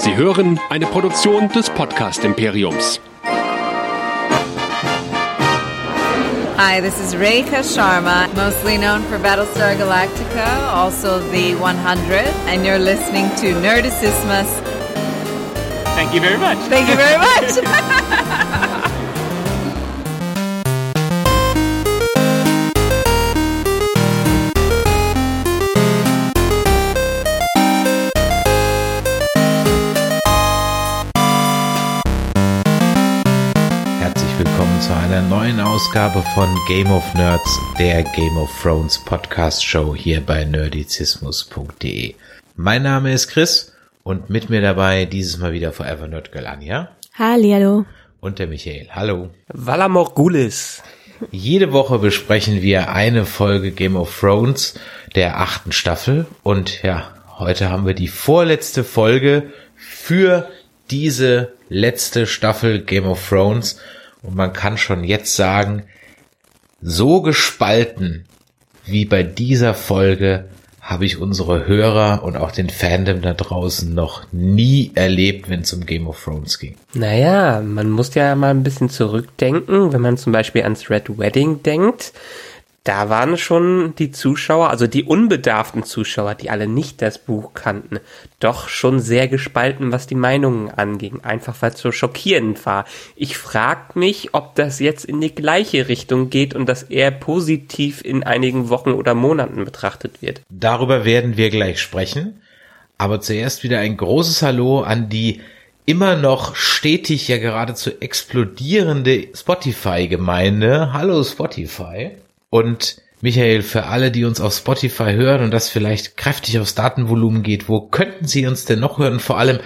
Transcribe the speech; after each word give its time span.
Sie 0.00 0.16
hören 0.16 0.58
eine 0.70 0.86
Produktion 0.86 1.50
des 1.50 1.68
Podcast 1.68 2.24
Imperiums. 2.24 2.98
Hi, 6.56 6.80
this 6.80 6.98
is 6.98 7.14
Rekha 7.14 7.62
Sharma, 7.62 8.26
mostly 8.34 8.78
known 8.78 9.02
for 9.02 9.18
Battlestar 9.18 9.76
Galactica, 9.76 10.72
also 10.72 11.18
the 11.30 11.54
100, 11.54 12.24
and 12.48 12.64
you're 12.64 12.78
listening 12.78 13.28
to 13.36 13.52
Nerdicissimus. 13.60 14.48
Thank 15.94 16.14
you 16.14 16.20
very 16.22 16.38
much. 16.38 16.56
Thank 16.70 16.88
you 16.88 16.96
very 16.96 17.18
much. 17.18 18.66
neuen 35.30 35.60
Ausgabe 35.60 36.24
von 36.34 36.48
Game 36.66 36.90
of 36.90 37.14
Nerds, 37.14 37.60
der 37.78 38.02
Game 38.02 38.36
of 38.36 38.50
Thrones 38.60 38.98
Podcast 38.98 39.64
Show 39.64 39.94
hier 39.94 40.20
bei 40.20 40.44
nerdizismus.de. 40.44 42.16
Mein 42.56 42.82
Name 42.82 43.12
ist 43.12 43.28
Chris 43.28 43.72
und 44.02 44.28
mit 44.28 44.50
mir 44.50 44.60
dabei 44.60 45.04
dieses 45.04 45.38
Mal 45.38 45.52
wieder 45.52 45.70
Forever 45.70 46.08
Nerd 46.08 46.32
Girl 46.32 46.48
Anja 46.48 46.88
Hallihallo. 47.16 47.86
und 48.20 48.40
der 48.40 48.48
Michael. 48.48 48.88
Hallo. 48.90 49.30
Valamor 49.46 50.14
Gulis. 50.14 50.82
Jede 51.30 51.70
Woche 51.72 52.00
besprechen 52.00 52.60
wir 52.60 52.92
eine 52.92 53.24
Folge 53.24 53.70
Game 53.70 53.94
of 53.94 54.18
Thrones 54.18 54.74
der 55.14 55.38
achten 55.38 55.70
Staffel 55.70 56.26
und 56.42 56.82
ja, 56.82 57.14
heute 57.38 57.70
haben 57.70 57.86
wir 57.86 57.94
die 57.94 58.08
vorletzte 58.08 58.82
Folge 58.82 59.52
für 59.76 60.48
diese 60.90 61.52
letzte 61.68 62.26
Staffel 62.26 62.82
Game 62.82 63.06
of 63.06 63.28
Thrones 63.28 63.78
und 64.22 64.34
man 64.34 64.52
kann 64.52 64.78
schon 64.78 65.04
jetzt 65.04 65.34
sagen, 65.36 65.84
so 66.80 67.22
gespalten 67.22 68.26
wie 68.84 69.04
bei 69.04 69.22
dieser 69.22 69.74
Folge 69.74 70.48
habe 70.80 71.04
ich 71.04 71.20
unsere 71.20 71.66
Hörer 71.66 72.24
und 72.24 72.36
auch 72.36 72.50
den 72.50 72.70
Fandom 72.70 73.20
da 73.20 73.34
draußen 73.34 73.94
noch 73.94 74.24
nie 74.32 74.90
erlebt, 74.94 75.48
wenn 75.48 75.60
es 75.60 75.72
um 75.72 75.86
Game 75.86 76.08
of 76.08 76.22
Thrones 76.24 76.58
ging. 76.58 76.74
Naja, 76.94 77.60
man 77.60 77.90
muss 77.90 78.14
ja 78.14 78.34
mal 78.34 78.50
ein 78.50 78.64
bisschen 78.64 78.90
zurückdenken, 78.90 79.92
wenn 79.92 80.00
man 80.00 80.16
zum 80.16 80.32
Beispiel 80.32 80.62
ans 80.62 80.90
Red 80.90 81.18
Wedding 81.18 81.62
denkt. 81.62 82.12
Da 82.82 83.10
waren 83.10 83.36
schon 83.36 83.94
die 83.96 84.10
Zuschauer, 84.10 84.70
also 84.70 84.86
die 84.86 85.04
unbedarften 85.04 85.84
Zuschauer, 85.84 86.34
die 86.34 86.48
alle 86.48 86.66
nicht 86.66 87.02
das 87.02 87.18
Buch 87.18 87.52
kannten, 87.52 88.00
doch 88.38 88.68
schon 88.68 89.00
sehr 89.00 89.28
gespalten, 89.28 89.92
was 89.92 90.06
die 90.06 90.14
Meinungen 90.14 90.70
anging, 90.70 91.20
einfach 91.22 91.54
weil 91.60 91.72
es 91.72 91.80
so 91.80 91.92
schockierend 91.92 92.64
war. 92.64 92.86
Ich 93.16 93.36
frag 93.36 93.96
mich, 93.96 94.30
ob 94.32 94.54
das 94.54 94.80
jetzt 94.80 95.04
in 95.04 95.20
die 95.20 95.34
gleiche 95.34 95.88
Richtung 95.88 96.30
geht 96.30 96.54
und 96.54 96.66
das 96.66 96.84
eher 96.84 97.10
positiv 97.10 98.02
in 98.02 98.22
einigen 98.22 98.70
Wochen 98.70 98.92
oder 98.92 99.14
Monaten 99.14 99.62
betrachtet 99.66 100.22
wird. 100.22 100.40
Darüber 100.48 101.04
werden 101.04 101.36
wir 101.36 101.50
gleich 101.50 101.80
sprechen. 101.80 102.40
Aber 102.96 103.20
zuerst 103.20 103.62
wieder 103.62 103.78
ein 103.78 103.96
großes 103.96 104.42
Hallo 104.42 104.80
an 104.80 105.08
die 105.08 105.40
immer 105.86 106.16
noch 106.16 106.54
stetig 106.54 107.28
ja 107.28 107.38
geradezu 107.38 107.90
explodierende 108.00 109.28
Spotify-Gemeinde. 109.34 110.92
Hallo 110.92 111.24
Spotify. 111.24 112.12
Und 112.50 113.00
Michael, 113.22 113.62
für 113.62 113.86
alle, 113.86 114.10
die 114.10 114.24
uns 114.24 114.40
auf 114.40 114.54
Spotify 114.54 115.12
hören 115.12 115.42
und 115.44 115.50
das 115.52 115.68
vielleicht 115.68 116.16
kräftig 116.16 116.58
aufs 116.58 116.74
Datenvolumen 116.74 117.42
geht, 117.42 117.68
wo 117.68 117.80
könnten 117.80 118.26
sie 118.26 118.46
uns 118.46 118.64
denn 118.64 118.80
noch 118.80 118.98
hören? 118.98 119.20
Vor 119.20 119.38
allem, 119.38 119.60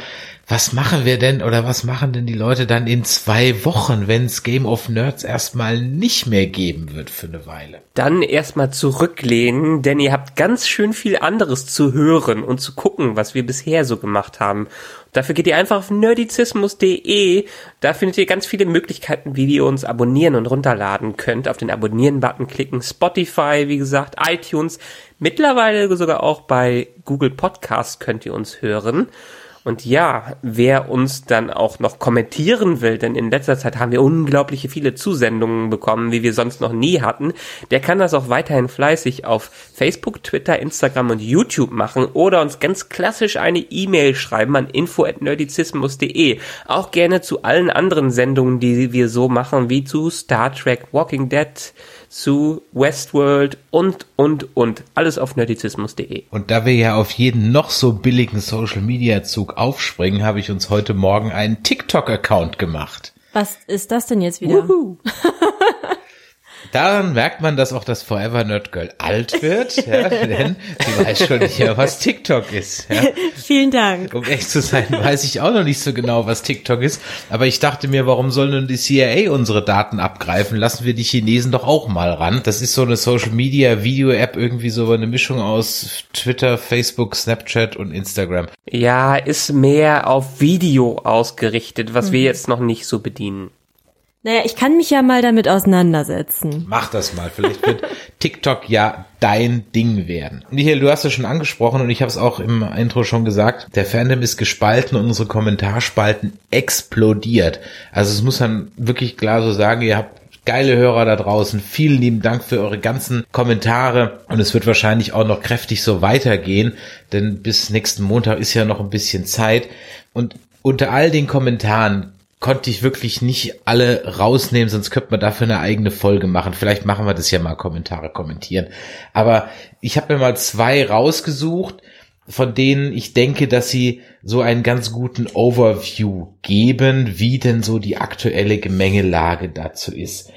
was 0.46 0.72
machen 0.72 1.04
wir 1.04 1.18
denn 1.18 1.42
oder 1.42 1.64
was 1.64 1.84
machen 1.84 2.12
denn 2.12 2.26
die 2.26 2.34
Leute 2.34 2.66
dann 2.66 2.86
in 2.86 3.04
zwei 3.04 3.64
Wochen, 3.64 4.06
wenn 4.06 4.26
es 4.26 4.42
Game 4.42 4.66
of 4.66 4.88
Nerds 4.88 5.24
erstmal 5.24 5.80
nicht 5.80 6.26
mehr 6.26 6.46
geben 6.46 6.94
wird 6.94 7.10
für 7.10 7.26
eine 7.26 7.46
Weile? 7.46 7.80
dann 7.94 8.22
erstmal 8.22 8.72
zurücklehnen, 8.72 9.82
denn 9.82 10.00
ihr 10.00 10.10
habt 10.10 10.34
ganz 10.34 10.66
schön 10.66 10.92
viel 10.92 11.16
anderes 11.16 11.66
zu 11.66 11.92
hören 11.92 12.42
und 12.42 12.60
zu 12.60 12.74
gucken, 12.74 13.14
was 13.14 13.36
wir 13.36 13.46
bisher 13.46 13.84
so 13.84 13.98
gemacht 13.98 14.40
haben. 14.40 14.66
Dafür 15.12 15.36
geht 15.36 15.46
ihr 15.46 15.56
einfach 15.56 15.76
auf 15.76 15.92
nerdizismus.de, 15.92 17.46
da 17.80 17.94
findet 17.94 18.18
ihr 18.18 18.26
ganz 18.26 18.46
viele 18.46 18.66
Möglichkeiten, 18.66 19.36
wie 19.36 19.46
ihr 19.46 19.64
uns 19.64 19.84
abonnieren 19.84 20.34
und 20.34 20.46
runterladen 20.46 21.16
könnt. 21.16 21.46
Auf 21.46 21.56
den 21.56 21.70
Abonnieren-Button 21.70 22.48
klicken, 22.48 22.82
Spotify, 22.82 23.66
wie 23.68 23.78
gesagt, 23.78 24.16
iTunes, 24.28 24.80
mittlerweile 25.20 25.96
sogar 25.96 26.24
auch 26.24 26.40
bei 26.42 26.88
Google 27.04 27.30
Podcasts 27.30 28.00
könnt 28.00 28.26
ihr 28.26 28.34
uns 28.34 28.60
hören. 28.60 29.06
Und 29.64 29.86
ja, 29.86 30.36
wer 30.42 30.90
uns 30.90 31.24
dann 31.24 31.50
auch 31.50 31.78
noch 31.78 31.98
kommentieren 31.98 32.82
will, 32.82 32.98
denn 32.98 33.14
in 33.14 33.30
letzter 33.30 33.58
Zeit 33.58 33.78
haben 33.78 33.92
wir 33.92 34.02
unglaubliche 34.02 34.68
viele 34.68 34.94
Zusendungen 34.94 35.70
bekommen, 35.70 36.12
wie 36.12 36.22
wir 36.22 36.34
sonst 36.34 36.60
noch 36.60 36.74
nie 36.74 37.00
hatten, 37.00 37.32
der 37.70 37.80
kann 37.80 37.98
das 37.98 38.12
auch 38.12 38.28
weiterhin 38.28 38.68
fleißig 38.68 39.24
auf 39.24 39.44
Facebook, 39.44 40.22
Twitter, 40.22 40.58
Instagram 40.58 41.10
und 41.12 41.22
YouTube 41.22 41.70
machen 41.70 42.04
oder 42.12 42.42
uns 42.42 42.60
ganz 42.60 42.90
klassisch 42.90 43.38
eine 43.38 43.58
E-Mail 43.58 44.14
schreiben 44.14 44.54
an 44.54 44.68
info@nerdizismus.de. 44.68 46.40
Auch 46.66 46.90
gerne 46.90 47.22
zu 47.22 47.42
allen 47.42 47.70
anderen 47.70 48.10
Sendungen, 48.10 48.60
die 48.60 48.92
wir 48.92 49.08
so 49.08 49.30
machen, 49.30 49.70
wie 49.70 49.82
zu 49.82 50.10
Star 50.10 50.52
Trek, 50.52 50.88
Walking 50.92 51.30
Dead, 51.30 51.72
zu 52.14 52.62
Westworld 52.70 53.58
und, 53.72 54.06
und, 54.14 54.56
und. 54.56 54.84
Alles 54.94 55.18
auf 55.18 55.34
nerdizismus.de. 55.34 56.22
Und 56.30 56.52
da 56.52 56.64
wir 56.64 56.74
ja 56.74 56.94
auf 56.94 57.10
jeden 57.10 57.50
noch 57.50 57.70
so 57.70 57.92
billigen 57.92 58.38
Social 58.38 58.82
Media 58.82 59.24
Zug 59.24 59.56
aufspringen, 59.56 60.22
habe 60.22 60.38
ich 60.38 60.48
uns 60.48 60.70
heute 60.70 60.94
Morgen 60.94 61.32
einen 61.32 61.64
TikTok 61.64 62.08
Account 62.08 62.60
gemacht. 62.60 63.12
Was 63.32 63.58
ist 63.66 63.90
das 63.90 64.06
denn 64.06 64.20
jetzt 64.20 64.40
wieder? 64.40 64.64
Daran 66.72 67.12
merkt 67.12 67.40
man, 67.40 67.56
dass 67.56 67.72
auch 67.72 67.84
das 67.84 68.02
Forever 68.02 68.44
Nerd 68.44 68.72
Girl 68.72 68.92
alt 68.98 69.42
wird, 69.42 69.76
ja, 69.86 70.08
denn 70.08 70.56
sie 70.84 71.04
weiß 71.04 71.26
schon 71.26 71.38
nicht 71.38 71.58
mehr, 71.58 71.76
was 71.76 71.98
TikTok 71.98 72.52
ist. 72.52 72.86
Ja. 72.90 73.02
Vielen 73.36 73.70
Dank. 73.70 74.14
Um 74.14 74.24
echt 74.24 74.50
zu 74.50 74.60
sein, 74.60 74.86
weiß 74.90 75.24
ich 75.24 75.40
auch 75.40 75.52
noch 75.52 75.64
nicht 75.64 75.80
so 75.80 75.92
genau, 75.92 76.26
was 76.26 76.42
TikTok 76.42 76.82
ist. 76.82 77.00
Aber 77.30 77.46
ich 77.46 77.60
dachte 77.60 77.88
mir, 77.88 78.06
warum 78.06 78.30
soll 78.30 78.50
denn 78.50 78.66
die 78.66 78.76
CIA 78.76 79.30
unsere 79.30 79.64
Daten 79.64 80.00
abgreifen? 80.00 80.58
Lassen 80.58 80.84
wir 80.84 80.94
die 80.94 81.02
Chinesen 81.02 81.52
doch 81.52 81.64
auch 81.64 81.88
mal 81.88 82.10
ran. 82.10 82.40
Das 82.44 82.62
ist 82.62 82.74
so 82.74 82.82
eine 82.82 82.96
Social 82.96 83.30
Media 83.30 83.82
Video 83.82 84.10
App, 84.10 84.36
irgendwie 84.36 84.70
so 84.70 84.90
eine 84.90 85.06
Mischung 85.06 85.40
aus 85.40 86.04
Twitter, 86.12 86.58
Facebook, 86.58 87.16
Snapchat 87.16 87.76
und 87.76 87.92
Instagram. 87.92 88.46
Ja, 88.70 89.16
ist 89.16 89.52
mehr 89.52 90.08
auf 90.08 90.40
Video 90.40 90.98
ausgerichtet, 90.98 91.94
was 91.94 92.12
wir 92.12 92.22
jetzt 92.22 92.48
noch 92.48 92.60
nicht 92.60 92.86
so 92.86 93.00
bedienen. 93.00 93.50
Naja, 94.24 94.40
ich 94.46 94.56
kann 94.56 94.78
mich 94.78 94.88
ja 94.88 95.02
mal 95.02 95.20
damit 95.20 95.48
auseinandersetzen. 95.48 96.64
Mach 96.66 96.90
das 96.90 97.12
mal. 97.12 97.30
Vielleicht 97.32 97.66
wird 97.66 97.82
TikTok 98.20 98.70
ja 98.70 99.04
dein 99.20 99.70
Ding 99.74 100.08
werden. 100.08 100.46
Michael, 100.50 100.80
du 100.80 100.90
hast 100.90 101.04
es 101.04 101.12
schon 101.12 101.26
angesprochen 101.26 101.82
und 101.82 101.90
ich 101.90 102.00
habe 102.00 102.08
es 102.08 102.16
auch 102.16 102.40
im 102.40 102.66
Intro 102.74 103.04
schon 103.04 103.26
gesagt. 103.26 103.68
Der 103.74 103.84
Fandom 103.84 104.22
ist 104.22 104.38
gespalten 104.38 104.96
und 104.96 105.04
unsere 105.04 105.28
Kommentarspalten 105.28 106.38
explodiert. 106.50 107.60
Also 107.92 108.12
es 108.12 108.22
muss 108.22 108.40
man 108.40 108.72
wirklich 108.78 109.18
klar 109.18 109.42
so 109.42 109.52
sagen, 109.52 109.82
ihr 109.82 109.98
habt 109.98 110.22
geile 110.46 110.74
Hörer 110.74 111.04
da 111.04 111.16
draußen. 111.16 111.60
Vielen 111.60 112.00
lieben 112.00 112.22
Dank 112.22 112.44
für 112.44 112.60
eure 112.60 112.78
ganzen 112.78 113.26
Kommentare 113.30 114.20
und 114.28 114.40
es 114.40 114.54
wird 114.54 114.66
wahrscheinlich 114.66 115.12
auch 115.12 115.26
noch 115.26 115.42
kräftig 115.42 115.82
so 115.82 116.00
weitergehen, 116.00 116.72
denn 117.12 117.42
bis 117.42 117.68
nächsten 117.68 118.02
Montag 118.02 118.38
ist 118.38 118.54
ja 118.54 118.64
noch 118.64 118.80
ein 118.80 118.90
bisschen 118.90 119.26
Zeit 119.26 119.68
und 120.14 120.34
unter 120.62 120.92
all 120.92 121.10
den 121.10 121.26
Kommentaren 121.26 122.13
konnte 122.44 122.68
ich 122.68 122.82
wirklich 122.82 123.22
nicht 123.22 123.66
alle 123.66 124.18
rausnehmen, 124.18 124.68
sonst 124.68 124.90
könnte 124.90 125.12
man 125.12 125.20
dafür 125.20 125.46
eine 125.46 125.60
eigene 125.60 125.90
Folge 125.90 126.26
machen. 126.26 126.52
Vielleicht 126.52 126.84
machen 126.84 127.06
wir 127.06 127.14
das 127.14 127.30
ja 127.30 127.38
mal 127.38 127.54
Kommentare 127.54 128.10
kommentieren. 128.10 128.66
Aber 129.14 129.48
ich 129.80 129.96
habe 129.96 130.12
mir 130.12 130.20
mal 130.20 130.36
zwei 130.36 130.86
rausgesucht, 130.86 131.76
von 132.28 132.54
denen 132.54 132.92
ich 132.92 133.14
denke, 133.14 133.48
dass 133.48 133.70
sie 133.70 134.02
so 134.22 134.42
einen 134.42 134.62
ganz 134.62 134.92
guten 134.92 135.26
Overview 135.32 136.34
geben, 136.42 137.14
wie 137.18 137.38
denn 137.38 137.62
so 137.62 137.78
die 137.78 137.96
aktuelle 137.96 138.58
Gemengelage 138.58 139.48
dazu 139.48 139.94
ist. 139.94 140.30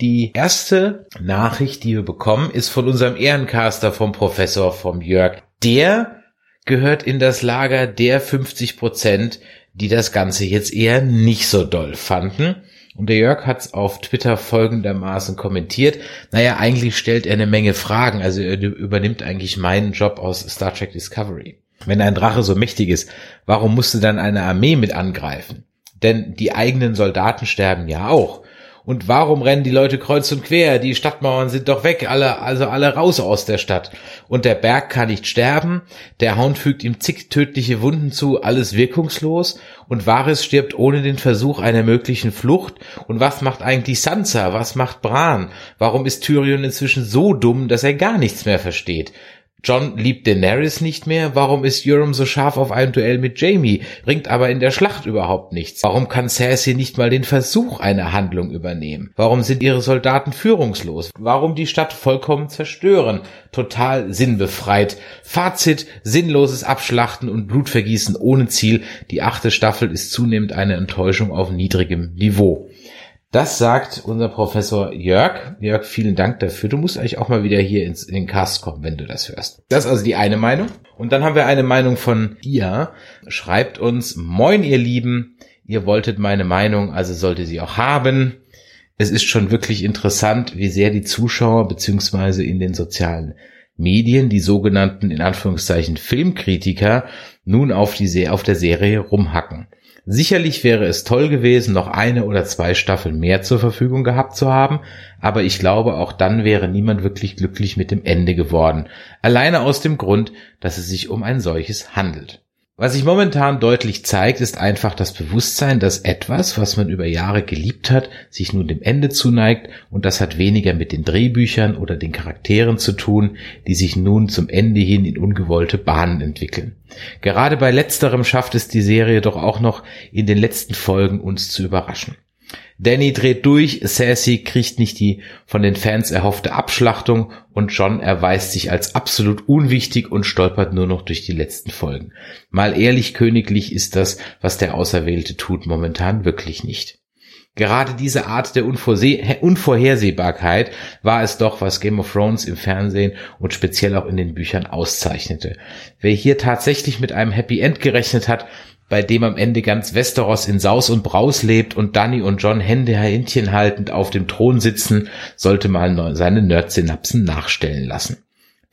Die 0.00 0.32
erste 0.34 1.06
Nachricht, 1.20 1.84
die 1.84 1.94
wir 1.94 2.04
bekommen, 2.04 2.50
ist 2.50 2.70
von 2.70 2.88
unserem 2.88 3.16
Ehrencaster 3.16 3.92
vom 3.92 4.10
Professor, 4.10 4.72
vom 4.72 5.00
Jörg. 5.00 5.44
Der 5.62 6.22
gehört 6.64 7.04
in 7.04 7.20
das 7.20 7.42
Lager 7.42 7.86
der 7.86 8.20
50 8.20 8.76
Prozent, 8.76 9.38
die 9.74 9.88
das 9.88 10.12
Ganze 10.12 10.44
jetzt 10.44 10.72
eher 10.72 11.02
nicht 11.02 11.48
so 11.48 11.64
doll 11.64 11.94
fanden. 11.94 12.56
Und 12.94 13.08
der 13.08 13.16
Jörg 13.16 13.46
hat 13.46 13.60
es 13.60 13.74
auf 13.74 14.00
Twitter 14.00 14.36
folgendermaßen 14.36 15.36
kommentiert. 15.36 15.98
Naja, 16.30 16.58
eigentlich 16.58 16.96
stellt 16.96 17.26
er 17.26 17.32
eine 17.32 17.46
Menge 17.46 17.72
Fragen. 17.72 18.20
Also 18.20 18.42
er 18.42 18.60
übernimmt 18.60 19.22
eigentlich 19.22 19.56
meinen 19.56 19.92
Job 19.92 20.18
aus 20.18 20.40
Star 20.40 20.74
Trek 20.74 20.92
Discovery. 20.92 21.58
Wenn 21.86 22.02
ein 22.02 22.14
Drache 22.14 22.42
so 22.42 22.54
mächtig 22.54 22.90
ist, 22.90 23.10
warum 23.46 23.74
musste 23.74 23.98
dann 23.98 24.18
eine 24.18 24.42
Armee 24.42 24.76
mit 24.76 24.92
angreifen? 24.92 25.64
Denn 26.02 26.34
die 26.34 26.54
eigenen 26.54 26.94
Soldaten 26.94 27.46
sterben 27.46 27.88
ja 27.88 28.08
auch. 28.08 28.41
Und 28.84 29.06
warum 29.06 29.42
rennen 29.42 29.62
die 29.62 29.70
Leute 29.70 29.96
kreuz 29.96 30.32
und 30.32 30.42
quer? 30.42 30.80
Die 30.80 30.96
Stadtmauern 30.96 31.48
sind 31.48 31.68
doch 31.68 31.84
weg, 31.84 32.10
alle, 32.10 32.40
also 32.40 32.66
alle 32.66 32.94
raus 32.94 33.20
aus 33.20 33.44
der 33.44 33.58
Stadt. 33.58 33.92
Und 34.26 34.44
der 34.44 34.56
Berg 34.56 34.90
kann 34.90 35.08
nicht 35.08 35.28
sterben, 35.28 35.82
der 36.18 36.36
Hound 36.36 36.58
fügt 36.58 36.82
ihm 36.82 36.98
zig 36.98 37.28
tödliche 37.28 37.80
Wunden 37.80 38.10
zu, 38.10 38.42
alles 38.42 38.74
wirkungslos. 38.74 39.60
Und 39.88 40.06
Varys 40.06 40.44
stirbt 40.44 40.76
ohne 40.76 41.02
den 41.02 41.16
Versuch 41.16 41.60
einer 41.60 41.84
möglichen 41.84 42.32
Flucht. 42.32 42.74
Und 43.06 43.20
was 43.20 43.40
macht 43.40 43.62
eigentlich 43.62 44.00
Sansa? 44.00 44.52
Was 44.52 44.74
macht 44.74 45.00
Bran? 45.00 45.50
Warum 45.78 46.04
ist 46.04 46.24
Tyrion 46.24 46.64
inzwischen 46.64 47.04
so 47.04 47.34
dumm, 47.34 47.68
dass 47.68 47.84
er 47.84 47.94
gar 47.94 48.18
nichts 48.18 48.46
mehr 48.46 48.58
versteht? 48.58 49.12
John 49.64 49.96
liebt 49.96 50.26
Daenerys 50.26 50.80
nicht 50.80 51.06
mehr. 51.06 51.36
Warum 51.36 51.64
ist 51.64 51.86
Euron 51.86 52.14
so 52.14 52.26
scharf 52.26 52.56
auf 52.56 52.72
ein 52.72 52.90
Duell 52.90 53.18
mit 53.18 53.40
Jamie, 53.40 53.82
bringt 54.04 54.26
aber 54.26 54.50
in 54.50 54.58
der 54.58 54.72
Schlacht 54.72 55.06
überhaupt 55.06 55.52
nichts? 55.52 55.84
Warum 55.84 56.08
kann 56.08 56.28
Cersei 56.28 56.72
nicht 56.72 56.98
mal 56.98 57.10
den 57.10 57.22
Versuch 57.22 57.78
einer 57.78 58.12
Handlung 58.12 58.50
übernehmen? 58.50 59.12
Warum 59.14 59.42
sind 59.42 59.62
ihre 59.62 59.80
Soldaten 59.80 60.32
führungslos? 60.32 61.10
Warum 61.16 61.54
die 61.54 61.68
Stadt 61.68 61.92
vollkommen 61.92 62.48
zerstören? 62.48 63.20
Total 63.52 64.12
sinnbefreit. 64.12 64.96
Fazit, 65.22 65.86
sinnloses 66.02 66.64
Abschlachten 66.64 67.28
und 67.28 67.46
Blutvergießen 67.46 68.16
ohne 68.16 68.48
Ziel. 68.48 68.82
Die 69.12 69.22
achte 69.22 69.52
Staffel 69.52 69.92
ist 69.92 70.10
zunehmend 70.10 70.52
eine 70.52 70.74
Enttäuschung 70.74 71.30
auf 71.30 71.52
niedrigem 71.52 72.14
Niveau. 72.16 72.68
Das 73.32 73.56
sagt 73.56 74.02
unser 74.04 74.28
Professor 74.28 74.92
Jörg. 74.92 75.56
Jörg, 75.58 75.84
vielen 75.84 76.14
Dank 76.14 76.40
dafür. 76.40 76.68
Du 76.68 76.76
musst 76.76 76.98
eigentlich 76.98 77.16
auch 77.16 77.30
mal 77.30 77.42
wieder 77.42 77.58
hier 77.58 77.86
ins, 77.86 78.02
in 78.02 78.14
den 78.14 78.26
Cast 78.26 78.60
kommen, 78.60 78.82
wenn 78.82 78.98
du 78.98 79.06
das 79.06 79.30
hörst. 79.30 79.62
Das 79.70 79.86
ist 79.86 79.90
also 79.90 80.04
die 80.04 80.16
eine 80.16 80.36
Meinung. 80.36 80.66
Und 80.98 81.12
dann 81.12 81.24
haben 81.24 81.34
wir 81.34 81.46
eine 81.46 81.62
Meinung 81.62 81.96
von 81.96 82.36
ihr. 82.42 82.90
Schreibt 83.28 83.78
uns, 83.78 84.16
moin 84.16 84.62
ihr 84.62 84.76
Lieben, 84.76 85.38
ihr 85.64 85.86
wolltet 85.86 86.18
meine 86.18 86.44
Meinung, 86.44 86.92
also 86.92 87.14
sollte 87.14 87.46
sie 87.46 87.62
auch 87.62 87.78
haben. 87.78 88.34
Es 88.98 89.10
ist 89.10 89.24
schon 89.24 89.50
wirklich 89.50 89.82
interessant, 89.82 90.54
wie 90.54 90.68
sehr 90.68 90.90
die 90.90 91.02
Zuschauer 91.02 91.68
beziehungsweise 91.68 92.44
in 92.44 92.60
den 92.60 92.74
sozialen 92.74 93.34
Medien, 93.78 94.28
die 94.28 94.40
sogenannten 94.40 95.10
in 95.10 95.22
Anführungszeichen 95.22 95.96
Filmkritiker, 95.96 97.06
nun 97.46 97.72
auf, 97.72 97.94
die, 97.94 98.28
auf 98.28 98.42
der 98.42 98.56
Serie 98.56 98.98
rumhacken. 98.98 99.68
Sicherlich 100.04 100.64
wäre 100.64 100.84
es 100.86 101.04
toll 101.04 101.28
gewesen, 101.28 101.74
noch 101.74 101.86
eine 101.86 102.24
oder 102.24 102.44
zwei 102.44 102.74
Staffeln 102.74 103.20
mehr 103.20 103.42
zur 103.42 103.60
Verfügung 103.60 104.02
gehabt 104.02 104.34
zu 104.34 104.52
haben, 104.52 104.80
aber 105.20 105.44
ich 105.44 105.60
glaube, 105.60 105.94
auch 105.94 106.12
dann 106.12 106.42
wäre 106.42 106.66
niemand 106.66 107.04
wirklich 107.04 107.36
glücklich 107.36 107.76
mit 107.76 107.92
dem 107.92 108.04
Ende 108.04 108.34
geworden, 108.34 108.88
alleine 109.22 109.60
aus 109.60 109.80
dem 109.80 109.98
Grund, 109.98 110.32
dass 110.58 110.76
es 110.76 110.88
sich 110.88 111.08
um 111.08 111.22
ein 111.22 111.40
solches 111.40 111.94
handelt. 111.94 112.41
Was 112.78 112.94
sich 112.94 113.04
momentan 113.04 113.60
deutlich 113.60 114.02
zeigt, 114.06 114.40
ist 114.40 114.56
einfach 114.56 114.94
das 114.94 115.12
Bewusstsein, 115.12 115.78
dass 115.78 115.98
etwas, 115.98 116.56
was 116.56 116.78
man 116.78 116.88
über 116.88 117.04
Jahre 117.04 117.42
geliebt 117.42 117.90
hat, 117.90 118.08
sich 118.30 118.54
nun 118.54 118.66
dem 118.66 118.80
Ende 118.80 119.10
zuneigt 119.10 119.68
und 119.90 120.06
das 120.06 120.22
hat 120.22 120.38
weniger 120.38 120.72
mit 120.72 120.90
den 120.90 121.04
Drehbüchern 121.04 121.76
oder 121.76 121.96
den 121.96 122.12
Charakteren 122.12 122.78
zu 122.78 122.92
tun, 122.92 123.36
die 123.66 123.74
sich 123.74 123.94
nun 123.96 124.30
zum 124.30 124.48
Ende 124.48 124.80
hin 124.80 125.04
in 125.04 125.18
ungewollte 125.18 125.76
Bahnen 125.76 126.22
entwickeln. 126.22 126.74
Gerade 127.20 127.58
bei 127.58 127.70
letzterem 127.70 128.24
schafft 128.24 128.54
es 128.54 128.68
die 128.68 128.82
Serie 128.82 129.20
doch 129.20 129.36
auch 129.36 129.60
noch 129.60 129.82
in 130.10 130.24
den 130.24 130.38
letzten 130.38 130.72
Folgen 130.72 131.20
uns 131.20 131.50
zu 131.50 131.62
überraschen. 131.62 132.16
Danny 132.82 133.12
dreht 133.12 133.46
durch, 133.46 133.80
Cersei 133.86 134.42
kriegt 134.44 134.80
nicht 134.80 134.98
die 134.98 135.22
von 135.46 135.62
den 135.62 135.76
Fans 135.76 136.10
erhoffte 136.10 136.52
Abschlachtung 136.52 137.30
und 137.52 137.68
John 137.68 138.00
erweist 138.00 138.50
sich 138.50 138.72
als 138.72 138.96
absolut 138.96 139.48
unwichtig 139.48 140.10
und 140.10 140.24
stolpert 140.24 140.72
nur 140.72 140.88
noch 140.88 141.02
durch 141.02 141.24
die 141.24 141.30
letzten 141.30 141.70
Folgen. 141.70 142.12
Mal 142.50 142.76
ehrlich 142.76 143.14
königlich 143.14 143.72
ist 143.72 143.94
das, 143.94 144.18
was 144.40 144.58
der 144.58 144.74
Auserwählte 144.74 145.36
tut, 145.36 145.64
momentan 145.64 146.24
wirklich 146.24 146.64
nicht. 146.64 146.98
Gerade 147.54 147.94
diese 147.94 148.26
Art 148.26 148.56
der 148.56 148.64
Unvorhersehbarkeit 148.64 150.72
war 151.02 151.22
es 151.22 151.36
doch, 151.36 151.60
was 151.60 151.82
Game 151.82 152.00
of 152.00 152.10
Thrones 152.10 152.46
im 152.46 152.56
Fernsehen 152.56 153.12
und 153.38 153.52
speziell 153.52 153.94
auch 153.94 154.06
in 154.06 154.16
den 154.16 154.34
Büchern 154.34 154.66
auszeichnete. 154.66 155.56
Wer 156.00 156.12
hier 156.12 156.38
tatsächlich 156.38 156.98
mit 156.98 157.12
einem 157.12 157.30
Happy 157.30 157.60
End 157.60 157.80
gerechnet 157.80 158.26
hat, 158.26 158.46
bei 158.88 159.02
dem 159.02 159.24
am 159.24 159.36
Ende 159.36 159.62
ganz 159.62 159.94
Westeros 159.94 160.46
in 160.46 160.58
Saus 160.58 160.90
und 160.90 161.02
Braus 161.02 161.42
lebt 161.42 161.76
und 161.76 161.96
Danny 161.96 162.20
und 162.20 162.42
John 162.42 162.60
Hände 162.60 162.96
Händchen 162.96 163.52
haltend 163.52 163.90
auf 163.90 164.10
dem 164.10 164.28
Thron 164.28 164.60
sitzen, 164.60 165.08
sollte 165.36 165.68
mal 165.68 166.14
seine 166.14 166.42
Nerd-Synapsen 166.42 167.24
nachstellen 167.24 167.84
lassen. 167.84 168.18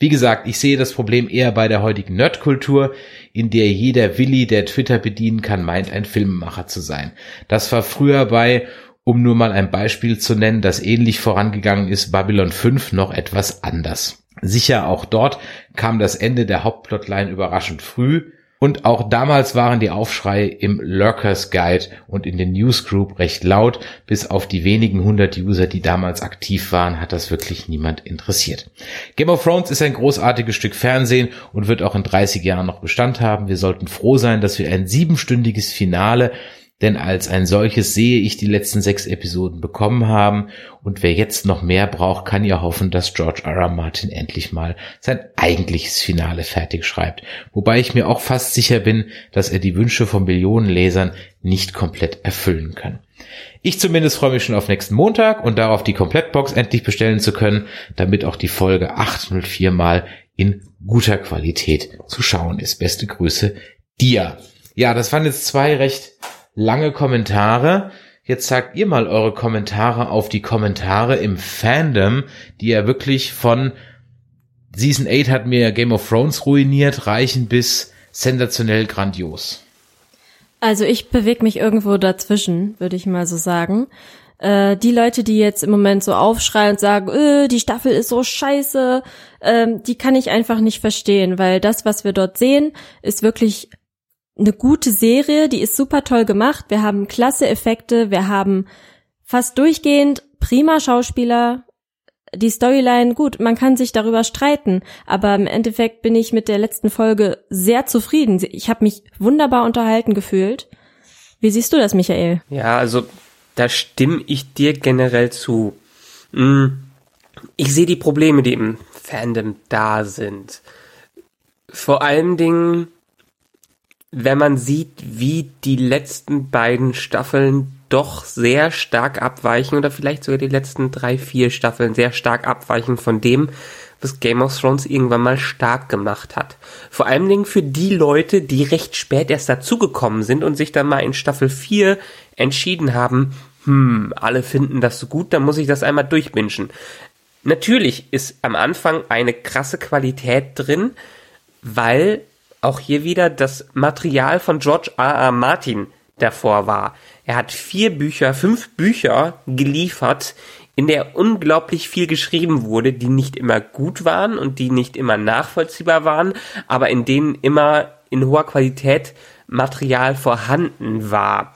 Wie 0.01 0.09
gesagt, 0.09 0.47
ich 0.47 0.57
sehe 0.57 0.77
das 0.77 0.93
Problem 0.93 1.27
eher 1.29 1.51
bei 1.51 1.67
der 1.67 1.81
heutigen 1.81 2.15
Nerdkultur, 2.15 2.93
in 3.33 3.49
der 3.49 3.69
jeder 3.69 4.17
Willi, 4.17 4.47
der 4.47 4.65
Twitter 4.65 4.97
bedienen 4.97 5.41
kann, 5.41 5.63
meint, 5.63 5.91
ein 5.91 6.05
Filmemacher 6.05 6.67
zu 6.67 6.79
sein. 6.79 7.11
Das 7.49 7.69
war 7.73 7.83
früher 7.83 8.25
bei, 8.25 8.67
um 9.03 9.21
nur 9.21 9.35
mal 9.35 9.51
ein 9.51 9.71
Beispiel 9.71 10.17
zu 10.17 10.35
nennen, 10.35 10.61
das 10.61 10.81
ähnlich 10.81 11.19
vorangegangen 11.19 11.89
ist, 11.89 12.11
Babylon 12.11 12.51
5 12.51 12.93
noch 12.93 13.13
etwas 13.13 13.63
anders. 13.63 14.23
Sicher 14.41 14.87
auch 14.87 15.03
dort 15.03 15.39
kam 15.75 15.99
das 15.99 16.15
Ende 16.15 16.45
der 16.45 16.63
Hauptplotline 16.63 17.29
überraschend 17.29 17.81
früh, 17.81 18.31
und 18.61 18.83
auch 18.83 19.09
damals 19.09 19.55
waren 19.55 19.79
die 19.79 19.89
Aufschreie 19.89 20.47
im 20.47 20.81
Lurkers 20.83 21.49
Guide 21.49 21.85
und 22.07 22.25
in 22.25 22.37
den 22.37 22.51
Newsgroup 22.51 23.17
recht 23.17 23.45
laut. 23.45 23.79
Bis 24.05 24.29
auf 24.29 24.49
die 24.49 24.65
wenigen 24.65 25.05
hundert 25.05 25.37
User, 25.37 25.65
die 25.65 25.81
damals 25.81 26.21
aktiv 26.21 26.73
waren, 26.73 26.99
hat 26.99 27.13
das 27.13 27.31
wirklich 27.31 27.69
niemand 27.69 28.01
interessiert. 28.01 28.69
Game 29.15 29.29
of 29.29 29.43
Thrones 29.43 29.71
ist 29.71 29.81
ein 29.81 29.93
großartiges 29.93 30.55
Stück 30.55 30.75
Fernsehen 30.75 31.29
und 31.53 31.69
wird 31.69 31.81
auch 31.81 31.95
in 31.95 32.03
30 32.03 32.43
Jahren 32.43 32.65
noch 32.65 32.81
Bestand 32.81 33.21
haben. 33.21 33.47
Wir 33.47 33.55
sollten 33.55 33.87
froh 33.87 34.17
sein, 34.17 34.41
dass 34.41 34.59
wir 34.59 34.69
ein 34.69 34.87
siebenstündiges 34.87 35.71
Finale 35.71 36.33
denn 36.81 36.95
als 36.95 37.27
ein 37.27 37.45
solches 37.45 37.93
sehe 37.93 38.21
ich 38.21 38.37
die 38.37 38.45
letzten 38.45 38.81
sechs 38.81 39.05
Episoden 39.05 39.59
bekommen 39.59 40.07
haben 40.07 40.49
und 40.81 41.03
wer 41.03 41.13
jetzt 41.13 41.45
noch 41.45 41.61
mehr 41.61 41.87
braucht, 41.87 42.25
kann 42.25 42.45
ja 42.45 42.61
hoffen, 42.61 42.89
dass 42.89 43.13
George 43.13 43.41
R. 43.43 43.55
R. 43.55 43.69
Martin 43.69 44.11
endlich 44.11 44.53
mal 44.53 44.75
sein 45.01 45.19
eigentliches 45.35 45.99
Finale 46.01 46.43
fertig 46.43 46.85
schreibt. 46.85 47.23
Wobei 47.53 47.79
ich 47.79 47.93
mir 47.93 48.07
auch 48.07 48.21
fast 48.21 48.53
sicher 48.53 48.79
bin, 48.79 49.05
dass 49.31 49.49
er 49.49 49.59
die 49.59 49.75
Wünsche 49.75 50.07
von 50.07 50.23
Millionen 50.23 50.69
Lesern 50.69 51.11
nicht 51.41 51.73
komplett 51.73 52.19
erfüllen 52.23 52.75
kann. 52.75 52.99
Ich 53.61 53.79
zumindest 53.79 54.17
freue 54.17 54.31
mich 54.31 54.45
schon 54.45 54.55
auf 54.55 54.69
nächsten 54.69 54.95
Montag 54.95 55.43
und 55.43 55.57
darauf 55.57 55.83
die 55.83 55.93
Komplettbox 55.93 56.53
endlich 56.53 56.83
bestellen 56.83 57.19
zu 57.19 57.33
können, 57.33 57.67
damit 57.97 58.23
auch 58.23 58.37
die 58.37 58.47
Folge 58.47 58.95
804 58.95 59.71
mal 59.71 60.05
in 60.37 60.61
guter 60.85 61.17
Qualität 61.17 61.89
zu 62.07 62.21
schauen 62.21 62.59
ist. 62.59 62.79
Beste 62.79 63.05
Grüße 63.05 63.55
dir. 63.99 64.37
Ja, 64.75 64.93
das 64.93 65.11
waren 65.11 65.25
jetzt 65.25 65.45
zwei 65.45 65.75
recht 65.75 66.13
lange 66.59 66.91
Kommentare. 66.91 67.91
Jetzt 68.23 68.47
sagt 68.47 68.75
ihr 68.75 68.85
mal 68.85 69.07
eure 69.07 69.33
Kommentare 69.33 70.09
auf 70.09 70.29
die 70.29 70.41
Kommentare 70.41 71.15
im 71.15 71.37
Fandom, 71.37 72.25
die 72.61 72.67
ja 72.67 72.85
wirklich 72.85 73.33
von 73.33 73.71
Season 74.75 75.07
8 75.09 75.29
hat 75.29 75.47
mir 75.47 75.71
Game 75.71 75.91
of 75.91 76.07
Thrones 76.07 76.45
ruiniert, 76.45 77.07
reichen 77.07 77.47
bis 77.47 77.93
sensationell 78.11 78.85
grandios. 78.85 79.63
Also 80.59 80.83
ich 80.83 81.09
bewege 81.09 81.43
mich 81.43 81.57
irgendwo 81.57 81.97
dazwischen, 81.97 82.75
würde 82.77 82.97
ich 82.97 83.05
mal 83.05 83.25
so 83.25 83.37
sagen. 83.37 83.87
Äh, 84.37 84.75
die 84.75 84.91
Leute, 84.91 85.23
die 85.23 85.39
jetzt 85.39 85.63
im 85.63 85.71
Moment 85.71 86.03
so 86.03 86.13
aufschreien 86.13 86.71
und 86.71 86.79
sagen, 86.79 87.07
äh, 87.09 87.47
die 87.47 87.61
Staffel 87.61 87.93
ist 87.93 88.09
so 88.09 88.21
scheiße, 88.21 89.01
äh, 89.39 89.67
die 89.87 89.97
kann 89.97 90.15
ich 90.15 90.29
einfach 90.29 90.59
nicht 90.59 90.81
verstehen, 90.81 91.39
weil 91.39 91.61
das, 91.61 91.85
was 91.85 92.03
wir 92.03 92.11
dort 92.11 92.37
sehen, 92.37 92.73
ist 93.01 93.23
wirklich 93.23 93.69
eine 94.39 94.53
gute 94.53 94.91
Serie, 94.91 95.49
die 95.49 95.61
ist 95.61 95.75
super 95.75 96.03
toll 96.03 96.25
gemacht. 96.25 96.65
Wir 96.69 96.81
haben 96.81 97.07
klasse 97.07 97.47
Effekte, 97.47 98.09
wir 98.09 98.27
haben 98.27 98.65
fast 99.23 99.57
durchgehend 99.57 100.23
prima 100.39 100.79
Schauspieler. 100.79 101.65
Die 102.35 102.49
Storyline, 102.49 103.15
gut, 103.15 103.39
man 103.39 103.55
kann 103.55 103.75
sich 103.75 103.91
darüber 103.91 104.23
streiten, 104.23 104.81
aber 105.07 105.33
im 105.33 105.47
Endeffekt 105.47 106.03
bin 106.03 106.15
ich 106.15 106.31
mit 106.31 106.47
der 106.47 106.59
letzten 106.59 106.91
Folge 106.91 107.43
sehr 107.49 107.87
zufrieden. 107.87 108.39
Ich 108.51 108.69
habe 108.69 108.83
mich 108.83 109.03
wunderbar 109.17 109.65
unterhalten 109.65 110.13
gefühlt. 110.13 110.67
Wie 111.39 111.49
siehst 111.49 111.73
du 111.73 111.77
das, 111.77 111.93
Michael? 111.93 112.41
Ja, 112.49 112.77
also 112.77 113.07
da 113.55 113.67
stimme 113.67 114.23
ich 114.27 114.53
dir 114.53 114.73
generell 114.73 115.31
zu. 115.31 115.73
Hm, 116.31 116.83
ich 117.55 117.73
sehe 117.73 117.85
die 117.85 117.95
Probleme, 117.95 118.43
die 118.43 118.53
im 118.53 118.77
Fandom 118.91 119.55
da 119.69 120.05
sind. 120.05 120.61
Vor 121.69 122.01
allen 122.01 122.37
Dingen 122.37 122.89
wenn 124.11 124.37
man 124.37 124.57
sieht, 124.57 125.03
wie 125.03 125.51
die 125.63 125.75
letzten 125.75 126.49
beiden 126.49 126.93
Staffeln 126.93 127.79
doch 127.89 128.23
sehr 128.23 128.71
stark 128.71 129.21
abweichen 129.21 129.77
oder 129.77 129.91
vielleicht 129.91 130.23
sogar 130.23 130.37
die 130.37 130.47
letzten 130.47 130.91
drei, 130.91 131.17
vier 131.17 131.49
Staffeln 131.49 131.95
sehr 131.95 132.11
stark 132.11 132.47
abweichen 132.47 132.97
von 132.97 133.21
dem, 133.21 133.49
was 134.01 134.19
Game 134.19 134.41
of 134.41 134.57
Thrones 134.57 134.85
irgendwann 134.85 135.21
mal 135.21 135.37
stark 135.37 135.89
gemacht 135.89 136.35
hat. 136.35 136.57
Vor 136.89 137.07
allen 137.07 137.27
Dingen 137.27 137.45
für 137.45 137.61
die 137.63 137.95
Leute, 137.95 138.41
die 138.41 138.63
recht 138.63 138.95
spät 138.95 139.29
erst 139.29 139.49
dazugekommen 139.49 140.23
sind 140.23 140.43
und 140.43 140.55
sich 140.55 140.71
dann 140.71 140.87
mal 140.87 140.99
in 140.99 141.13
Staffel 141.13 141.49
4 141.49 141.97
entschieden 142.35 142.93
haben, 142.93 143.33
hm, 143.65 144.13
alle 144.15 144.41
finden 144.41 144.81
das 144.81 144.99
so 144.99 145.07
gut, 145.07 145.33
dann 145.33 145.43
muss 145.43 145.57
ich 145.57 145.67
das 145.67 145.83
einmal 145.83 146.05
durchbingen. 146.05 146.69
Natürlich 147.43 148.05
ist 148.11 148.37
am 148.41 148.55
Anfang 148.55 149.03
eine 149.09 149.33
krasse 149.33 149.77
Qualität 149.77 150.51
drin, 150.55 150.91
weil 151.61 152.21
auch 152.61 152.79
hier 152.79 153.03
wieder 153.03 153.29
das 153.29 153.67
Material 153.73 154.39
von 154.39 154.59
George 154.59 154.91
R. 154.97 155.13
R. 155.13 155.31
Martin 155.31 155.87
davor 156.17 156.67
war. 156.67 156.95
Er 157.25 157.35
hat 157.35 157.51
vier 157.51 157.97
Bücher, 157.97 158.33
fünf 158.33 158.69
Bücher 158.75 159.39
geliefert, 159.47 160.35
in 160.75 160.87
der 160.87 161.15
unglaublich 161.15 161.89
viel 161.89 162.07
geschrieben 162.07 162.63
wurde, 162.63 162.93
die 162.93 163.09
nicht 163.09 163.35
immer 163.35 163.59
gut 163.59 164.05
waren 164.05 164.37
und 164.37 164.59
die 164.59 164.71
nicht 164.71 164.95
immer 164.95 165.17
nachvollziehbar 165.17 166.05
waren, 166.05 166.33
aber 166.67 166.89
in 166.89 167.05
denen 167.05 167.35
immer 167.35 167.91
in 168.09 168.25
hoher 168.25 168.45
Qualität 168.45 169.13
Material 169.47 170.15
vorhanden 170.15 171.11
war. 171.11 171.53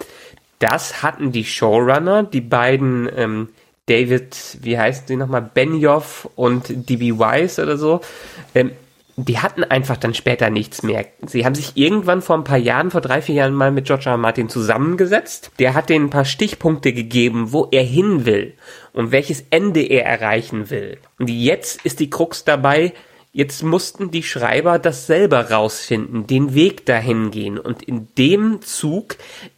Das 0.60 1.04
hatten 1.04 1.32
die 1.32 1.46
Showrunner, 1.46 2.24
die 2.24 2.42
beiden 2.42 3.10
ähm, 3.16 3.50
David, 3.86 4.58
wie 4.62 4.78
heißen 4.78 5.08
sie 5.08 5.16
nochmal, 5.16 5.50
Benioff 5.54 6.30
und 6.36 6.90
D.B. 6.90 7.14
Wise 7.14 7.62
oder 7.62 7.78
so, 7.78 8.02
ähm, 8.56 8.72
die 9.16 9.40
hatten 9.40 9.64
einfach 9.64 9.98
dann 9.98 10.14
später 10.14 10.50
nichts 10.50 10.82
mehr. 10.82 11.06
Sie 11.26 11.46
haben 11.46 11.56
sich 11.56 11.74
irgendwann 11.76 12.22
vor 12.22 12.36
ein 12.36 12.44
paar 12.44 12.58
Jahren, 12.58 12.92
vor 12.92 13.02
drei, 13.02 13.22
vier 13.22 13.36
Jahren 13.36 13.54
mal 13.54 13.72
mit 13.72 13.86
George 13.86 14.10
R. 14.10 14.18
Martin 14.18 14.50
zusammengesetzt. 14.50 15.52
Der 15.60 15.74
hat 15.74 15.90
denen 15.90 16.06
ein 16.06 16.10
paar 16.10 16.26
Stichpunkte 16.26 16.94
gegeben, 16.94 17.52
wo 17.52 17.68
er 17.72 17.84
hin 17.84 18.26
will 18.26 18.54
und 18.92 19.12
welches 19.12 19.46
Ende 19.50 19.82
er 19.82 20.06
erreichen 20.06 20.70
will. 20.70 20.98
Und 21.20 21.30
jetzt 21.30 21.86
ist 21.86 22.00
die 22.00 22.10
Krux 22.10 22.44
dabei, 22.44 22.94
Jetzt 23.36 23.64
mussten 23.64 24.12
die 24.12 24.22
Schreiber 24.22 24.78
das 24.78 25.08
selber 25.08 25.50
rausfinden, 25.50 26.28
den 26.28 26.54
Weg 26.54 26.86
dahin 26.86 27.32
gehen. 27.32 27.58
Und 27.58 27.82
in 27.82 28.08
dem 28.16 28.62
Zug 28.62 29.16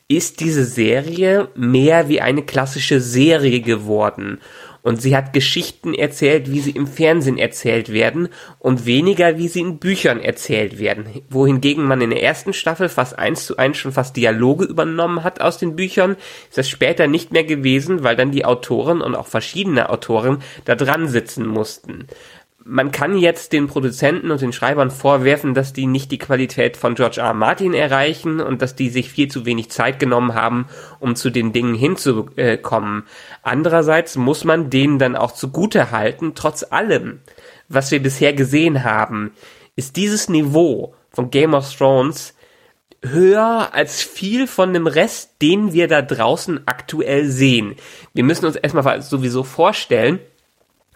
ist 0.07 0.39
diese 0.39 0.63
Serie 0.63 1.49
mehr 1.55 2.07
wie 2.07 2.21
eine 2.21 2.43
klassische 2.43 3.01
Serie 3.01 3.59
geworden. 3.59 4.39
Und 4.85 5.01
sie 5.01 5.17
hat 5.17 5.33
Geschichten 5.33 5.95
erzählt, 5.95 6.51
wie 6.51 6.59
sie 6.59 6.69
im 6.69 6.85
Fernsehen 6.85 7.39
erzählt 7.39 7.91
werden 7.91 8.29
und 8.59 8.85
weniger, 8.85 9.39
wie 9.39 9.47
sie 9.47 9.61
in 9.61 9.79
Büchern 9.79 10.19
erzählt 10.19 10.77
werden. 10.77 11.07
Wohingegen 11.27 11.85
man 11.85 12.01
in 12.01 12.11
der 12.11 12.21
ersten 12.21 12.53
Staffel 12.53 12.87
fast 12.87 13.17
eins 13.17 13.47
zu 13.47 13.57
eins 13.57 13.77
schon 13.77 13.93
fast 13.93 14.15
Dialoge 14.15 14.65
übernommen 14.65 15.23
hat 15.23 15.41
aus 15.41 15.57
den 15.57 15.75
Büchern, 15.75 16.17
ist 16.49 16.59
das 16.59 16.69
später 16.69 17.07
nicht 17.07 17.31
mehr 17.31 17.43
gewesen, 17.43 18.03
weil 18.03 18.15
dann 18.15 18.29
die 18.29 18.45
Autoren 18.45 19.01
und 19.01 19.15
auch 19.15 19.25
verschiedene 19.25 19.89
Autoren 19.89 20.43
da 20.65 20.75
dran 20.75 21.07
sitzen 21.07 21.47
mussten 21.47 22.05
man 22.67 22.91
kann 22.91 23.15
jetzt 23.15 23.53
den 23.53 23.67
Produzenten 23.67 24.31
und 24.31 24.41
den 24.41 24.51
Schreibern 24.51 24.89
vorwerfen, 24.89 25.53
dass 25.53 25.71
die 25.71 25.85
nicht 25.85 26.09
die 26.09 26.17
Qualität 26.17 26.77
von 26.77 26.95
George 26.95 27.21
R. 27.21 27.27
R. 27.27 27.33
Martin 27.35 27.75
erreichen 27.75 28.41
und 28.41 28.63
dass 28.63 28.75
die 28.75 28.89
sich 28.89 29.11
viel 29.11 29.27
zu 29.27 29.45
wenig 29.45 29.69
Zeit 29.69 29.99
genommen 29.99 30.33
haben, 30.33 30.65
um 30.99 31.15
zu 31.15 31.29
den 31.29 31.53
Dingen 31.53 31.75
hinzukommen. 31.75 33.03
Andererseits 33.43 34.15
muss 34.15 34.45
man 34.45 34.71
denen 34.71 34.97
dann 34.97 35.15
auch 35.15 35.31
zugute 35.31 35.91
halten, 35.91 36.33
trotz 36.33 36.63
allem, 36.63 37.19
was 37.69 37.91
wir 37.91 38.01
bisher 38.01 38.33
gesehen 38.33 38.83
haben, 38.83 39.33
ist 39.75 39.95
dieses 39.95 40.27
Niveau 40.27 40.95
von 41.11 41.29
Game 41.29 41.53
of 41.53 41.71
Thrones 41.71 42.33
höher 43.03 43.69
als 43.73 44.01
viel 44.01 44.47
von 44.47 44.73
dem 44.73 44.87
Rest, 44.87 45.39
den 45.43 45.71
wir 45.73 45.87
da 45.87 46.01
draußen 46.01 46.61
aktuell 46.65 47.29
sehen. 47.29 47.75
Wir 48.15 48.23
müssen 48.23 48.47
uns 48.47 48.55
erstmal 48.55 49.03
sowieso 49.03 49.43
vorstellen, 49.43 50.19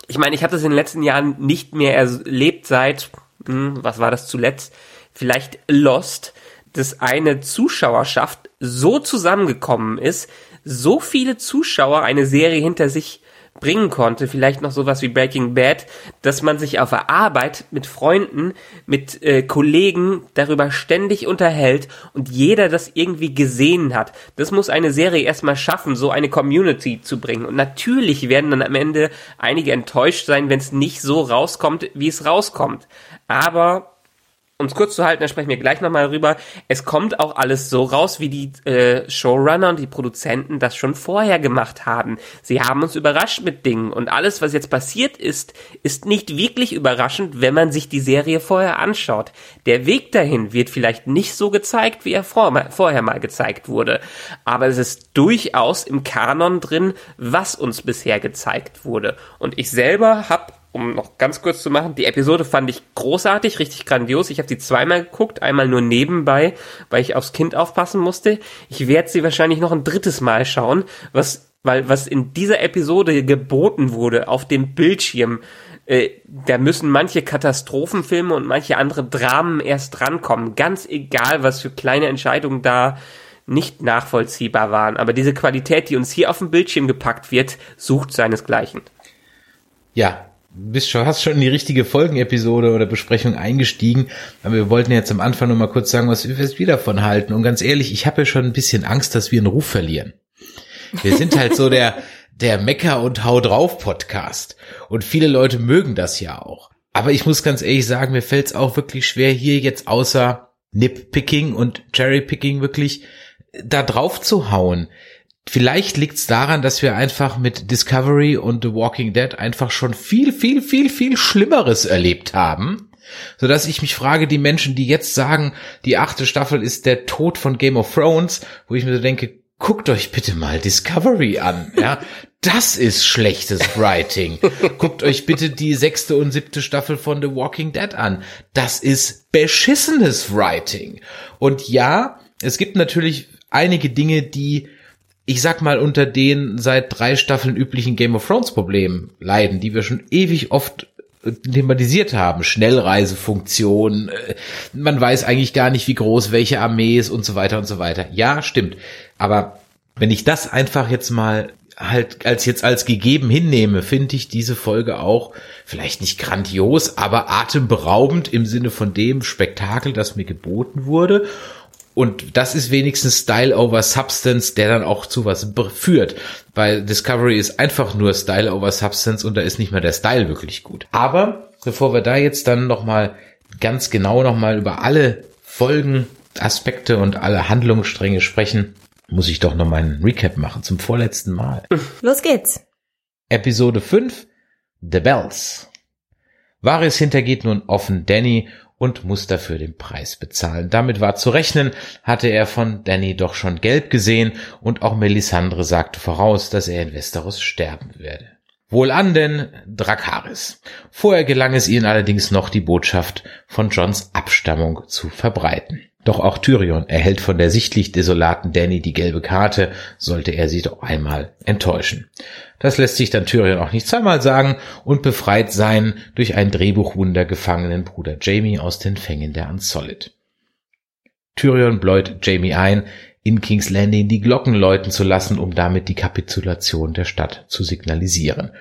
ich 0.08 0.18
meine, 0.18 0.36
ich 0.36 0.44
habe 0.44 0.52
das 0.52 0.64
in 0.64 0.70
den 0.70 0.76
letzten 0.76 1.04
Jahren 1.04 1.36
nicht 1.40 1.74
mehr 1.74 1.96
erlebt 1.96 2.66
seit, 2.66 3.10
hm, 3.46 3.80
was 3.82 4.00
war 4.00 4.12
das 4.12 4.28
zuletzt? 4.28 4.74
Vielleicht 5.14 5.60
Lost, 5.68 6.34
dass 6.74 7.00
eine 7.00 7.40
Zuschauerschaft 7.40 8.50
so 8.60 9.00
zusammengekommen 9.00 9.98
ist, 9.98 10.30
so 10.64 11.00
viele 11.00 11.38
Zuschauer 11.38 12.04
eine 12.04 12.26
Serie 12.26 12.62
hinter 12.62 12.90
sich 12.90 13.22
bringen 13.60 13.90
konnte, 13.90 14.28
vielleicht 14.28 14.62
noch 14.62 14.72
sowas 14.72 15.02
wie 15.02 15.08
Breaking 15.10 15.54
Bad, 15.54 15.86
dass 16.22 16.42
man 16.42 16.60
sich 16.60 16.80
auf 16.80 16.90
der 16.90 17.10
Arbeit 17.10 17.66
mit 17.72 17.86
Freunden, 17.86 18.54
mit 18.86 19.22
äh, 19.24 19.44
Kollegen 19.44 20.24
darüber 20.34 20.72
ständig 20.72 21.28
unterhält 21.28 21.88
und 22.14 22.30
jeder 22.30 22.70
das 22.70 22.92
irgendwie 22.94 23.34
gesehen 23.34 23.96
hat. 23.96 24.14
Das 24.36 24.52
muss 24.52 24.70
eine 24.70 24.92
Serie 24.92 25.24
erstmal 25.24 25.56
schaffen, 25.56 25.96
so 25.96 26.12
eine 26.12 26.30
Community 26.30 27.02
zu 27.02 27.20
bringen. 27.20 27.46
Und 27.46 27.56
natürlich 27.56 28.30
werden 28.30 28.52
dann 28.52 28.62
am 28.62 28.76
Ende 28.76 29.10
einige 29.38 29.72
enttäuscht 29.72 30.26
sein, 30.26 30.50
wenn 30.50 30.60
es 30.60 30.72
nicht 30.72 31.02
so 31.02 31.22
rauskommt, 31.22 31.90
wie 31.94 32.08
es 32.08 32.26
rauskommt. 32.26 32.88
Aber 33.28 33.89
um 34.60 34.66
es 34.66 34.76
kurz 34.76 34.96
zu 34.96 35.06
halten, 35.06 35.22
da 35.22 35.30
sprechen 35.30 35.48
wir 35.48 35.56
gleich 35.56 35.80
nochmal 35.80 36.10
drüber. 36.10 36.36
Es 36.68 36.84
kommt 36.84 37.22
auch 37.22 37.38
alles 37.38 37.70
so 37.70 37.84
raus, 37.84 38.20
wie 38.20 38.28
die 38.28 38.52
äh, 38.70 39.10
Showrunner 39.10 39.70
und 39.70 39.80
die 39.80 39.88
Produzenten 39.88 40.60
das 40.60 40.76
schon 40.76 40.96
vorher 40.96 41.40
gemacht 41.40 41.86
haben. 41.86 42.18
Sie 42.42 42.60
haben 42.60 42.84
uns 42.84 42.98
überrascht 42.98 43.42
mit 43.42 43.66
Dingen 43.66 43.94
und 43.94 44.10
alles, 44.10 44.42
was 44.42 44.52
jetzt 44.52 44.70
passiert 44.70 45.16
ist, 45.16 45.54
ist 45.82 46.06
nicht 46.06 46.36
wirklich 46.36 46.74
überraschend, 46.74 47.40
wenn 47.40 47.54
man 47.54 47.72
sich 47.72 47.88
die 47.88 48.02
Serie 48.02 48.42
vorher 48.42 48.80
anschaut. 48.80 49.32
Der 49.66 49.86
Weg 49.86 50.12
dahin 50.12 50.52
wird 50.52 50.70
vielleicht 50.70 51.08
nicht 51.08 51.36
so 51.36 51.52
gezeigt, 51.52 52.04
wie 52.04 52.12
er 52.12 52.26
vor, 52.26 52.54
vorher 52.70 53.02
mal 53.02 53.22
gezeigt 53.22 53.70
wurde, 53.70 54.02
aber 54.44 54.68
es 54.68 54.78
ist 54.78 55.12
durchaus 55.14 55.86
im 55.86 56.04
Kanon 56.04 56.60
drin, 56.60 56.96
was 57.16 57.56
uns 57.56 57.82
bisher 57.82 58.20
gezeigt 58.20 58.84
wurde. 58.84 59.16
Und 59.38 59.58
ich 59.58 59.72
selber 59.72 60.28
habe 60.28 60.52
um 60.72 60.94
noch 60.94 61.18
ganz 61.18 61.42
kurz 61.42 61.64
zu 61.64 61.70
machen, 61.70 61.96
die 61.96 62.06
Episode 62.06 62.46
fand 62.46 62.70
ich 62.70 62.84
großartig, 62.96 63.60
richtig 63.60 63.86
grandios. 63.86 64.30
Ich 64.30 64.38
habe 64.38 64.48
sie 64.48 64.60
zweimal 64.60 65.04
geguckt, 65.04 65.42
einmal 65.42 65.68
nur 65.68 65.82
nebenbei, 65.82 66.54
weil 66.90 67.02
ich 67.02 67.16
aufs 67.16 67.34
Kind 67.34 67.56
aufpassen 67.56 68.00
musste. 68.00 68.40
Ich 68.70 68.88
werde 68.88 69.10
sie 69.10 69.24
wahrscheinlich 69.24 69.60
noch 69.60 69.72
ein 69.72 69.84
drittes 69.84 70.22
Mal 70.22 70.46
schauen, 70.46 70.84
was, 71.12 71.52
weil 71.64 71.90
was 71.90 72.06
in 72.06 72.34
dieser 72.34 72.62
Episode 72.62 73.24
geboten 73.24 73.94
wurde 73.94 74.28
auf 74.28 74.48
dem 74.48 74.76
Bildschirm, 74.76 75.40
äh, 75.88 76.12
da 76.28 76.60
müssen 76.60 76.92
manche 76.92 77.24
Katastrophenfilme 77.24 78.36
und 78.36 78.46
manche 78.46 78.78
andere 78.78 79.04
Dramen 79.04 79.60
erst 79.60 80.00
drankommen. 80.00 80.54
Ganz 80.54 80.86
egal, 80.86 81.42
was 81.42 81.62
für 81.62 81.72
kleine 81.72 82.06
Entscheidungen 82.06 82.62
da 82.62 82.98
nicht 83.48 83.82
nachvollziehbar 83.82 84.70
waren. 84.70 84.98
Aber 84.98 85.14
diese 85.14 85.34
Qualität, 85.34 85.90
die 85.90 85.96
uns 85.96 86.12
hier 86.12 86.30
auf 86.30 86.38
dem 86.38 86.52
Bildschirm 86.52 86.88
gepackt 86.88 87.32
wird, 87.32 87.58
sucht 87.76 88.14
seinesgleichen. 88.14 88.82
Ja, 89.96 90.29
bist 90.52 90.90
schon, 90.90 91.06
hast 91.06 91.22
schon 91.22 91.34
in 91.34 91.42
die 91.42 91.48
richtige 91.48 91.86
Folgenepisode 91.86 92.72
oder 92.72 92.86
Besprechung 92.86 93.36
eingestiegen, 93.36 94.08
aber 94.44 94.56
wir 94.56 94.70
wollten 94.70 94.92
jetzt 94.92 95.12
am 95.12 95.22
Anfang 95.22 95.50
noch 95.50 95.56
mal 95.56 95.68
kurz 95.68 95.92
sagen, 95.92 96.10
was 96.10 96.28
wir 96.28 96.68
davon 96.68 97.04
halten. 97.04 97.34
Und 97.34 97.44
ganz 97.44 97.62
ehrlich, 97.62 97.92
ich 97.92 98.06
habe 98.06 98.22
ja 98.22 98.26
schon 98.26 98.46
ein 98.46 98.54
bisschen 98.54 98.84
Angst, 98.84 99.16
dass 99.16 99.32
wir 99.32 99.40
einen 99.40 99.48
Ruf 99.48 99.66
verlieren. 99.66 100.14
Wir 101.04 101.16
sind 101.16 101.38
halt 101.38 101.56
so 101.56 101.70
der, 101.70 102.02
der 102.32 102.60
Mecker 102.60 103.02
und 103.02 103.24
Hau 103.24 103.42
drauf 103.42 103.78
Podcast. 103.78 104.56
Und 104.90 105.04
viele 105.04 105.28
Leute 105.28 105.60
mögen 105.60 105.96
das 105.96 106.20
ja 106.20 106.42
auch. 106.42 106.72
Aber 106.94 107.12
ich 107.12 107.26
muss 107.26 107.44
ganz 107.44 107.62
ehrlich 107.62 107.86
sagen, 107.86 108.14
mir 108.14 108.22
fällt 108.22 108.48
es 108.48 108.56
auch 108.56 108.76
wirklich 108.76 109.08
schwer, 109.08 109.32
hier 109.32 109.60
jetzt 109.60 109.88
außer 109.88 110.50
Nip-Picking 110.72 111.54
und 111.54 111.84
Cherry-Picking 111.94 112.62
wirklich 112.62 113.04
da 113.64 113.84
drauf 113.84 114.22
zu 114.22 114.52
hauen. 114.52 114.88
Vielleicht 115.52 115.98
liegt 115.98 116.14
es 116.14 116.28
daran, 116.28 116.62
dass 116.62 116.84
wir 116.84 116.96
einfach 116.96 117.40
mit 117.40 117.72
Discovery 117.72 118.38
und 118.38 118.64
The 118.64 118.72
Walking 118.76 119.14
Dead 119.14 119.34
einfach 119.34 119.72
schon 119.72 119.96
viel, 119.96 120.32
viel, 120.32 120.62
viel, 120.62 120.92
viel 120.92 121.18
Schlimmeres 121.18 121.86
erlebt 121.86 122.36
haben. 122.36 122.92
So 123.40 123.48
dass 123.48 123.66
ich 123.66 123.82
mich 123.82 123.96
frage, 123.96 124.28
die 124.28 124.38
Menschen, 124.38 124.76
die 124.76 124.86
jetzt 124.86 125.16
sagen, 125.16 125.54
die 125.86 125.98
achte 125.98 126.28
Staffel 126.28 126.62
ist 126.62 126.86
der 126.86 127.08
Tod 127.08 127.40
von 127.40 127.58
Game 127.58 127.78
of 127.78 127.92
Thrones, 127.92 128.42
wo 128.68 128.76
ich 128.76 128.86
mir 128.86 128.96
so 128.96 129.02
denke, 129.02 129.40
guckt 129.58 129.90
euch 129.90 130.12
bitte 130.12 130.36
mal 130.36 130.60
Discovery 130.60 131.40
an, 131.40 131.74
ja. 131.76 132.00
Das 132.42 132.78
ist 132.78 133.08
schlechtes 133.08 133.76
Writing. 133.76 134.38
Guckt 134.78 135.02
euch 135.02 135.26
bitte 135.26 135.50
die 135.50 135.74
sechste 135.74 136.16
und 136.16 136.32
siebte 136.32 136.62
Staffel 136.62 136.96
von 136.96 137.24
The 137.24 137.36
Walking 137.36 137.72
Dead 137.72 137.96
an. 137.96 138.22
Das 138.54 138.82
ist 138.82 139.32
beschissenes 139.32 140.32
Writing. 140.32 141.02
Und 141.40 141.68
ja, 141.68 142.20
es 142.40 142.60
gibt 142.60 142.76
natürlich 142.76 143.30
einige 143.50 143.90
Dinge, 143.90 144.22
die 144.22 144.70
ich 145.30 145.44
sag 145.44 145.62
mal, 145.62 145.78
unter 145.78 146.08
den 146.08 146.58
seit 146.58 146.98
drei 146.98 147.16
Staffeln 147.16 147.56
üblichen 147.56 147.96
Game 147.96 148.16
of 148.16 148.26
Thrones 148.26 148.52
Problemen 148.52 149.12
leiden, 149.20 149.60
die 149.60 149.76
wir 149.76 149.84
schon 149.84 150.02
ewig 150.10 150.52
oft 150.52 150.88
äh, 151.24 151.34
thematisiert 151.34 152.16
haben. 152.16 152.44
Schnellreisefunktion, 152.44 154.10
äh, 154.10 154.34
man 154.74 155.00
weiß 155.00 155.26
eigentlich 155.26 155.54
gar 155.54 155.70
nicht, 155.70 155.88
wie 155.88 155.94
groß 155.94 156.32
welche 156.32 156.60
Armee 156.60 156.98
ist 156.98 157.12
und 157.12 157.26
so 157.26 157.36
weiter 157.36 157.60
und 157.60 157.68
so 157.68 157.78
weiter. 157.78 158.08
Ja, 158.12 158.42
stimmt. 158.42 158.76
Aber 159.20 159.60
wenn 159.98 160.10
ich 160.10 160.24
das 160.24 160.52
einfach 160.52 160.90
jetzt 160.90 161.12
mal 161.12 161.54
halt 161.78 162.26
als 162.26 162.46
jetzt 162.46 162.64
als 162.64 162.86
gegeben 162.86 163.30
hinnehme, 163.30 163.84
finde 163.84 164.16
ich 164.16 164.30
diese 164.30 164.56
Folge 164.56 165.00
auch 165.00 165.32
vielleicht 165.64 166.02
nicht 166.02 166.18
grandios, 166.18 166.98
aber 166.98 167.30
atemberaubend 167.30 168.34
im 168.34 168.48
Sinne 168.48 168.72
von 168.72 168.96
dem 168.96 169.22
Spektakel, 169.22 169.94
das 169.94 170.16
mir 170.16 170.26
geboten 170.26 170.86
wurde. 170.86 171.28
Und 172.00 172.38
das 172.38 172.56
ist 172.56 172.72
wenigstens 172.72 173.20
Style 173.20 173.58
over 173.58 173.84
Substance, 173.84 174.56
der 174.56 174.70
dann 174.70 174.86
auch 174.86 175.06
zu 175.06 175.26
was 175.26 175.52
führt. 175.74 176.16
Weil 176.56 176.82
Discovery 176.82 177.38
ist 177.38 177.60
einfach 177.60 177.94
nur 177.94 178.14
Style 178.14 178.54
over 178.54 178.72
Substance 178.72 179.26
und 179.26 179.36
da 179.36 179.42
ist 179.42 179.60
nicht 179.60 179.74
mehr 179.74 179.82
der 179.82 179.92
Style 179.92 180.30
wirklich 180.30 180.64
gut. 180.64 180.88
Aber 180.94 181.52
bevor 181.62 181.94
wir 181.94 182.00
da 182.00 182.16
jetzt 182.16 182.48
dann 182.48 182.68
nochmal 182.68 183.18
ganz 183.60 183.90
genau 183.90 184.24
nochmal 184.24 184.58
über 184.58 184.82
alle 184.82 185.26
Folgen, 185.42 186.08
Aspekte 186.40 187.00
und 187.00 187.18
alle 187.18 187.50
Handlungsstränge 187.50 188.22
sprechen, 188.22 188.76
muss 189.10 189.28
ich 189.28 189.42
doch 189.42 189.56
noch 189.56 189.68
meinen 189.68 190.02
Recap 190.02 190.38
machen 190.38 190.64
zum 190.64 190.80
vorletzten 190.80 191.34
Mal. 191.34 191.64
Los 192.02 192.22
geht's. 192.22 192.62
Episode 193.28 193.82
5 193.82 194.26
The 194.80 195.02
Bells. 195.02 195.68
Varys 196.62 196.96
hintergeht 196.96 197.44
nun 197.44 197.64
offen 197.68 198.06
Danny 198.06 198.48
und 198.80 199.04
muss 199.04 199.28
dafür 199.28 199.60
den 199.60 199.78
Preis 199.78 200.16
bezahlen. 200.16 200.72
Damit 200.72 201.00
war 201.00 201.14
zu 201.14 201.30
rechnen, 201.30 201.72
hatte 202.02 202.30
er 202.30 202.48
von 202.48 202.84
Danny 202.84 203.16
doch 203.16 203.36
schon 203.36 203.62
gelb 203.62 203.92
gesehen 203.92 204.32
und 204.62 204.82
auch 204.82 204.96
Melisandre 204.96 205.64
sagte 205.64 206.00
voraus, 206.00 206.50
dass 206.50 206.68
er 206.68 206.82
in 206.82 206.94
Westeros 206.94 207.40
sterben 207.40 207.92
werde. 207.98 208.26
Wohlan 208.70 209.14
denn 209.14 209.50
Drakaris. 209.68 210.62
Vorher 210.92 211.26
gelang 211.26 211.54
es 211.54 211.68
ihnen 211.68 211.86
allerdings 211.86 212.32
noch, 212.32 212.50
die 212.50 212.62
Botschaft 212.62 213.24
von 213.48 213.70
Johns 213.70 214.12
Abstammung 214.14 214.88
zu 214.88 215.10
verbreiten. 215.10 215.89
Doch 216.06 216.20
auch 216.20 216.38
Tyrion 216.38 216.88
erhält 216.88 217.20
von 217.20 217.38
der 217.38 217.50
sichtlich 217.50 217.92
desolaten 217.92 218.54
Danny 218.54 218.82
die 218.82 218.94
gelbe 218.94 219.22
Karte, 219.22 219.72
sollte 219.98 220.32
er 220.32 220.48
sie 220.48 220.62
doch 220.62 220.82
einmal 220.82 221.34
enttäuschen. 221.44 222.10
Das 222.58 222.78
lässt 222.78 222.96
sich 222.96 223.10
dann 223.10 223.26
Tyrion 223.26 223.60
auch 223.60 223.74
nicht 223.74 223.88
zweimal 223.88 224.22
sagen 224.22 224.56
und 224.86 225.02
befreit 225.02 225.52
seinen 225.52 225.96
durch 226.16 226.36
ein 226.36 226.52
Drehbuchwunder 226.52 227.26
gefangenen 227.26 227.84
Bruder 227.84 228.18
Jamie 228.22 228.60
aus 228.60 228.80
den 228.80 228.96
Fängen 228.96 229.34
der 229.34 229.50
Unsolid. 229.50 230.14
Tyrion 231.36 231.80
bläut 231.80 232.26
Jamie 232.26 232.54
ein, 232.54 232.84
in 233.24 233.42
King's 233.42 233.70
Landing 233.70 234.08
die 234.08 234.22
Glocken 234.22 234.54
läuten 234.54 234.92
zu 234.92 235.04
lassen, 235.04 235.38
um 235.38 235.54
damit 235.54 235.90
die 235.90 235.96
Kapitulation 235.96 236.94
der 236.94 237.06
Stadt 237.06 237.46
zu 237.48 237.64
signalisieren. 237.64 238.52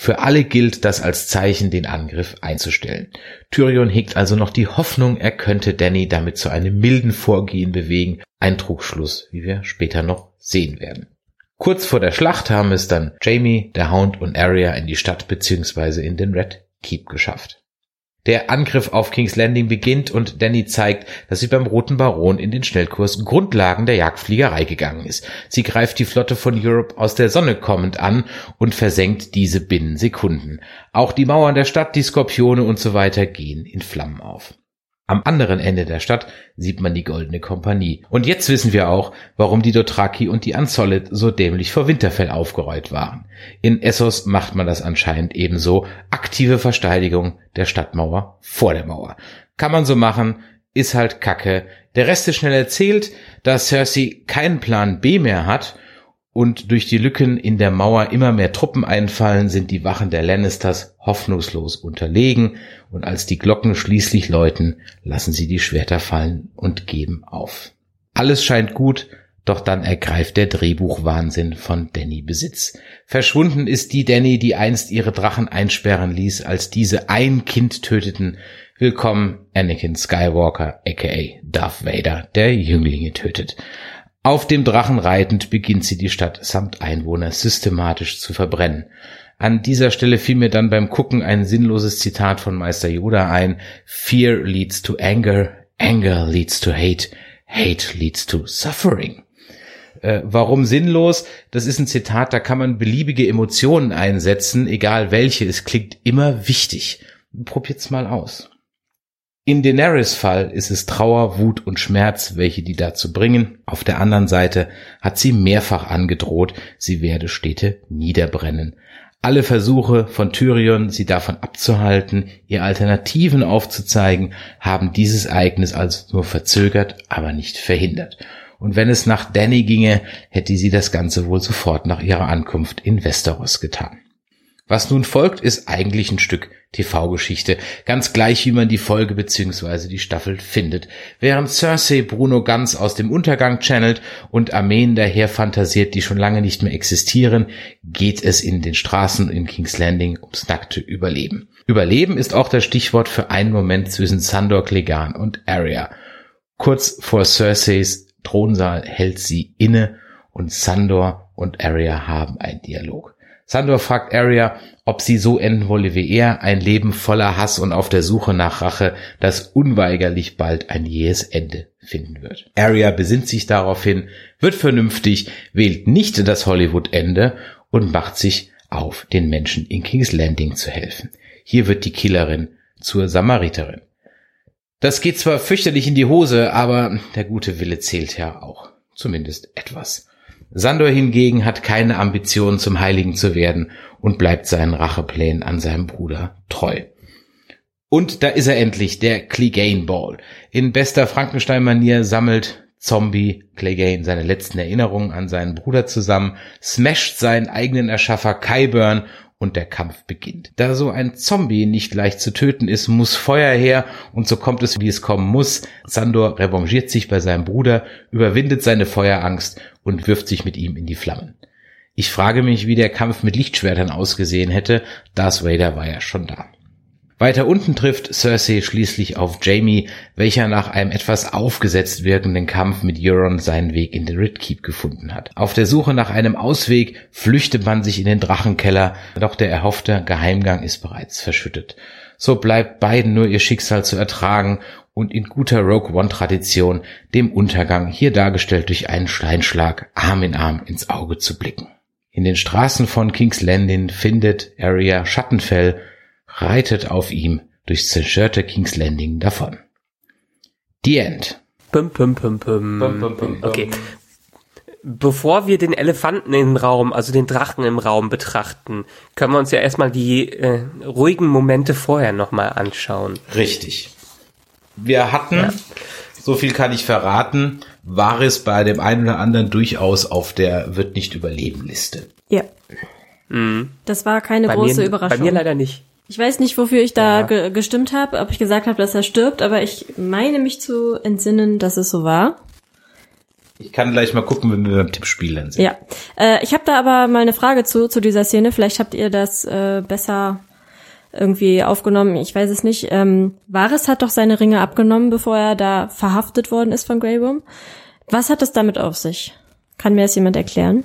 Für 0.00 0.20
alle 0.20 0.44
gilt 0.44 0.84
das 0.84 1.02
als 1.02 1.26
Zeichen, 1.26 1.72
den 1.72 1.84
Angriff 1.84 2.36
einzustellen. 2.40 3.08
Tyrion 3.50 3.90
hegt 3.90 4.16
also 4.16 4.36
noch 4.36 4.50
die 4.50 4.68
Hoffnung, 4.68 5.16
er 5.16 5.32
könnte 5.32 5.74
Danny 5.74 6.06
damit 6.06 6.38
zu 6.38 6.50
einem 6.50 6.78
milden 6.78 7.10
Vorgehen 7.10 7.72
bewegen. 7.72 8.22
Ein 8.38 8.58
Trugschluss, 8.58 9.26
wie 9.32 9.42
wir 9.42 9.64
später 9.64 10.04
noch 10.04 10.28
sehen 10.38 10.78
werden. 10.78 11.08
Kurz 11.56 11.84
vor 11.84 11.98
der 11.98 12.12
Schlacht 12.12 12.48
haben 12.48 12.70
es 12.70 12.86
dann 12.86 13.16
Jamie, 13.20 13.72
der 13.74 13.90
Hound 13.90 14.20
und 14.20 14.38
Arya 14.38 14.70
in 14.74 14.86
die 14.86 14.94
Stadt 14.94 15.26
bzw. 15.26 16.06
in 16.06 16.16
den 16.16 16.32
Red 16.32 16.62
Keep 16.80 17.06
geschafft. 17.06 17.57
Der 18.28 18.50
Angriff 18.50 18.92
auf 18.92 19.10
King's 19.10 19.36
Landing 19.36 19.68
beginnt 19.68 20.10
und 20.10 20.42
Danny 20.42 20.66
zeigt, 20.66 21.08
dass 21.30 21.40
sie 21.40 21.46
beim 21.46 21.66
Roten 21.66 21.96
Baron 21.96 22.38
in 22.38 22.50
den 22.50 22.62
Schnellkurs 22.62 23.24
Grundlagen 23.24 23.86
der 23.86 23.96
Jagdfliegerei 23.96 24.64
gegangen 24.64 25.06
ist. 25.06 25.26
Sie 25.48 25.62
greift 25.62 25.98
die 25.98 26.04
Flotte 26.04 26.36
von 26.36 26.54
Europe 26.62 26.98
aus 26.98 27.14
der 27.14 27.30
Sonne 27.30 27.54
kommend 27.54 27.98
an 27.98 28.24
und 28.58 28.74
versenkt 28.74 29.34
diese 29.34 29.66
binnen 29.66 29.96
Sekunden. 29.96 30.60
Auch 30.92 31.12
die 31.12 31.24
Mauern 31.24 31.54
der 31.54 31.64
Stadt, 31.64 31.96
die 31.96 32.02
Skorpione 32.02 32.62
und 32.62 32.78
so 32.78 32.92
weiter 32.92 33.24
gehen 33.24 33.64
in 33.64 33.80
Flammen 33.80 34.20
auf. 34.20 34.52
Am 35.10 35.22
anderen 35.24 35.58
Ende 35.58 35.86
der 35.86 36.00
Stadt 36.00 36.26
sieht 36.58 36.82
man 36.82 36.94
die 36.94 37.02
Goldene 37.02 37.40
Kompanie. 37.40 38.04
Und 38.10 38.26
jetzt 38.26 38.50
wissen 38.50 38.74
wir 38.74 38.90
auch, 38.90 39.12
warum 39.38 39.62
die 39.62 39.72
Dothraki 39.72 40.28
und 40.28 40.44
die 40.44 40.52
Unsolid 40.52 41.08
so 41.10 41.30
dämlich 41.30 41.72
vor 41.72 41.88
Winterfell 41.88 42.28
aufgeräut 42.28 42.92
waren. 42.92 43.24
In 43.62 43.80
Essos 43.80 44.26
macht 44.26 44.54
man 44.54 44.66
das 44.66 44.82
anscheinend 44.82 45.34
ebenso. 45.34 45.86
Aktive 46.10 46.58
Verteidigung 46.58 47.38
der 47.56 47.64
Stadtmauer 47.64 48.36
vor 48.42 48.74
der 48.74 48.84
Mauer. 48.84 49.16
Kann 49.56 49.72
man 49.72 49.86
so 49.86 49.96
machen, 49.96 50.40
ist 50.74 50.94
halt 50.94 51.22
Kacke. 51.22 51.64
Der 51.94 52.06
Rest 52.06 52.28
ist 52.28 52.36
schnell 52.36 52.52
erzählt, 52.52 53.10
da 53.44 53.58
Cersei 53.58 54.22
keinen 54.26 54.60
Plan 54.60 55.00
B 55.00 55.18
mehr 55.18 55.46
hat 55.46 55.74
und 56.38 56.70
durch 56.70 56.86
die 56.86 56.98
Lücken 56.98 57.36
in 57.36 57.58
der 57.58 57.72
Mauer 57.72 58.12
immer 58.12 58.30
mehr 58.30 58.52
Truppen 58.52 58.84
einfallen, 58.84 59.48
sind 59.48 59.72
die 59.72 59.82
Wachen 59.82 60.10
der 60.10 60.22
Lannisters 60.22 60.94
hoffnungslos 61.00 61.74
unterlegen, 61.74 62.58
und 62.92 63.02
als 63.02 63.26
die 63.26 63.38
Glocken 63.38 63.74
schließlich 63.74 64.28
läuten, 64.28 64.76
lassen 65.02 65.32
sie 65.32 65.48
die 65.48 65.58
Schwerter 65.58 65.98
fallen 65.98 66.52
und 66.54 66.86
geben 66.86 67.24
auf. 67.24 67.72
Alles 68.14 68.44
scheint 68.44 68.72
gut, 68.74 69.08
doch 69.44 69.58
dann 69.60 69.82
ergreift 69.82 70.36
der 70.36 70.46
Drehbuchwahnsinn 70.46 71.54
von 71.54 71.90
Danny 71.92 72.22
Besitz. 72.22 72.78
Verschwunden 73.04 73.66
ist 73.66 73.92
die 73.92 74.04
Danny, 74.04 74.38
die 74.38 74.54
einst 74.54 74.92
ihre 74.92 75.10
Drachen 75.10 75.48
einsperren 75.48 76.14
ließ, 76.14 76.42
als 76.42 76.70
diese 76.70 77.08
ein 77.08 77.46
Kind 77.46 77.82
töteten. 77.82 78.38
Willkommen 78.78 79.40
Anakin 79.54 79.96
Skywalker, 79.96 80.82
aka 80.86 81.40
Darth 81.42 81.84
Vader, 81.84 82.28
der 82.36 82.54
Jünglinge 82.54 83.12
tötet. 83.12 83.56
Auf 84.28 84.46
dem 84.46 84.62
Drachen 84.62 84.98
reitend 84.98 85.48
beginnt 85.48 85.86
sie 85.86 85.96
die 85.96 86.10
Stadt 86.10 86.40
samt 86.42 86.82
Einwohner 86.82 87.32
systematisch 87.32 88.20
zu 88.20 88.34
verbrennen. 88.34 88.84
An 89.38 89.62
dieser 89.62 89.90
Stelle 89.90 90.18
fiel 90.18 90.36
mir 90.36 90.50
dann 90.50 90.68
beim 90.68 90.90
Gucken 90.90 91.22
ein 91.22 91.46
sinnloses 91.46 91.98
Zitat 91.98 92.38
von 92.38 92.54
Meister 92.54 92.90
Yoda 92.90 93.30
ein. 93.30 93.58
Fear 93.86 94.42
leads 94.42 94.82
to 94.82 94.96
anger, 95.00 95.52
anger 95.78 96.26
leads 96.26 96.60
to 96.60 96.72
hate, 96.72 97.08
hate 97.46 97.96
leads 97.96 98.26
to 98.26 98.46
suffering. 98.46 99.22
Äh, 100.02 100.20
warum 100.24 100.66
sinnlos? 100.66 101.24
Das 101.50 101.64
ist 101.64 101.78
ein 101.78 101.86
Zitat, 101.86 102.34
da 102.34 102.38
kann 102.38 102.58
man 102.58 102.76
beliebige 102.76 103.26
Emotionen 103.26 103.92
einsetzen, 103.92 104.68
egal 104.68 105.10
welche. 105.10 105.46
Es 105.46 105.64
klingt 105.64 105.96
immer 106.04 106.46
wichtig. 106.46 107.02
Probiert's 107.46 107.88
mal 107.88 108.06
aus. 108.06 108.50
In 109.48 109.62
Daenerys 109.62 110.14
Fall 110.14 110.50
ist 110.50 110.70
es 110.70 110.84
Trauer, 110.84 111.38
Wut 111.38 111.66
und 111.66 111.80
Schmerz, 111.80 112.36
welche 112.36 112.62
die 112.62 112.76
dazu 112.76 113.14
bringen. 113.14 113.60
Auf 113.64 113.82
der 113.82 113.98
anderen 113.98 114.28
Seite 114.28 114.68
hat 115.00 115.16
sie 115.16 115.32
mehrfach 115.32 115.88
angedroht, 115.88 116.52
sie 116.76 117.00
werde 117.00 117.28
Städte 117.28 117.78
niederbrennen. 117.88 118.76
Alle 119.22 119.42
Versuche 119.42 120.06
von 120.06 120.34
Tyrion, 120.34 120.90
sie 120.90 121.06
davon 121.06 121.38
abzuhalten, 121.40 122.28
ihr 122.46 122.62
Alternativen 122.62 123.42
aufzuzeigen, 123.42 124.34
haben 124.60 124.92
dieses 124.92 125.24
Ereignis 125.24 125.72
also 125.72 126.12
nur 126.12 126.24
verzögert, 126.24 126.96
aber 127.08 127.32
nicht 127.32 127.56
verhindert. 127.56 128.18
Und 128.58 128.76
wenn 128.76 128.90
es 128.90 129.06
nach 129.06 129.32
Danny 129.32 129.62
ginge, 129.62 130.02
hätte 130.28 130.54
sie 130.58 130.68
das 130.68 130.92
Ganze 130.92 131.24
wohl 131.24 131.40
sofort 131.40 131.86
nach 131.86 132.02
ihrer 132.02 132.28
Ankunft 132.28 132.80
in 132.80 133.02
Westeros 133.02 133.60
getan. 133.60 133.96
Was 134.68 134.90
nun 134.90 135.02
folgt, 135.04 135.40
ist 135.40 135.66
eigentlich 135.66 136.12
ein 136.12 136.18
Stück 136.18 136.50
TV-Geschichte, 136.72 137.56
ganz 137.86 138.12
gleich 138.12 138.44
wie 138.44 138.52
man 138.52 138.68
die 138.68 138.76
Folge 138.76 139.14
bzw. 139.14 139.88
die 139.88 139.98
Staffel 139.98 140.38
findet. 140.38 140.88
Während 141.18 141.48
Cersei 141.48 142.02
Bruno 142.02 142.44
ganz 142.44 142.76
aus 142.76 142.94
dem 142.94 143.10
Untergang 143.10 143.60
channelt 143.60 144.02
und 144.30 144.52
Armeen 144.52 144.94
daher 144.94 145.28
fantasiert, 145.28 145.94
die 145.94 146.02
schon 146.02 146.18
lange 146.18 146.42
nicht 146.42 146.62
mehr 146.62 146.74
existieren, 146.74 147.46
geht 147.82 148.22
es 148.22 148.42
in 148.42 148.60
den 148.60 148.74
Straßen 148.74 149.30
in 149.30 149.46
King's 149.46 149.78
Landing 149.78 150.18
ums 150.20 150.46
nackte 150.48 150.80
Überleben. 150.80 151.48
Überleben 151.66 152.18
ist 152.18 152.34
auch 152.34 152.50
das 152.50 152.64
Stichwort 152.64 153.08
für 153.08 153.30
einen 153.30 153.52
Moment 153.52 153.90
zwischen 153.90 154.20
Sandor 154.20 154.66
Clegane 154.66 155.16
und 155.16 155.40
Arya. 155.46 155.90
Kurz 156.58 156.98
vor 157.00 157.24
Cerseis 157.24 158.08
Thronsaal 158.22 158.82
hält 158.84 159.18
sie 159.18 159.54
inne 159.56 159.98
und 160.32 160.52
Sandor 160.52 161.32
und 161.34 161.64
Arya 161.64 162.06
haben 162.06 162.38
einen 162.38 162.60
Dialog. 162.60 163.17
Sandor 163.50 163.78
fragt 163.78 164.14
Arya, 164.14 164.60
ob 164.84 165.00
sie 165.00 165.16
so 165.16 165.38
enden 165.38 165.68
wolle 165.68 165.94
wie 165.94 166.10
er, 166.10 166.42
ein 166.42 166.60
Leben 166.60 166.92
voller 166.92 167.38
Hass 167.38 167.58
und 167.58 167.72
auf 167.72 167.88
der 167.88 168.02
Suche 168.02 168.34
nach 168.34 168.60
Rache, 168.60 168.94
das 169.20 169.40
unweigerlich 169.40 170.36
bald 170.36 170.68
ein 170.68 170.84
jähes 170.84 171.22
Ende 171.22 171.68
finden 171.78 172.20
wird. 172.20 172.50
Arya 172.56 172.90
besinnt 172.90 173.26
sich 173.26 173.46
daraufhin, 173.46 174.10
wird 174.38 174.54
vernünftig, 174.54 175.30
wählt 175.54 175.88
nicht 175.88 176.28
das 176.28 176.44
Hollywood-Ende 176.44 177.38
und 177.70 177.90
macht 177.90 178.18
sich 178.18 178.50
auf, 178.68 179.06
den 179.10 179.30
Menschen 179.30 179.64
in 179.66 179.82
King's 179.82 180.12
Landing 180.12 180.54
zu 180.54 180.70
helfen. 180.70 181.08
Hier 181.42 181.66
wird 181.68 181.86
die 181.86 181.92
Killerin 181.92 182.48
zur 182.82 183.08
Samariterin. 183.08 183.80
Das 184.80 185.00
geht 185.00 185.18
zwar 185.18 185.38
fürchterlich 185.38 185.86
in 185.86 185.94
die 185.94 186.04
Hose, 186.04 186.52
aber 186.52 187.00
der 187.14 187.24
gute 187.24 187.58
Wille 187.60 187.78
zählt 187.78 188.18
ja 188.18 188.42
auch. 188.42 188.72
Zumindest 188.94 189.48
etwas. 189.54 190.06
Sandor 190.50 190.88
hingegen 190.88 191.44
hat 191.44 191.62
keine 191.62 191.98
Ambition, 191.98 192.58
zum 192.58 192.80
Heiligen 192.80 193.14
zu 193.14 193.34
werden 193.34 193.70
und 194.00 194.18
bleibt 194.18 194.46
seinen 194.46 194.74
Racheplänen 194.74 195.42
an 195.42 195.60
seinem 195.60 195.86
Bruder 195.86 196.36
treu. 196.48 196.82
Und 197.90 198.22
da 198.22 198.28
ist 198.28 198.46
er 198.46 198.58
endlich, 198.58 198.98
der 198.98 199.26
Clegane 199.26 199.84
Ball. 199.84 200.18
In 200.50 200.72
bester 200.72 201.06
Frankenstein-Manier 201.06 202.04
sammelt 202.04 202.64
Zombie 202.78 203.44
Clegane 203.56 204.04
seine 204.04 204.22
letzten 204.22 204.58
Erinnerungen 204.58 205.10
an 205.10 205.28
seinen 205.28 205.54
Bruder 205.54 205.86
zusammen, 205.86 206.36
smasht 206.60 207.18
seinen 207.18 207.48
eigenen 207.48 207.88
Erschaffer 207.88 208.34
Kyburn 208.34 209.04
und 209.38 209.56
der 209.56 209.66
Kampf 209.66 210.04
beginnt. 210.04 210.52
Da 210.56 210.74
so 210.74 210.90
ein 210.90 211.14
Zombie 211.14 211.64
nicht 211.66 211.94
leicht 211.94 212.20
zu 212.20 212.32
töten 212.32 212.68
ist, 212.68 212.88
muss 212.88 213.14
Feuer 213.14 213.56
her 213.56 213.84
und 214.12 214.26
so 214.26 214.36
kommt 214.36 214.62
es, 214.62 214.80
wie 214.80 214.88
es 214.88 215.00
kommen 215.00 215.26
muss. 215.26 215.62
Sandor 215.84 216.38
revanchiert 216.38 216.90
sich 216.90 217.08
bei 217.08 217.20
seinem 217.20 217.44
Bruder, 217.44 217.84
überwindet 218.10 218.62
seine 218.62 218.84
Feuerangst 218.84 219.60
und 219.88 220.06
wirft 220.06 220.28
sich 220.28 220.44
mit 220.44 220.56
ihm 220.56 220.76
in 220.76 220.86
die 220.86 220.94
Flammen. 220.94 221.34
Ich 221.94 222.10
frage 222.10 222.42
mich, 222.42 222.66
wie 222.66 222.76
der 222.76 222.90
Kampf 222.90 223.22
mit 223.22 223.34
Lichtschwertern 223.34 223.90
ausgesehen 223.90 224.50
hätte. 224.50 224.82
Darth 225.14 225.42
Vader 225.42 225.74
war 225.74 225.88
ja 225.88 226.00
schon 226.00 226.28
da. 226.28 226.46
Weiter 227.18 227.48
unten 227.48 227.74
trifft 227.74 228.14
Cersei 228.14 228.60
schließlich 228.60 229.16
auf 229.16 229.40
Jamie, 229.42 229.88
welcher 230.14 230.46
nach 230.46 230.68
einem 230.68 230.92
etwas 230.92 231.32
aufgesetzt 231.32 232.04
wirkenden 232.04 232.46
Kampf 232.46 232.84
mit 232.84 232.98
Euron 233.00 233.40
seinen 233.40 233.74
Weg 233.74 233.92
in 233.92 234.06
den 234.06 234.18
Red 234.18 234.38
Keep 234.38 234.62
gefunden 234.62 235.12
hat. 235.12 235.30
Auf 235.34 235.54
der 235.54 235.66
Suche 235.66 235.94
nach 235.94 236.10
einem 236.10 236.36
Ausweg 236.36 237.08
flüchtet 237.10 237.64
man 237.64 237.82
sich 237.82 237.98
in 237.98 238.04
den 238.04 238.20
Drachenkeller, 238.20 238.94
doch 239.18 239.34
der 239.34 239.50
erhoffte 239.50 240.04
Geheimgang 240.06 240.62
ist 240.62 240.78
bereits 240.78 241.20
verschüttet. 241.20 241.74
So 242.16 242.36
bleibt 242.36 242.78
beiden 242.78 243.14
nur 243.14 243.26
ihr 243.26 243.40
Schicksal 243.40 243.84
zu 243.84 243.96
ertragen 243.96 244.60
und 244.98 245.14
in 245.14 245.28
guter 245.28 245.60
Rogue 245.60 245.94
One 245.94 246.08
Tradition 246.08 246.82
dem 247.14 247.32
Untergang 247.32 247.86
hier 247.86 248.12
dargestellt 248.12 248.68
durch 248.68 248.90
einen 248.90 249.06
Steinschlag 249.06 249.90
Arm 249.94 250.24
in 250.24 250.34
Arm 250.34 250.60
ins 250.66 250.90
Auge 250.90 251.18
zu 251.18 251.38
blicken. 251.38 251.68
In 252.10 252.24
den 252.24 252.34
Straßen 252.34 252.88
von 252.88 253.12
King's 253.12 253.40
Landing 253.40 253.90
findet 253.90 254.50
Arya 254.58 255.06
Schattenfell 255.06 255.80
reitet 256.26 256.90
auf 256.90 257.12
ihm 257.12 257.42
durchs 257.66 257.90
zerstörte 257.90 258.42
King's 258.42 258.76
Landing 258.76 259.20
davon. 259.20 259.58
The 260.84 260.98
End. 260.98 261.40
Pum, 261.70 261.90
pum, 261.90 262.16
pum, 262.16 262.40
pum. 262.40 262.78
Pum, 262.80 262.98
pum, 262.98 263.16
pum, 263.16 263.40
pum. 263.40 263.48
Okay. 263.48 263.70
Bevor 264.82 265.46
wir 265.46 265.58
den 265.58 265.74
Elefanten 265.74 266.34
im 266.34 266.56
Raum, 266.56 266.92
also 266.92 267.12
den 267.12 267.26
Drachen 267.26 267.62
im 267.62 267.78
Raum 267.78 268.08
betrachten, 268.08 268.84
können 269.14 269.32
wir 269.32 269.38
uns 269.38 269.52
ja 269.52 269.60
erstmal 269.60 269.92
die 269.92 270.32
äh, 270.32 270.64
ruhigen 270.84 271.26
Momente 271.28 271.74
vorher 271.74 272.12
nochmal 272.12 272.50
anschauen. 272.56 273.18
Richtig. 273.36 273.90
Wir 274.82 275.12
hatten, 275.12 275.52
so 276.22 276.34
viel 276.34 276.52
kann 276.52 276.72
ich 276.72 276.84
verraten, 276.84 277.60
war 277.82 278.20
es 278.20 278.40
bei 278.40 278.64
dem 278.64 278.80
einen 278.80 279.02
oder 279.04 279.18
anderen 279.18 279.50
durchaus 279.50 280.06
auf 280.06 280.32
der 280.32 280.76
wird 280.76 280.94
nicht 280.94 281.14
überleben 281.14 281.66
Liste. 281.66 282.06
Ja. 282.28 282.42
Das 283.84 284.06
war 284.06 284.20
keine 284.20 284.46
Bei 284.46 284.54
große 284.54 284.80
mir, 284.80 284.86
Überraschung. 284.86 285.18
Bei 285.18 285.24
mir 285.24 285.32
leider 285.32 285.54
nicht. 285.54 285.82
Ich 286.08 286.18
weiß 286.18 286.38
nicht, 286.38 286.56
wofür 286.56 286.80
ich 286.80 286.94
da 286.94 287.20
Ja. 287.20 287.26
ge 287.26 287.50
gestimmt 287.50 287.92
habe, 287.92 288.18
ob 288.18 288.30
ich 288.30 288.38
gesagt 288.38 288.66
habe, 288.66 288.78
dass 288.78 288.94
er 288.94 289.02
stirbt, 289.02 289.42
aber 289.42 289.62
ich 289.62 289.86
meine 289.98 290.38
mich 290.38 290.60
zu 290.60 290.94
entsinnen, 291.02 291.58
dass 291.58 291.76
es 291.76 291.90
so 291.90 292.02
war. 292.04 292.36
Ich 293.58 293.72
kann 293.72 293.92
gleich 293.92 294.14
mal 294.14 294.22
gucken, 294.22 294.52
wenn 294.52 294.66
wir 294.66 294.76
beim 294.76 294.92
Tippspiel 294.92 295.34
dann 295.34 295.50
sind. 295.50 295.64
Ja. 295.64 295.76
Äh, 296.16 296.42
ich 296.44 296.54
habe 296.54 296.62
da 296.64 296.78
aber 296.78 297.08
mal 297.08 297.20
eine 297.20 297.32
Frage 297.32 297.64
zu, 297.64 297.88
zu 297.88 298.00
dieser 298.00 298.24
Szene. 298.24 298.52
Vielleicht 298.52 298.78
habt 298.78 298.94
ihr 298.94 299.10
das 299.10 299.44
äh, 299.44 299.82
besser 299.86 300.40
irgendwie 301.12 301.62
aufgenommen. 301.62 302.16
Ich 302.16 302.34
weiß 302.34 302.50
es 302.50 302.64
nicht. 302.64 302.88
Ähm, 302.90 303.34
Varys 303.46 303.88
hat 303.88 304.02
doch 304.02 304.10
seine 304.10 304.40
Ringe 304.40 304.60
abgenommen, 304.60 305.10
bevor 305.10 305.36
er 305.36 305.56
da 305.56 305.88
verhaftet 305.88 306.50
worden 306.50 306.72
ist 306.72 306.86
von 306.86 307.00
Grey 307.00 307.20
Worm. 307.20 307.42
Was 308.10 308.30
hat 308.30 308.42
es 308.42 308.52
damit 308.52 308.78
auf 308.78 308.96
sich? 308.96 309.34
Kann 309.76 309.94
mir 309.94 310.02
das 310.02 310.14
jemand 310.14 310.36
erklären? 310.36 310.84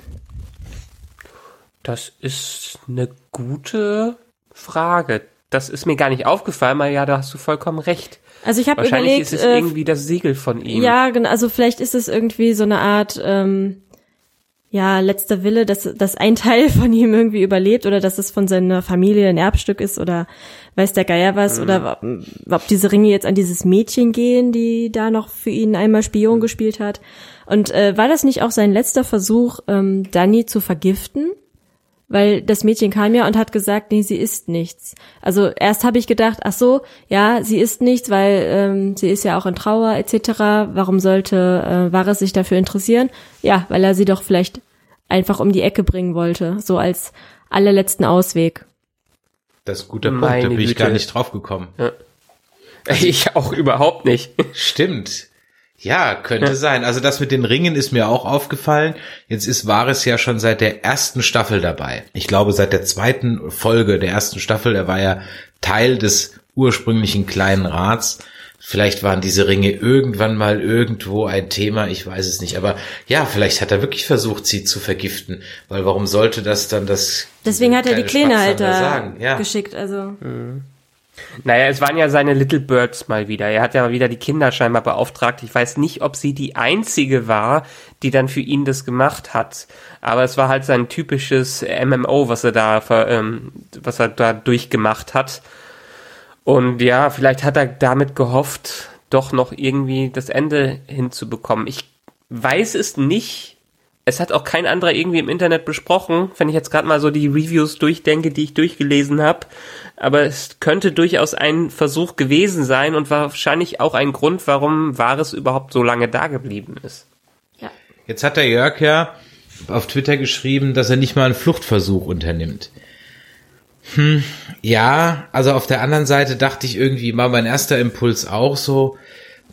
Das 1.82 2.12
ist 2.20 2.78
eine 2.88 3.08
gute 3.32 4.16
Frage. 4.52 5.22
Das 5.50 5.68
ist 5.68 5.86
mir 5.86 5.96
gar 5.96 6.08
nicht 6.08 6.26
aufgefallen, 6.26 6.80
aber 6.80 6.90
ja, 6.90 7.06
da 7.06 7.18
hast 7.18 7.32
du 7.32 7.38
vollkommen 7.38 7.78
recht. 7.78 8.18
Also 8.44 8.60
ich 8.60 8.68
habe 8.68 8.82
Wahrscheinlich 8.82 9.12
überlegt, 9.12 9.32
ist 9.32 9.40
es 9.40 9.44
äh, 9.44 9.54
irgendwie 9.54 9.84
das 9.84 10.06
Siegel 10.06 10.34
von 10.34 10.60
ihm. 10.60 10.82
Ja, 10.82 11.10
genau. 11.10 11.28
Also 11.28 11.48
vielleicht 11.48 11.80
ist 11.80 11.94
es 11.94 12.08
irgendwie 12.08 12.54
so 12.54 12.64
eine 12.64 12.78
Art, 12.78 13.20
ähm, 13.22 13.82
ja, 14.74 14.98
letzter 14.98 15.44
Wille, 15.44 15.66
dass, 15.66 15.88
dass 15.94 16.16
ein 16.16 16.34
Teil 16.34 16.68
von 16.68 16.92
ihm 16.92 17.14
irgendwie 17.14 17.44
überlebt 17.44 17.86
oder 17.86 18.00
dass 18.00 18.18
es 18.18 18.32
von 18.32 18.48
seiner 18.48 18.82
Familie 18.82 19.28
ein 19.28 19.38
Erbstück 19.38 19.80
ist 19.80 20.00
oder 20.00 20.26
weiß 20.74 20.92
der 20.94 21.04
Geier 21.04 21.36
was 21.36 21.60
oder 21.60 22.00
ob, 22.02 22.24
ob 22.50 22.66
diese 22.66 22.90
Ringe 22.90 23.08
jetzt 23.08 23.24
an 23.24 23.36
dieses 23.36 23.64
Mädchen 23.64 24.10
gehen, 24.10 24.50
die 24.50 24.90
da 24.90 25.12
noch 25.12 25.28
für 25.28 25.50
ihn 25.50 25.76
einmal 25.76 26.02
Spion 26.02 26.40
gespielt 26.40 26.80
hat. 26.80 27.00
Und 27.46 27.70
äh, 27.70 27.96
war 27.96 28.08
das 28.08 28.24
nicht 28.24 28.42
auch 28.42 28.50
sein 28.50 28.72
letzter 28.72 29.04
Versuch, 29.04 29.60
ähm, 29.68 30.10
Danny 30.10 30.44
zu 30.44 30.60
vergiften? 30.60 31.30
Weil 32.14 32.42
das 32.42 32.62
Mädchen 32.62 32.92
kam 32.92 33.12
ja 33.12 33.26
und 33.26 33.36
hat 33.36 33.50
gesagt, 33.50 33.90
nee, 33.90 34.02
sie 34.02 34.14
isst 34.14 34.46
nichts. 34.46 34.94
Also 35.20 35.48
erst 35.48 35.82
habe 35.82 35.98
ich 35.98 36.06
gedacht, 36.06 36.38
ach 36.44 36.52
so, 36.52 36.82
ja, 37.08 37.42
sie 37.42 37.58
isst 37.58 37.80
nichts, 37.82 38.08
weil 38.08 38.46
ähm, 38.46 38.96
sie 38.96 39.10
ist 39.10 39.24
ja 39.24 39.36
auch 39.36 39.46
in 39.46 39.56
Trauer 39.56 39.96
etc. 39.96 40.38
Warum 40.38 41.00
sollte 41.00 41.36
äh, 41.36 41.92
Varys 41.92 42.20
sich 42.20 42.32
dafür 42.32 42.56
interessieren? 42.56 43.10
Ja, 43.42 43.66
weil 43.68 43.82
er 43.82 43.96
sie 43.96 44.04
doch 44.04 44.22
vielleicht 44.22 44.60
einfach 45.08 45.40
um 45.40 45.50
die 45.50 45.62
Ecke 45.62 45.82
bringen 45.82 46.14
wollte, 46.14 46.60
so 46.60 46.78
als 46.78 47.12
allerletzten 47.50 48.04
Ausweg. 48.06 48.64
Das 49.64 49.80
ist 49.80 49.86
ein 49.86 49.88
guter 49.88 50.10
Punkt, 50.10 50.24
da 50.24 50.48
bin 50.48 50.60
ich 50.60 50.68
Güte. 50.68 50.84
gar 50.84 50.90
nicht 50.90 51.12
drauf 51.12 51.32
gekommen. 51.32 51.66
Ich 53.00 53.34
auch 53.34 53.52
überhaupt 53.52 54.04
nicht. 54.04 54.30
Stimmt. 54.52 55.28
Ja, 55.78 56.14
könnte 56.14 56.56
sein. 56.56 56.84
Also 56.84 57.00
das 57.00 57.20
mit 57.20 57.30
den 57.30 57.44
Ringen 57.44 57.74
ist 57.74 57.92
mir 57.92 58.08
auch 58.08 58.24
aufgefallen. 58.24 58.94
Jetzt 59.28 59.46
ist 59.46 59.66
Varys 59.66 60.04
ja 60.04 60.18
schon 60.18 60.38
seit 60.38 60.60
der 60.60 60.84
ersten 60.84 61.22
Staffel 61.22 61.60
dabei. 61.60 62.04
Ich 62.12 62.26
glaube, 62.26 62.52
seit 62.52 62.72
der 62.72 62.84
zweiten 62.84 63.50
Folge 63.50 63.98
der 63.98 64.10
ersten 64.10 64.40
Staffel, 64.40 64.74
er 64.76 64.88
war 64.88 65.00
ja 65.00 65.20
Teil 65.60 65.98
des 65.98 66.34
ursprünglichen 66.54 67.26
kleinen 67.26 67.66
Rats. 67.66 68.18
Vielleicht 68.66 69.02
waren 69.02 69.20
diese 69.20 69.46
Ringe 69.46 69.70
irgendwann 69.70 70.36
mal 70.36 70.62
irgendwo 70.62 71.26
ein 71.26 71.50
Thema, 71.50 71.86
ich 71.88 72.06
weiß 72.06 72.26
es 72.26 72.40
nicht. 72.40 72.56
Aber 72.56 72.76
ja, 73.06 73.26
vielleicht 73.26 73.60
hat 73.60 73.70
er 73.70 73.82
wirklich 73.82 74.06
versucht, 74.06 74.46
sie 74.46 74.64
zu 74.64 74.80
vergiften. 74.80 75.42
Weil 75.68 75.84
warum 75.84 76.06
sollte 76.06 76.40
das 76.42 76.68
dann 76.68 76.86
das 76.86 77.26
Deswegen 77.44 77.76
hat 77.76 77.84
er 77.86 77.94
die 77.94 78.04
kleine 78.04 78.38
halt 78.38 78.60
da? 78.60 79.12
Ja. 79.18 79.36
geschickt. 79.36 79.74
Also 79.74 80.16
Naja, 81.44 81.66
es 81.66 81.80
waren 81.80 81.96
ja 81.96 82.08
seine 82.08 82.34
Little 82.34 82.60
Birds 82.60 83.08
mal 83.08 83.28
wieder. 83.28 83.48
Er 83.48 83.62
hat 83.62 83.74
ja 83.74 83.90
wieder 83.90 84.08
die 84.08 84.16
Kinder 84.16 84.50
scheinbar 84.52 84.82
beauftragt. 84.82 85.42
Ich 85.42 85.54
weiß 85.54 85.76
nicht, 85.76 86.02
ob 86.02 86.16
sie 86.16 86.34
die 86.34 86.56
einzige 86.56 87.28
war, 87.28 87.64
die 88.02 88.10
dann 88.10 88.28
für 88.28 88.40
ihn 88.40 88.64
das 88.64 88.84
gemacht 88.84 89.34
hat. 89.34 89.66
Aber 90.00 90.24
es 90.24 90.36
war 90.36 90.48
halt 90.48 90.64
sein 90.64 90.88
typisches 90.88 91.62
MMO, 91.62 92.28
was 92.28 92.44
er 92.44 92.52
da, 92.52 92.82
ähm, 93.08 93.52
was 93.80 94.00
er 94.00 94.08
da 94.08 94.32
durchgemacht 94.32 95.14
hat. 95.14 95.42
Und 96.44 96.82
ja, 96.82 97.10
vielleicht 97.10 97.42
hat 97.42 97.56
er 97.56 97.66
damit 97.66 98.14
gehofft, 98.14 98.90
doch 99.10 99.32
noch 99.32 99.52
irgendwie 99.56 100.10
das 100.10 100.28
Ende 100.28 100.80
hinzubekommen. 100.86 101.66
Ich 101.66 101.84
weiß 102.28 102.74
es 102.74 102.96
nicht. 102.96 103.56
Es 104.04 104.20
hat 104.20 104.32
auch 104.32 104.44
kein 104.44 104.66
anderer 104.66 104.92
irgendwie 104.92 105.20
im 105.20 105.30
Internet 105.30 105.64
besprochen, 105.64 106.30
wenn 106.36 106.50
ich 106.50 106.54
jetzt 106.54 106.70
gerade 106.70 106.86
mal 106.86 107.00
so 107.00 107.10
die 107.10 107.26
Reviews 107.26 107.78
durchdenke, 107.78 108.30
die 108.30 108.44
ich 108.44 108.54
durchgelesen 108.54 109.22
habe. 109.22 109.46
Aber 109.96 110.22
es 110.22 110.56
könnte 110.60 110.92
durchaus 110.92 111.34
ein 111.34 111.70
Versuch 111.70 112.16
gewesen 112.16 112.64
sein 112.64 112.94
und 112.94 113.10
wahrscheinlich 113.10 113.80
auch 113.80 113.94
ein 113.94 114.12
Grund, 114.12 114.46
warum 114.46 114.98
Varys 114.98 115.32
überhaupt 115.32 115.72
so 115.72 115.82
lange 115.82 116.08
da 116.08 116.26
geblieben 116.26 116.76
ist. 116.82 117.06
Jetzt 118.06 118.22
hat 118.22 118.36
der 118.36 118.48
Jörg 118.48 118.80
ja 118.80 119.14
auf 119.68 119.86
Twitter 119.86 120.16
geschrieben, 120.16 120.74
dass 120.74 120.90
er 120.90 120.96
nicht 120.96 121.16
mal 121.16 121.24
einen 121.24 121.34
Fluchtversuch 121.34 122.06
unternimmt. 122.06 122.70
Hm, 123.94 124.24
ja, 124.62 125.28
also 125.32 125.52
auf 125.52 125.66
der 125.66 125.80
anderen 125.80 126.06
Seite 126.06 126.36
dachte 126.36 126.66
ich 126.66 126.76
irgendwie 126.76 127.12
mal 127.12 127.28
mein 127.28 127.46
erster 127.46 127.78
Impuls 127.78 128.26
auch 128.26 128.56
so, 128.56 128.98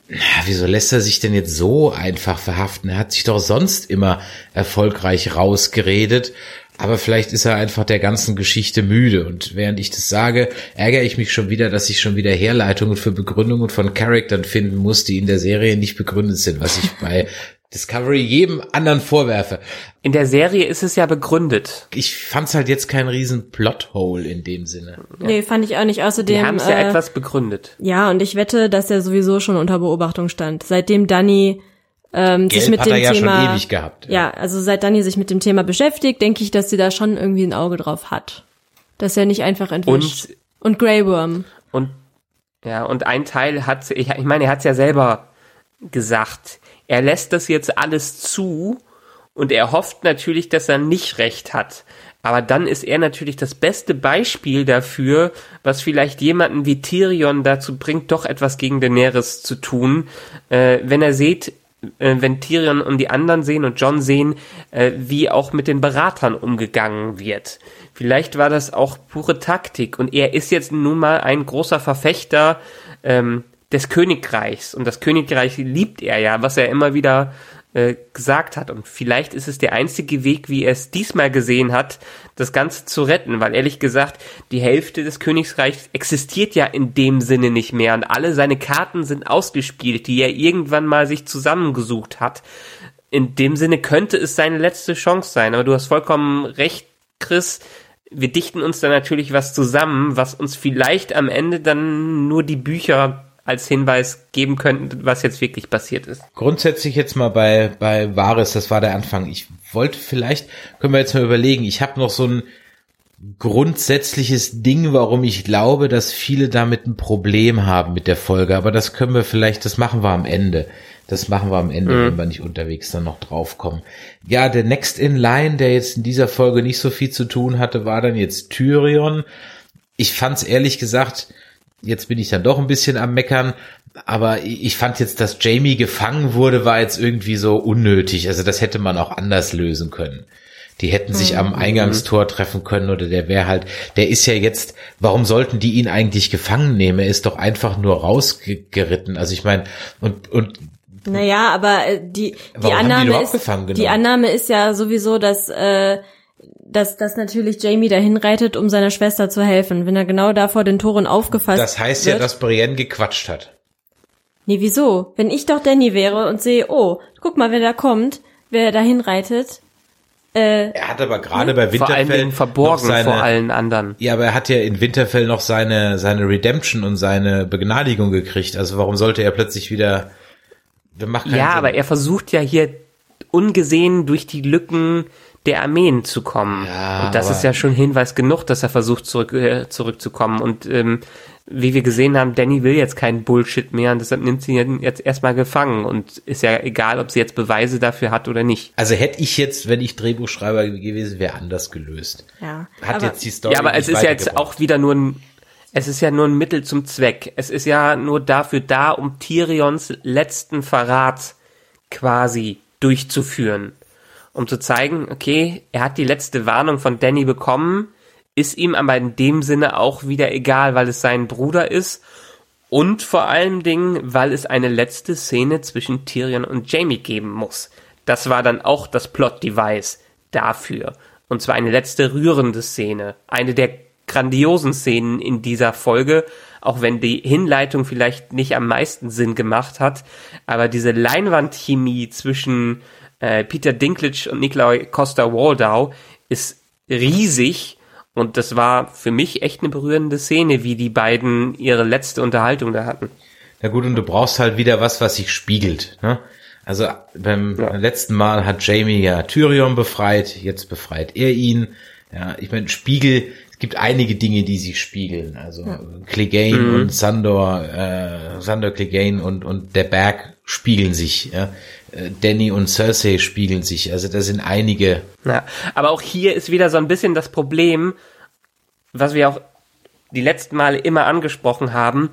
na, 0.10 0.20
wieso 0.46 0.66
lässt 0.66 0.92
er 0.92 1.00
sich 1.00 1.20
denn 1.20 1.34
jetzt 1.34 1.56
so 1.56 1.92
einfach 1.92 2.40
verhaften? 2.40 2.90
Er 2.90 2.98
hat 2.98 3.14
sich 3.14 3.24
doch 3.24 3.40
sonst 3.40 3.90
immer 3.90 4.22
erfolgreich 4.54 5.36
rausgeredet. 5.36 6.34
Aber 6.82 6.98
vielleicht 6.98 7.32
ist 7.32 7.46
er 7.46 7.56
einfach 7.56 7.84
der 7.84 8.00
ganzen 8.00 8.36
Geschichte 8.36 8.82
müde. 8.82 9.28
Und 9.28 9.56
während 9.56 9.80
ich 9.80 9.92
das 9.92 10.10
sage, 10.10 10.50
ärgere 10.76 11.04
ich 11.04 11.18
mich 11.18 11.32
schon 11.32 11.50
wieder, 11.50 11.70
dass 11.70 11.90
ich 11.92 12.02
schon 12.02 12.16
wieder 12.16 12.32
Herleitungen 12.32 12.98
für 12.98 13.12
Begründungen 13.12 13.70
von 13.70 13.94
Charaktern 13.94 14.44
finden 14.44 14.78
muss, 14.78 15.04
die 15.04 15.20
in 15.20 15.28
der 15.28 15.38
Serie 15.38 15.78
nicht 15.78 15.96
begründet 15.96 16.38
sind, 16.38 16.60
was 16.60 16.84
ich 16.84 16.90
bei 17.00 17.28
Discovery 17.72 18.20
jedem 18.20 18.64
anderen 18.72 19.00
vorwerfe. 19.00 19.60
In 20.02 20.12
der 20.12 20.26
Serie 20.26 20.66
ist 20.66 20.82
es 20.82 20.96
ja 20.96 21.06
begründet. 21.06 21.88
Ich 21.94 22.18
fand's 22.18 22.56
halt 22.56 22.68
jetzt 22.68 22.88
kein 22.88 23.08
riesen 23.08 23.52
Plothole 23.52 24.28
in 24.28 24.44
dem 24.44 24.66
Sinne. 24.66 25.06
nee, 25.20 25.44
fand 25.44 25.64
ich 25.64 25.78
auch 25.78 25.86
nicht. 25.86 26.02
Außerdem 26.02 26.44
haben 26.44 26.58
es 26.58 26.68
ja 26.68 26.80
äh, 26.80 26.88
etwas 26.90 27.14
begründet. 27.14 27.78
Ja, 27.80 28.10
und 28.10 28.22
ich 28.24 28.34
wette, 28.34 28.70
dass 28.70 28.90
er 28.90 29.02
sowieso 29.02 29.40
schon 29.40 29.56
unter 29.56 29.78
Beobachtung 29.78 30.28
stand. 30.30 30.64
Seitdem 30.64 31.06
Danny 31.06 31.62
ähm, 32.14 32.50
sich 32.50 32.60
Gelb 32.60 32.70
mit 32.72 32.80
hat 32.82 32.88
dem 32.88 32.94
er 32.94 33.00
ja 33.00 33.12
Thema. 33.14 33.42
schon 33.42 33.52
ewig 33.54 33.70
gehabt. 33.70 34.08
Ja, 34.10 34.32
also 34.32 34.60
seit 34.62 34.84
Danny 34.84 35.02
sich 35.04 35.18
mit 35.18 35.30
dem 35.30 35.40
Thema 35.40 35.64
beschäftigt, 35.64 36.22
denke 36.22 36.44
ich, 36.44 36.52
dass 36.52 36.70
sie 36.70 36.78
da 36.78 36.92
schon 36.92 37.18
irgendwie 37.18 37.44
ein 37.44 37.54
Auge 37.54 37.78
drauf 37.78 38.12
hat. 38.12 38.44
Dass 38.98 39.18
er 39.18 39.26
nicht 39.26 39.44
einfach 39.44 39.72
entwischt. 39.72 40.26
Und 40.26 40.36
Und 40.74 40.80
Grey 40.80 41.06
Worm. 41.06 41.46
Und 41.72 41.90
ja, 42.64 42.84
und 42.84 43.08
ein 43.08 43.26
Teil 43.26 43.66
hat, 43.66 43.90
ich, 43.92 44.10
ich 44.10 44.24
meine, 44.24 44.44
er 44.44 44.52
hat 44.52 44.60
es 44.60 44.64
ja 44.66 44.74
selber 44.74 45.30
gesagt. 45.90 46.60
Er 46.88 47.02
lässt 47.02 47.34
das 47.34 47.48
jetzt 47.48 47.78
alles 47.78 48.20
zu 48.20 48.78
und 49.34 49.52
er 49.52 49.72
hofft 49.72 50.04
natürlich, 50.04 50.50
dass 50.50 50.70
er 50.70 50.78
nicht 50.78 51.18
recht 51.18 51.54
hat. 51.54 51.84
Aber 52.22 52.44
dann 52.44 52.68
ist 52.68 52.84
er 52.84 53.00
natürlich 53.00 53.36
das 53.36 53.56
beste 53.56 53.96
Beispiel 53.96 54.64
dafür, 54.66 55.32
was 55.64 55.82
vielleicht 55.82 56.22
jemanden 56.22 56.66
wie 56.68 56.82
Tyrion 56.82 57.44
dazu 57.44 57.80
bringt, 57.80 58.12
doch 58.12 58.26
etwas 58.26 58.58
gegen 58.58 58.80
Daenerys 58.80 59.42
zu 59.42 59.56
tun. 59.56 60.08
Äh, 60.50 60.80
wenn 60.84 61.02
er 61.02 61.14
sieht, 61.14 61.54
wenn 61.98 62.40
Tyrion 62.40 62.82
und 62.82 63.00
die 63.00 63.10
anderen 63.10 63.44
sehen 63.44 63.66
und 63.66 63.80
John 63.80 64.02
sehen, 64.02 64.36
äh, 64.70 64.92
wie 64.98 65.30
auch 65.30 65.52
mit 65.52 65.68
den 65.68 65.82
Beratern 65.82 66.36
umgegangen 66.36 67.20
wird. 67.20 67.60
Vielleicht 67.94 68.38
war 68.38 68.50
das 68.50 68.72
auch 68.72 68.98
pure 69.10 69.40
Taktik 69.40 69.98
und 69.98 70.14
er 70.14 70.34
ist 70.34 70.52
jetzt 70.52 70.72
nun 70.72 71.00
mal 71.00 71.22
ein 71.22 71.46
großer 71.46 71.80
Verfechter 71.80 72.60
ähm, 73.04 73.44
des 73.72 73.90
Königreichs 73.90 74.76
und 74.76 74.86
das 74.86 75.00
Königreich 75.00 75.58
liebt 75.58 76.02
er 76.02 76.20
ja, 76.20 76.42
was 76.42 76.58
er 76.58 76.70
immer 76.70 76.94
wieder 76.94 77.34
äh, 77.74 77.96
gesagt 78.14 78.58
hat 78.58 78.70
und 78.70 78.86
vielleicht 78.86 79.34
ist 79.34 79.48
es 79.48 79.58
der 79.58 79.72
einzige 79.72 80.26
Weg, 80.26 80.50
wie 80.50 80.66
er 80.66 80.74
es 80.74 80.92
diesmal 80.92 81.32
gesehen 81.32 81.72
hat, 81.72 82.00
das 82.36 82.52
Ganze 82.52 82.86
zu 82.86 83.04
retten, 83.04 83.40
weil 83.40 83.56
ehrlich 83.56 83.80
gesagt, 83.80 84.22
die 84.52 84.60
Hälfte 84.60 85.06
des 85.06 85.22
Königreichs 85.22 85.90
existiert 85.94 86.54
ja 86.54 86.66
in 86.66 86.94
dem 86.94 87.22
Sinne 87.22 87.50
nicht 87.50 87.72
mehr 87.72 87.94
und 87.94 88.04
alle 88.04 88.34
seine 88.34 88.58
Karten 88.58 89.04
sind 89.06 89.26
ausgespielt, 89.26 90.08
die 90.08 90.22
er 90.22 90.32
irgendwann 90.32 90.86
mal 90.86 91.08
sich 91.08 91.26
zusammengesucht 91.26 92.20
hat. 92.20 92.44
In 93.10 93.36
dem 93.36 93.56
Sinne 93.56 93.78
könnte 93.78 94.18
es 94.18 94.36
seine 94.36 94.58
letzte 94.58 94.94
Chance 94.94 95.32
sein, 95.32 95.54
aber 95.54 95.64
du 95.64 95.74
hast 95.74 95.88
vollkommen 95.88 96.46
recht, 96.46 96.88
Chris. 97.20 97.62
Wir 98.10 98.30
dichten 98.30 98.62
uns 98.62 98.82
da 98.82 98.90
natürlich 98.90 99.32
was 99.32 99.54
zusammen, 99.54 100.18
was 100.18 100.36
uns 100.36 100.58
vielleicht 100.58 101.14
am 101.14 101.30
Ende 101.30 101.62
dann 101.62 102.28
nur 102.28 102.44
die 102.44 102.58
Bücher 102.58 103.31
als 103.52 103.68
Hinweis 103.68 104.28
geben 104.32 104.56
könnten, 104.56 105.06
was 105.06 105.24
jetzt 105.24 105.42
wirklich 105.42 105.70
passiert 105.70 106.08
ist. 106.08 106.22
Grundsätzlich 106.36 106.96
jetzt 106.96 107.16
mal 107.16 107.30
bei, 107.30 107.70
bei 107.78 108.16
Varys, 108.16 108.54
das 108.54 108.72
war 108.72 108.80
der 108.80 108.96
Anfang. 108.96 109.30
Ich 109.30 109.48
wollte 109.74 110.00
vielleicht, 110.00 110.48
können 110.80 110.94
wir 110.94 111.02
jetzt 111.02 111.14
mal 111.14 111.24
überlegen, 111.24 111.66
ich 111.66 111.82
habe 111.82 112.00
noch 112.00 112.10
so 112.10 112.26
ein 112.26 112.44
grundsätzliches 113.40 114.64
Ding, 114.64 114.94
warum 114.94 115.26
ich 115.26 115.44
glaube, 115.44 115.90
dass 115.90 116.14
viele 116.14 116.48
damit 116.48 116.88
ein 116.88 116.96
Problem 116.96 117.66
haben 117.66 117.94
mit 117.94 118.08
der 118.08 118.16
Folge. 118.16 118.56
Aber 118.56 118.72
das 118.72 118.94
können 118.94 119.14
wir 119.14 119.26
vielleicht, 119.26 119.66
das 119.66 119.78
machen 119.78 120.02
wir 120.02 120.10
am 120.10 120.26
Ende. 120.26 120.68
Das 121.08 121.28
machen 121.28 121.52
wir 121.52 121.58
am 121.58 121.72
Ende, 121.72 121.94
mhm. 121.94 122.06
wenn 122.06 122.18
wir 122.18 122.26
nicht 122.26 122.42
unterwegs 122.42 122.90
dann 122.92 123.04
noch 123.04 123.20
draufkommen. 123.20 123.82
Ja, 124.26 124.48
der 124.48 124.64
Next 124.64 124.98
in 124.98 125.18
Line, 125.18 125.58
der 125.58 125.74
jetzt 125.74 125.98
in 125.98 126.04
dieser 126.04 126.30
Folge 126.30 126.64
nicht 126.64 126.80
so 126.80 126.90
viel 126.90 127.10
zu 127.10 127.26
tun 127.26 127.60
hatte, 127.60 127.84
war 127.84 128.02
dann 128.02 128.16
jetzt 128.16 128.50
Tyrion. 128.50 129.26
Ich 129.98 130.14
fand's 130.14 130.42
ehrlich 130.42 130.80
gesagt, 130.80 131.28
jetzt 131.82 132.08
bin 132.08 132.20
ich 132.20 132.30
dann 132.30 132.44
doch 132.44 132.60
ein 132.60 132.68
bisschen 132.68 132.98
am 132.98 133.14
Meckern, 133.14 133.54
aber 134.06 134.44
ich 134.44 134.78
fand 134.78 135.00
jetzt, 135.00 135.20
dass 135.20 135.38
Jamie 135.42 135.76
gefangen 135.76 136.34
wurde, 136.34 136.64
war 136.64 136.80
jetzt 136.80 137.00
irgendwie 137.00 137.36
so 137.36 137.58
unnötig. 137.58 138.28
Also 138.28 138.44
das 138.44 138.62
hätte 138.62 138.80
man 138.80 138.98
auch 138.98 139.12
anders 139.12 139.54
lösen 139.54 139.90
können. 139.90 140.26
Die 140.80 140.88
hätten 140.88 141.14
sich 141.14 141.34
mhm. 141.34 141.40
am 141.40 141.54
Eingangstor 141.54 142.28
treffen 142.28 142.64
können 142.64 142.90
oder 142.90 143.08
der 143.08 143.28
wäre 143.28 143.48
halt, 143.48 143.66
der 143.98 144.10
ist 144.10 144.26
ja 144.26 144.34
jetzt, 144.34 144.74
warum 145.00 145.26
sollten 145.26 145.60
die 145.60 145.74
ihn 145.74 145.88
eigentlich 145.88 146.32
gefangen 146.32 146.78
nehmen? 146.78 147.00
Er 147.00 147.08
ist 147.08 147.26
doch 147.26 147.38
einfach 147.38 147.78
nur 147.78 148.02
rausgeritten. 148.02 149.18
Also 149.18 149.34
ich 149.34 149.44
meine, 149.44 149.66
und, 150.00 150.30
und 150.30 150.60
naja, 151.06 151.50
aber 151.50 151.88
äh, 151.88 152.00
die, 152.02 152.36
die 152.64 152.72
Annahme 152.72 153.18
die 153.18 153.24
ist, 153.24 153.78
die 153.78 153.88
Annahme 153.88 154.32
ist 154.32 154.50
ja 154.50 154.74
sowieso, 154.74 155.18
dass, 155.18 155.50
äh, 155.50 155.98
dass, 156.60 156.98
dass 156.98 157.18
natürlich 157.18 157.62
Jamie 157.62 157.90
dahin 157.90 158.18
reitet, 158.18 158.56
um 158.56 158.70
seiner 158.70 158.90
Schwester 158.90 159.30
zu 159.30 159.44
helfen, 159.44 159.86
wenn 159.86 159.96
er 159.96 160.06
genau 160.06 160.34
da 160.34 160.48
vor 160.48 160.64
den 160.64 160.80
Toren 160.80 161.08
aufgefasst 161.08 161.62
Das 161.62 161.80
heißt 161.80 162.06
wird. 162.06 162.16
ja, 162.16 162.22
dass 162.22 162.40
Brienne 162.40 162.76
gequatscht 162.76 163.30
hat. 163.30 163.54
Nee, 164.46 164.60
wieso? 164.60 165.14
Wenn 165.18 165.30
ich 165.30 165.46
doch 165.46 165.62
Danny 165.62 165.94
wäre 165.94 166.28
und 166.28 166.42
sehe, 166.42 166.66
oh, 166.70 167.00
guck 167.20 167.38
mal, 167.38 167.52
wer 167.52 167.60
da 167.60 167.74
kommt, 167.74 168.22
wer 168.50 168.72
dahin 168.72 169.02
reitet, 169.02 169.62
äh, 170.34 170.72
er 170.72 170.88
hat 170.88 171.02
aber 171.02 171.20
gerade 171.20 171.54
bei 171.54 171.74
Winterfell 171.74 172.06
vor 172.06 172.16
allen 172.16 172.32
verborgen 172.32 172.88
seine, 172.88 173.04
vor 173.04 173.22
allen 173.22 173.52
anderen. 173.52 173.96
Ja, 174.00 174.14
aber 174.14 174.26
er 174.26 174.34
hat 174.34 174.48
ja 174.48 174.58
in 174.58 174.80
Winterfell 174.80 175.28
noch 175.28 175.42
seine 175.42 176.00
seine 176.00 176.26
Redemption 176.28 176.86
und 176.86 176.96
seine 176.96 177.46
Begnadigung 177.46 178.12
gekriegt. 178.12 178.56
Also 178.56 178.78
warum 178.78 178.96
sollte 178.96 179.24
er 179.24 179.32
plötzlich 179.32 179.72
wieder? 179.72 180.12
ja, 180.98 181.08
Sinn. 181.24 181.40
aber 181.40 181.74
er 181.74 181.84
versucht 181.84 182.32
ja 182.32 182.40
hier 182.40 182.70
ungesehen 183.32 184.06
durch 184.06 184.26
die 184.26 184.42
Lücken 184.42 185.06
der 185.46 185.64
Armeen 185.64 186.04
zu 186.04 186.22
kommen. 186.22 186.66
Ja, 186.68 187.06
und 187.06 187.16
das 187.16 187.30
ist 187.30 187.44
ja 187.44 187.54
schon 187.54 187.72
Hinweis 187.72 188.14
genug, 188.14 188.44
dass 188.44 188.64
er 188.64 188.70
versucht 188.70 189.06
zurück 189.06 189.34
äh, 189.34 189.70
zurückzukommen. 189.70 190.40
Und 190.42 190.66
ähm, 190.68 191.00
wie 191.48 191.74
wir 191.74 191.82
gesehen 191.82 192.18
haben, 192.18 192.36
Danny 192.36 192.64
will 192.64 192.76
jetzt 192.76 192.96
keinen 192.96 193.24
Bullshit 193.24 193.74
mehr 193.74 193.92
und 193.92 194.00
deshalb 194.00 194.22
nimmt 194.22 194.42
sie 194.44 194.58
ihn 194.58 194.80
jetzt 194.82 195.04
erstmal 195.04 195.34
gefangen 195.34 195.86
und 195.86 196.20
ist 196.20 196.44
ja 196.44 196.60
egal, 196.62 197.00
ob 197.00 197.12
sie 197.12 197.20
jetzt 197.20 197.36
Beweise 197.36 197.80
dafür 197.80 198.12
hat 198.12 198.28
oder 198.28 198.44
nicht. 198.44 198.74
Also 198.76 198.96
hätte 198.96 199.22
ich 199.22 199.38
jetzt, 199.38 199.68
wenn 199.68 199.82
ich 199.82 199.96
Drehbuchschreiber 199.96 200.70
gewesen 200.70 201.20
wäre, 201.20 201.34
anders 201.34 201.72
gelöst. 201.72 202.26
Ja. 202.40 202.68
Hat 202.82 202.98
aber, 202.98 203.08
jetzt 203.08 203.26
die 203.26 203.32
Story. 203.32 203.56
Ja, 203.56 203.60
aber 203.60 203.74
es 203.74 203.90
ist 203.90 204.04
ja 204.04 204.12
jetzt 204.12 204.38
auch 204.38 204.60
wieder 204.60 204.78
nur 204.78 204.94
ein, 204.94 205.16
es 205.74 205.88
ist 205.88 206.02
ja 206.02 206.12
nur 206.12 206.26
ein 206.26 206.38
Mittel 206.38 206.64
zum 206.64 206.86
Zweck. 206.86 207.34
Es 207.36 207.50
ist 207.50 207.66
ja 207.66 207.96
nur 207.96 208.20
dafür 208.20 208.60
da, 208.60 208.92
um 208.92 209.20
Tyrions 209.20 209.94
letzten 210.04 210.62
Verrat 210.64 211.36
quasi 211.90 212.60
durchzuführen. 212.80 213.74
Um 214.34 214.48
zu 214.48 214.60
zeigen, 214.60 215.08
okay, 215.12 215.64
er 215.72 215.84
hat 215.84 215.98
die 215.98 216.06
letzte 216.06 216.46
Warnung 216.46 216.80
von 216.80 217.00
Danny 217.00 217.26
bekommen, 217.26 217.90
ist 218.36 218.58
ihm 218.58 218.76
aber 218.76 218.96
in 218.96 219.16
dem 219.16 219.44
Sinne 219.44 219.78
auch 219.78 220.08
wieder 220.08 220.32
egal, 220.32 220.74
weil 220.74 220.88
es 220.88 221.02
sein 221.02 221.28
Bruder 221.28 221.70
ist 221.70 222.04
und 222.70 223.04
vor 223.04 223.28
allen 223.28 223.64
Dingen, 223.64 224.00
weil 224.02 224.32
es 224.32 224.46
eine 224.46 224.70
letzte 224.70 225.18
Szene 225.18 225.60
zwischen 225.60 226.06
Tyrion 226.06 226.46
und 226.46 226.72
Jamie 226.72 227.00
geben 227.00 227.30
muss. 227.30 227.70
Das 228.06 228.30
war 228.30 228.44
dann 228.44 228.62
auch 228.62 228.88
das 228.88 229.10
Plot-Device 229.10 230.00
dafür. 230.32 230.94
Und 231.28 231.42
zwar 231.42 231.56
eine 231.56 231.70
letzte 231.70 232.14
rührende 232.14 232.62
Szene. 232.62 233.16
Eine 233.28 233.54
der 233.54 233.72
grandiosen 234.08 234.74
Szenen 234.74 235.20
in 235.20 235.42
dieser 235.42 235.74
Folge, 235.74 236.26
auch 236.62 236.82
wenn 236.82 237.02
die 237.02 237.18
Hinleitung 237.18 237.84
vielleicht 237.84 238.32
nicht 238.32 238.56
am 238.56 238.68
meisten 238.68 239.10
Sinn 239.10 239.36
gemacht 239.36 239.82
hat. 239.82 240.06
Aber 240.46 240.70
diese 240.70 240.92
Leinwandchemie 240.92 242.10
zwischen 242.10 242.82
äh, 243.22 243.44
Peter 243.46 243.72
Dinklage 243.72 244.30
und 244.30 244.40
Nikolai 244.40 244.86
Costa-Waldau 244.86 245.94
ist 246.28 246.62
riesig 246.90 247.78
und 248.14 248.36
das 248.36 248.56
war 248.56 248.88
für 248.88 249.12
mich 249.12 249.42
echt 249.42 249.62
eine 249.62 249.70
berührende 249.70 250.20
Szene, 250.20 250.64
wie 250.64 250.76
die 250.76 250.90
beiden 250.90 251.56
ihre 251.56 251.84
letzte 251.84 252.22
Unterhaltung 252.22 252.74
da 252.74 252.86
hatten. 252.86 253.10
Na 253.62 253.70
gut, 253.70 253.86
und 253.86 253.96
du 253.96 254.04
brauchst 254.04 254.40
halt 254.40 254.58
wieder 254.58 254.82
was, 254.82 255.00
was 255.00 255.16
sich 255.16 255.32
spiegelt. 255.32 255.98
Ne? 256.02 256.20
Also 256.66 256.88
beim 257.16 257.58
ja. 257.60 257.76
letzten 257.76 258.16
Mal 258.16 258.46
hat 258.46 258.66
Jamie 258.66 259.02
ja 259.02 259.24
Tyrion 259.24 259.76
befreit, 259.76 260.42
jetzt 260.42 260.68
befreit 260.68 261.16
er 261.16 261.32
ihn. 261.32 261.70
Ja, 262.14 262.36
ich 262.40 262.52
meine, 262.52 262.68
Spiegel, 262.68 263.32
es 263.52 263.60
gibt 263.60 263.78
einige 263.78 264.16
Dinge, 264.16 264.44
die 264.44 264.58
sich 264.58 264.82
spiegeln. 264.82 265.38
Also 265.38 265.66
ja. 265.66 265.80
Clegane 266.06 266.58
mhm. 266.58 266.76
und 266.76 266.94
Sandor, 266.94 267.64
äh, 267.64 268.42
Sandor 268.42 268.72
Clegane 268.72 269.24
und, 269.24 269.46
und 269.46 269.76
der 269.76 269.86
Berg 269.86 270.38
spiegeln 270.44 270.94
sich. 270.94 271.32
Ja? 271.32 271.54
Äh, 271.92 272.10
Danny 272.22 272.52
und 272.52 272.68
Cersei 272.68 273.18
spiegeln 273.18 273.64
sich. 273.64 273.92
Also 273.92 274.08
da 274.08 274.22
sind 274.22 274.40
einige. 274.40 275.02
Ja, 275.26 275.46
aber 275.76 275.92
auch 275.92 276.02
hier 276.02 276.36
ist 276.36 276.52
wieder 276.52 276.70
so 276.70 276.78
ein 276.78 276.88
bisschen 276.88 277.14
das 277.14 277.30
Problem, 277.30 277.94
was 278.94 279.14
wir 279.14 279.30
auch 279.30 279.42
die 280.12 280.22
letzten 280.22 280.56
Male 280.56 280.78
immer 280.78 281.06
angesprochen 281.06 281.74
haben. 281.74 282.10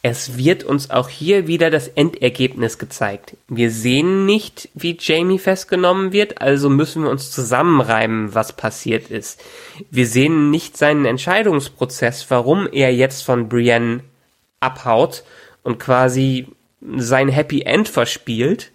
Es 0.00 0.36
wird 0.36 0.62
uns 0.62 0.90
auch 0.90 1.08
hier 1.08 1.48
wieder 1.48 1.70
das 1.70 1.88
Endergebnis 1.88 2.78
gezeigt. 2.78 3.36
Wir 3.48 3.70
sehen 3.70 4.26
nicht, 4.26 4.68
wie 4.74 4.96
Jamie 4.98 5.40
festgenommen 5.40 6.12
wird, 6.12 6.40
also 6.40 6.70
müssen 6.70 7.02
wir 7.02 7.10
uns 7.10 7.32
zusammenreimen, 7.32 8.32
was 8.32 8.52
passiert 8.52 9.10
ist. 9.10 9.42
Wir 9.90 10.06
sehen 10.06 10.50
nicht 10.50 10.76
seinen 10.76 11.04
Entscheidungsprozess, 11.04 12.26
warum 12.28 12.68
er 12.70 12.94
jetzt 12.94 13.22
von 13.22 13.48
Brienne 13.48 14.00
abhaut 14.60 15.24
und 15.64 15.80
quasi 15.80 16.46
sein 16.96 17.28
Happy 17.28 17.62
End 17.62 17.88
verspielt 17.88 18.70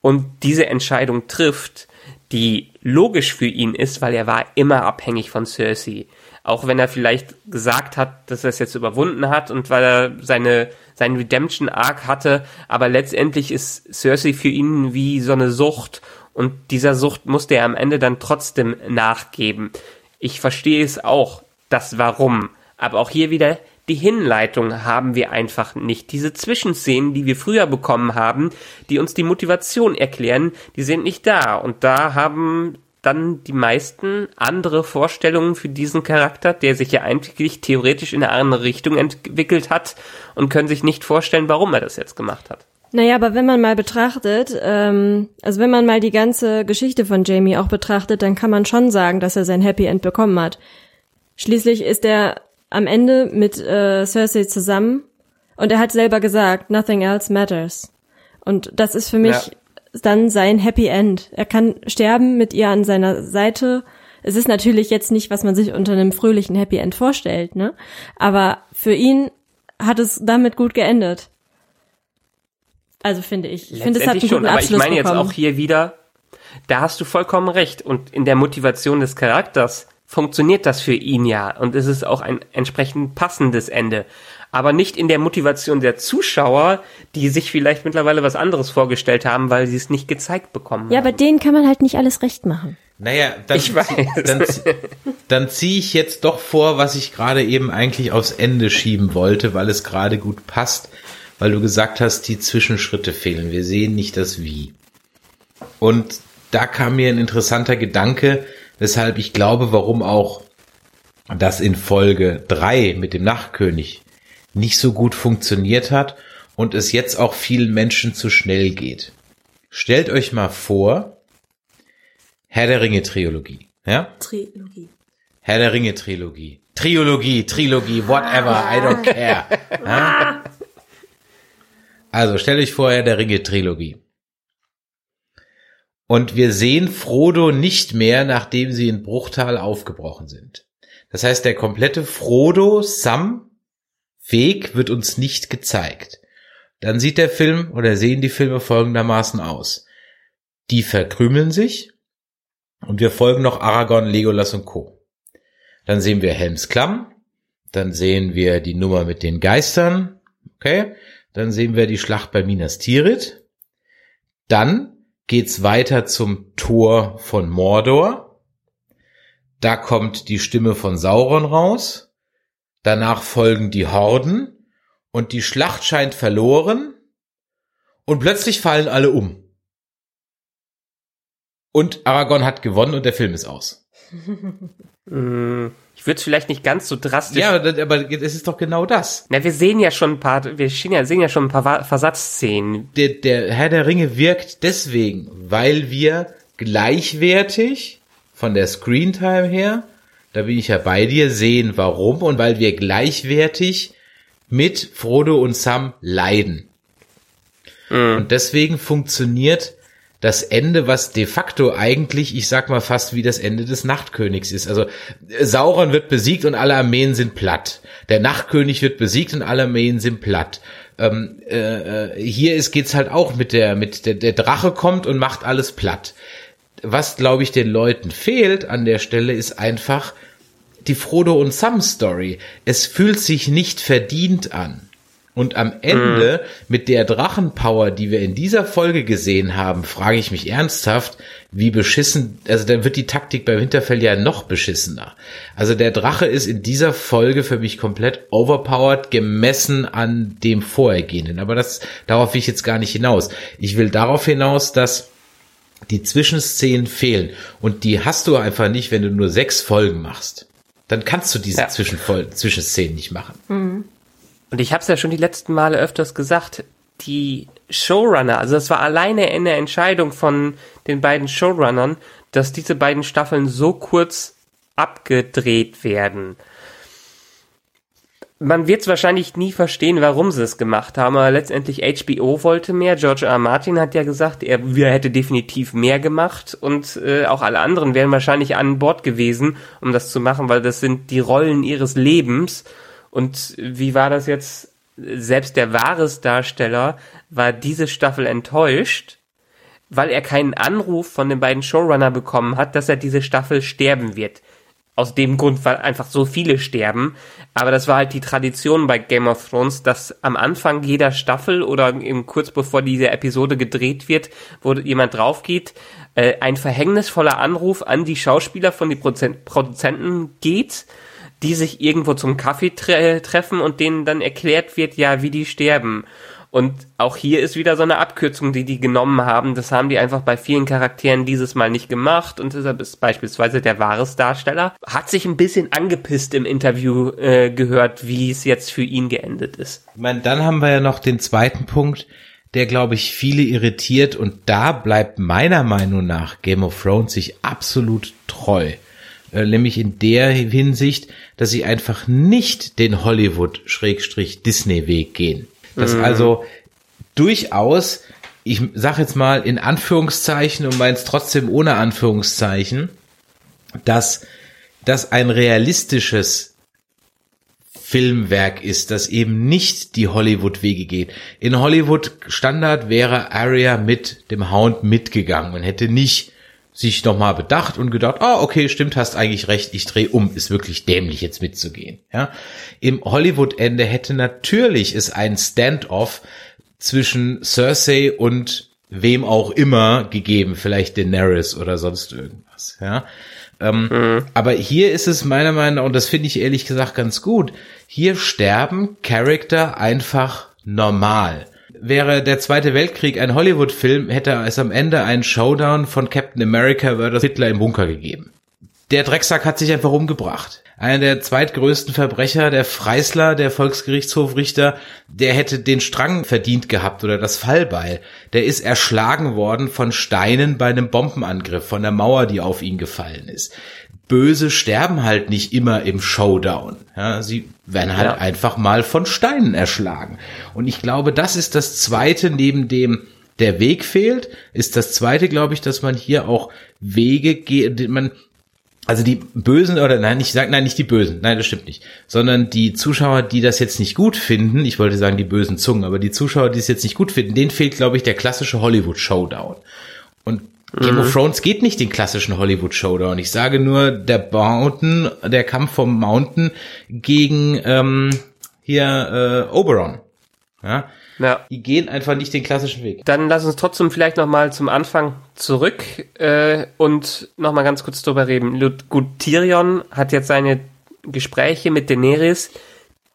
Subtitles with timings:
[0.00, 1.88] und diese Entscheidung trifft,
[2.32, 6.06] die logisch für ihn ist, weil er war immer abhängig von Cersei.
[6.42, 10.12] Auch wenn er vielleicht gesagt hat, dass er es jetzt überwunden hat und weil er
[10.22, 16.00] seine, seinen Redemption Arc hatte, aber letztendlich ist Cersei für ihn wie so eine Sucht
[16.32, 19.72] und dieser Sucht musste er am Ende dann trotzdem nachgeben.
[20.18, 22.50] Ich verstehe es auch, das Warum.
[22.76, 23.58] Aber auch hier wieder,
[23.90, 26.12] die Hinleitung haben wir einfach nicht.
[26.12, 28.50] Diese Zwischenszenen, die wir früher bekommen haben,
[28.88, 31.56] die uns die Motivation erklären, die sind nicht da.
[31.56, 37.62] Und da haben dann die meisten andere Vorstellungen für diesen Charakter, der sich ja eigentlich
[37.62, 39.96] theoretisch in eine andere Richtung entwickelt hat
[40.36, 42.66] und können sich nicht vorstellen, warum er das jetzt gemacht hat.
[42.92, 47.24] Naja, aber wenn man mal betrachtet, ähm, also wenn man mal die ganze Geschichte von
[47.24, 50.60] Jamie auch betrachtet, dann kann man schon sagen, dass er sein Happy End bekommen hat.
[51.34, 55.02] Schließlich ist er am Ende mit äh, Cersei zusammen
[55.56, 57.92] und er hat selber gesagt, nothing else matters.
[58.42, 60.00] Und das ist für mich ja.
[60.00, 61.28] dann sein Happy End.
[61.32, 63.84] Er kann sterben mit ihr an seiner Seite.
[64.22, 67.74] Es ist natürlich jetzt nicht, was man sich unter einem fröhlichen Happy End vorstellt, ne?
[68.16, 69.30] Aber für ihn
[69.78, 71.28] hat es damit gut geendet.
[73.02, 73.72] Also finde ich.
[73.72, 75.18] Ich finde, es hat einen guten schon, aber Abschluss ich meine bekommen.
[75.18, 75.98] jetzt auch hier wieder,
[76.68, 77.82] da hast du vollkommen recht.
[77.82, 82.20] Und in der Motivation des Charakters funktioniert das für ihn ja und es ist auch
[82.20, 84.06] ein entsprechend passendes Ende.
[84.50, 86.82] Aber nicht in der Motivation der Zuschauer,
[87.14, 90.98] die sich vielleicht mittlerweile was anderes vorgestellt haben, weil sie es nicht gezeigt bekommen ja,
[90.98, 91.04] haben.
[91.04, 92.76] Ja, aber denen kann man halt nicht alles recht machen.
[92.98, 93.86] Naja, dann, ich weiß.
[94.24, 94.44] dann,
[95.28, 99.54] dann ziehe ich jetzt doch vor, was ich gerade eben eigentlich aufs Ende schieben wollte,
[99.54, 100.88] weil es gerade gut passt,
[101.38, 103.52] weil du gesagt hast, die Zwischenschritte fehlen.
[103.52, 104.74] Wir sehen nicht das Wie.
[105.78, 106.18] Und
[106.50, 108.44] da kam mir ein interessanter Gedanke,
[108.80, 110.42] weshalb ich glaube, warum auch
[111.28, 114.02] das in Folge drei mit dem Nachtkönig
[114.52, 116.16] nicht so gut funktioniert hat
[116.56, 119.12] und es jetzt auch vielen Menschen zu schnell geht.
[119.68, 121.18] Stellt euch mal vor,
[122.48, 124.12] Herr der Ringe Trilogie, ja?
[124.18, 124.88] Trilogie.
[125.40, 126.60] Herr der Ringe Trilogie.
[126.74, 129.44] Trilogie, Trilogie, whatever, I don't care.
[129.84, 130.42] Ja?
[132.10, 133.98] Also stellt euch vor, Herr der Ringe Trilogie.
[136.10, 140.66] Und wir sehen Frodo nicht mehr, nachdem sie in Bruchtal aufgebrochen sind.
[141.08, 146.18] Das heißt, der komplette Frodo-Sam-Weg wird uns nicht gezeigt.
[146.80, 149.86] Dann sieht der Film oder sehen die Filme folgendermaßen aus.
[150.72, 151.92] Die verkrümeln sich
[152.84, 155.00] und wir folgen noch Aragorn, Legolas und Co.
[155.86, 157.14] Dann sehen wir Helms Klamm,
[157.70, 160.18] dann sehen wir die Nummer mit den Geistern,
[160.56, 160.96] okay,
[161.34, 163.44] dann sehen wir die Schlacht bei Minas Tirith,
[164.48, 164.96] dann
[165.30, 168.42] geht's weiter zum Tor von Mordor.
[169.60, 172.12] Da kommt die Stimme von Sauron raus.
[172.82, 174.66] Danach folgen die Horden
[175.12, 176.94] und die Schlacht scheint verloren
[178.06, 179.44] und plötzlich fallen alle um.
[181.70, 183.88] Und Aragorn hat gewonnen und der Film ist aus.
[186.00, 187.42] Ich würde es vielleicht nicht ganz so drastisch.
[187.42, 189.26] Ja, aber, es ist doch genau das.
[189.28, 192.88] Na, wir sehen ja schon ein paar, wir sehen ja, schon ein paar Versatzszenen.
[192.96, 198.00] Der, der Herr der Ringe wirkt deswegen, weil wir gleichwertig
[198.32, 199.82] von der Screentime her,
[200.32, 203.92] da bin ich ja bei dir, sehen warum und weil wir gleichwertig
[204.48, 206.70] mit Frodo und Sam leiden.
[207.90, 209.74] Und deswegen funktioniert
[210.20, 214.52] das Ende, was de facto eigentlich, ich sag mal fast wie das Ende des Nachtkönigs
[214.52, 214.68] ist.
[214.68, 214.84] Also
[215.28, 217.80] äh, Sauron wird besiegt und alle Armeen sind platt.
[218.08, 220.60] Der Nachtkönig wird besiegt und alle Armeen sind platt.
[220.98, 225.06] Ähm, äh, äh, hier ist geht's halt auch mit der mit der, der Drache kommt
[225.06, 226.14] und macht alles platt.
[226.82, 230.12] Was glaube ich den Leuten fehlt an der Stelle ist einfach
[230.86, 232.38] die Frodo und Sam Story.
[232.66, 234.89] Es fühlt sich nicht verdient an.
[235.32, 240.32] Und am Ende mit der Drachenpower, die wir in dieser Folge gesehen haben, frage ich
[240.32, 241.18] mich ernsthaft,
[241.52, 245.14] wie beschissen, also dann wird die Taktik beim Hinterfell ja noch beschissener.
[245.54, 251.38] Also der Drache ist in dieser Folge für mich komplett overpowered, gemessen an dem vorhergehenden.
[251.38, 253.28] Aber das, darauf will ich jetzt gar nicht hinaus.
[253.58, 255.10] Ich will darauf hinaus, dass
[255.90, 257.30] die Zwischenszenen fehlen.
[257.60, 260.46] Und die hast du einfach nicht, wenn du nur sechs Folgen machst.
[260.88, 261.68] Dann kannst du diese Ja.
[261.68, 263.84] Zwischenfol Zwischenszenen nicht machen.
[264.50, 266.64] Und ich habe es ja schon die letzten Male öfters gesagt,
[267.02, 270.54] die Showrunner, also das war alleine eine Entscheidung von
[270.86, 271.96] den beiden Showrunnern,
[272.32, 274.34] dass diese beiden Staffeln so kurz
[274.76, 276.36] abgedreht werden.
[278.42, 282.72] Man wird es wahrscheinlich nie verstehen, warum sie es gemacht haben, aber letztendlich HBO wollte
[282.72, 282.96] mehr.
[282.96, 283.32] George R.
[283.32, 283.38] R.
[283.38, 287.94] Martin hat ja gesagt, er, er hätte definitiv mehr gemacht und äh, auch alle anderen
[287.94, 291.96] wären wahrscheinlich an Bord gewesen, um das zu machen, weil das sind die Rollen ihres
[291.96, 292.64] Lebens.
[293.10, 294.72] Und wie war das jetzt?
[294.96, 296.98] Selbst der Wahres-Darsteller
[297.30, 299.18] war diese Staffel enttäuscht,
[299.88, 304.16] weil er keinen Anruf von den beiden Showrunner bekommen hat, dass er diese Staffel sterben
[304.16, 304.42] wird.
[304.96, 307.16] Aus dem Grund, weil einfach so viele sterben.
[307.54, 311.62] Aber das war halt die Tradition bei Game of Thrones, dass am Anfang jeder Staffel
[311.62, 314.28] oder eben kurz bevor diese Episode gedreht wird,
[314.60, 315.72] wo jemand drauf geht,
[316.14, 320.84] äh, ein verhängnisvoller Anruf an die Schauspieler von den Produzenten geht,
[321.42, 325.46] die sich irgendwo zum Kaffee tre treffen und denen dann erklärt wird, ja, wie die
[325.46, 326.04] sterben.
[326.52, 329.54] Und auch hier ist wieder so eine Abkürzung, die die genommen haben.
[329.54, 332.40] Das haben die einfach bei vielen Charakteren dieses Mal nicht gemacht.
[332.40, 338.06] Und deshalb ist beispielsweise der Wahres-Darsteller, hat sich ein bisschen angepisst im Interview äh, gehört,
[338.06, 339.86] wie es jetzt für ihn geendet ist.
[339.94, 342.08] Ich meine, dann haben wir ja noch den zweiten Punkt,
[342.54, 344.16] der, glaube ich, viele irritiert.
[344.16, 348.72] Und da bleibt meiner Meinung nach Game of Thrones sich absolut treu.
[349.32, 355.46] Äh, nämlich in der Hinsicht, dass sie einfach nicht den Hollywood-Disney-Weg gehen.
[355.76, 356.44] Dass also
[357.14, 358.02] durchaus,
[358.42, 362.88] ich sag jetzt mal in Anführungszeichen und meins trotzdem ohne Anführungszeichen,
[363.84, 364.26] dass
[364.84, 366.54] das ein realistisches
[367.80, 371.12] Filmwerk ist, das eben nicht die Hollywood-Wege geht.
[371.38, 376.32] In Hollywood Standard wäre Arya mit dem Hound mitgegangen und hätte nicht
[376.80, 380.48] sich nochmal bedacht und gedacht, ah, okay, stimmt, hast eigentlich recht, ich drehe um, ist
[380.48, 381.98] wirklich dämlich jetzt mitzugehen.
[382.10, 382.30] Ja,
[382.80, 386.22] Im Hollywood-Ende hätte natürlich es ein Standoff
[386.78, 392.78] zwischen Cersei und wem auch immer gegeben, vielleicht Daenerys oder sonst irgendwas.
[392.80, 393.04] Ja,
[393.60, 397.20] ähm, aber hier ist es meiner Meinung nach, und das finde ich ehrlich gesagt ganz
[397.20, 397.52] gut,
[397.86, 401.44] hier sterben Charakter einfach normal.
[401.82, 406.96] Wäre der Zweite Weltkrieg ein Hollywood-Film, hätte es am Ende einen Showdown von Captain America
[406.96, 408.32] versus Hitler im Bunker gegeben.
[408.90, 410.62] der Drecksack hat sich einfach umgebracht.
[410.76, 414.78] Einer der zweitgrößten Verbrecher, der Freisler, der Volksgerichtshofrichter,
[415.08, 418.00] der hätte den Strang verdient gehabt oder das Fallbeil.
[418.32, 422.78] Der ist erschlagen worden von Steinen bei einem Bombenangriff von der Mauer, die auf ihn
[422.78, 423.54] gefallen ist.
[424.10, 426.76] Böse sterben halt nicht immer im Showdown.
[426.96, 428.14] Ja, sie werden halt Ja.
[428.18, 430.18] einfach mal von Steinen erschlagen.
[430.52, 433.06] Und ich glaube, das ist das zweite neben dem
[433.38, 436.50] der Weg fehlt, ist das zweite, glaube ich, dass man hier auch
[436.80, 438.10] Wege geht, man
[438.86, 441.84] also die Bösen oder nein, ich sage nein, nicht die Bösen, nein, das stimmt nicht,
[442.08, 445.84] sondern die Zuschauer, die das jetzt nicht gut finden, ich wollte sagen die bösen Zungen,
[445.84, 448.60] aber die Zuschauer, die es jetzt nicht gut finden, denen fehlt, glaube ich, der klassische
[448.60, 449.54] Hollywood Showdown.
[450.24, 450.42] Und
[450.78, 453.18] Game of Thrones geht nicht den klassischen Hollywood Showdown.
[453.18, 456.50] Ich sage nur der Mountain, der Kampf vom Mountain
[456.88, 458.10] gegen ähm,
[458.62, 459.98] hier äh, Oberon.
[460.62, 460.84] Ja,
[461.18, 461.46] Ja.
[461.50, 463.04] die gehen einfach nicht den klassischen Weg.
[463.06, 465.82] Dann lass uns trotzdem vielleicht noch mal zum Anfang zurück
[466.18, 468.60] äh, und noch mal ganz kurz drüber reden.
[468.90, 470.60] Gut, Tyrion hat jetzt seine
[471.02, 472.50] Gespräche mit Daenerys,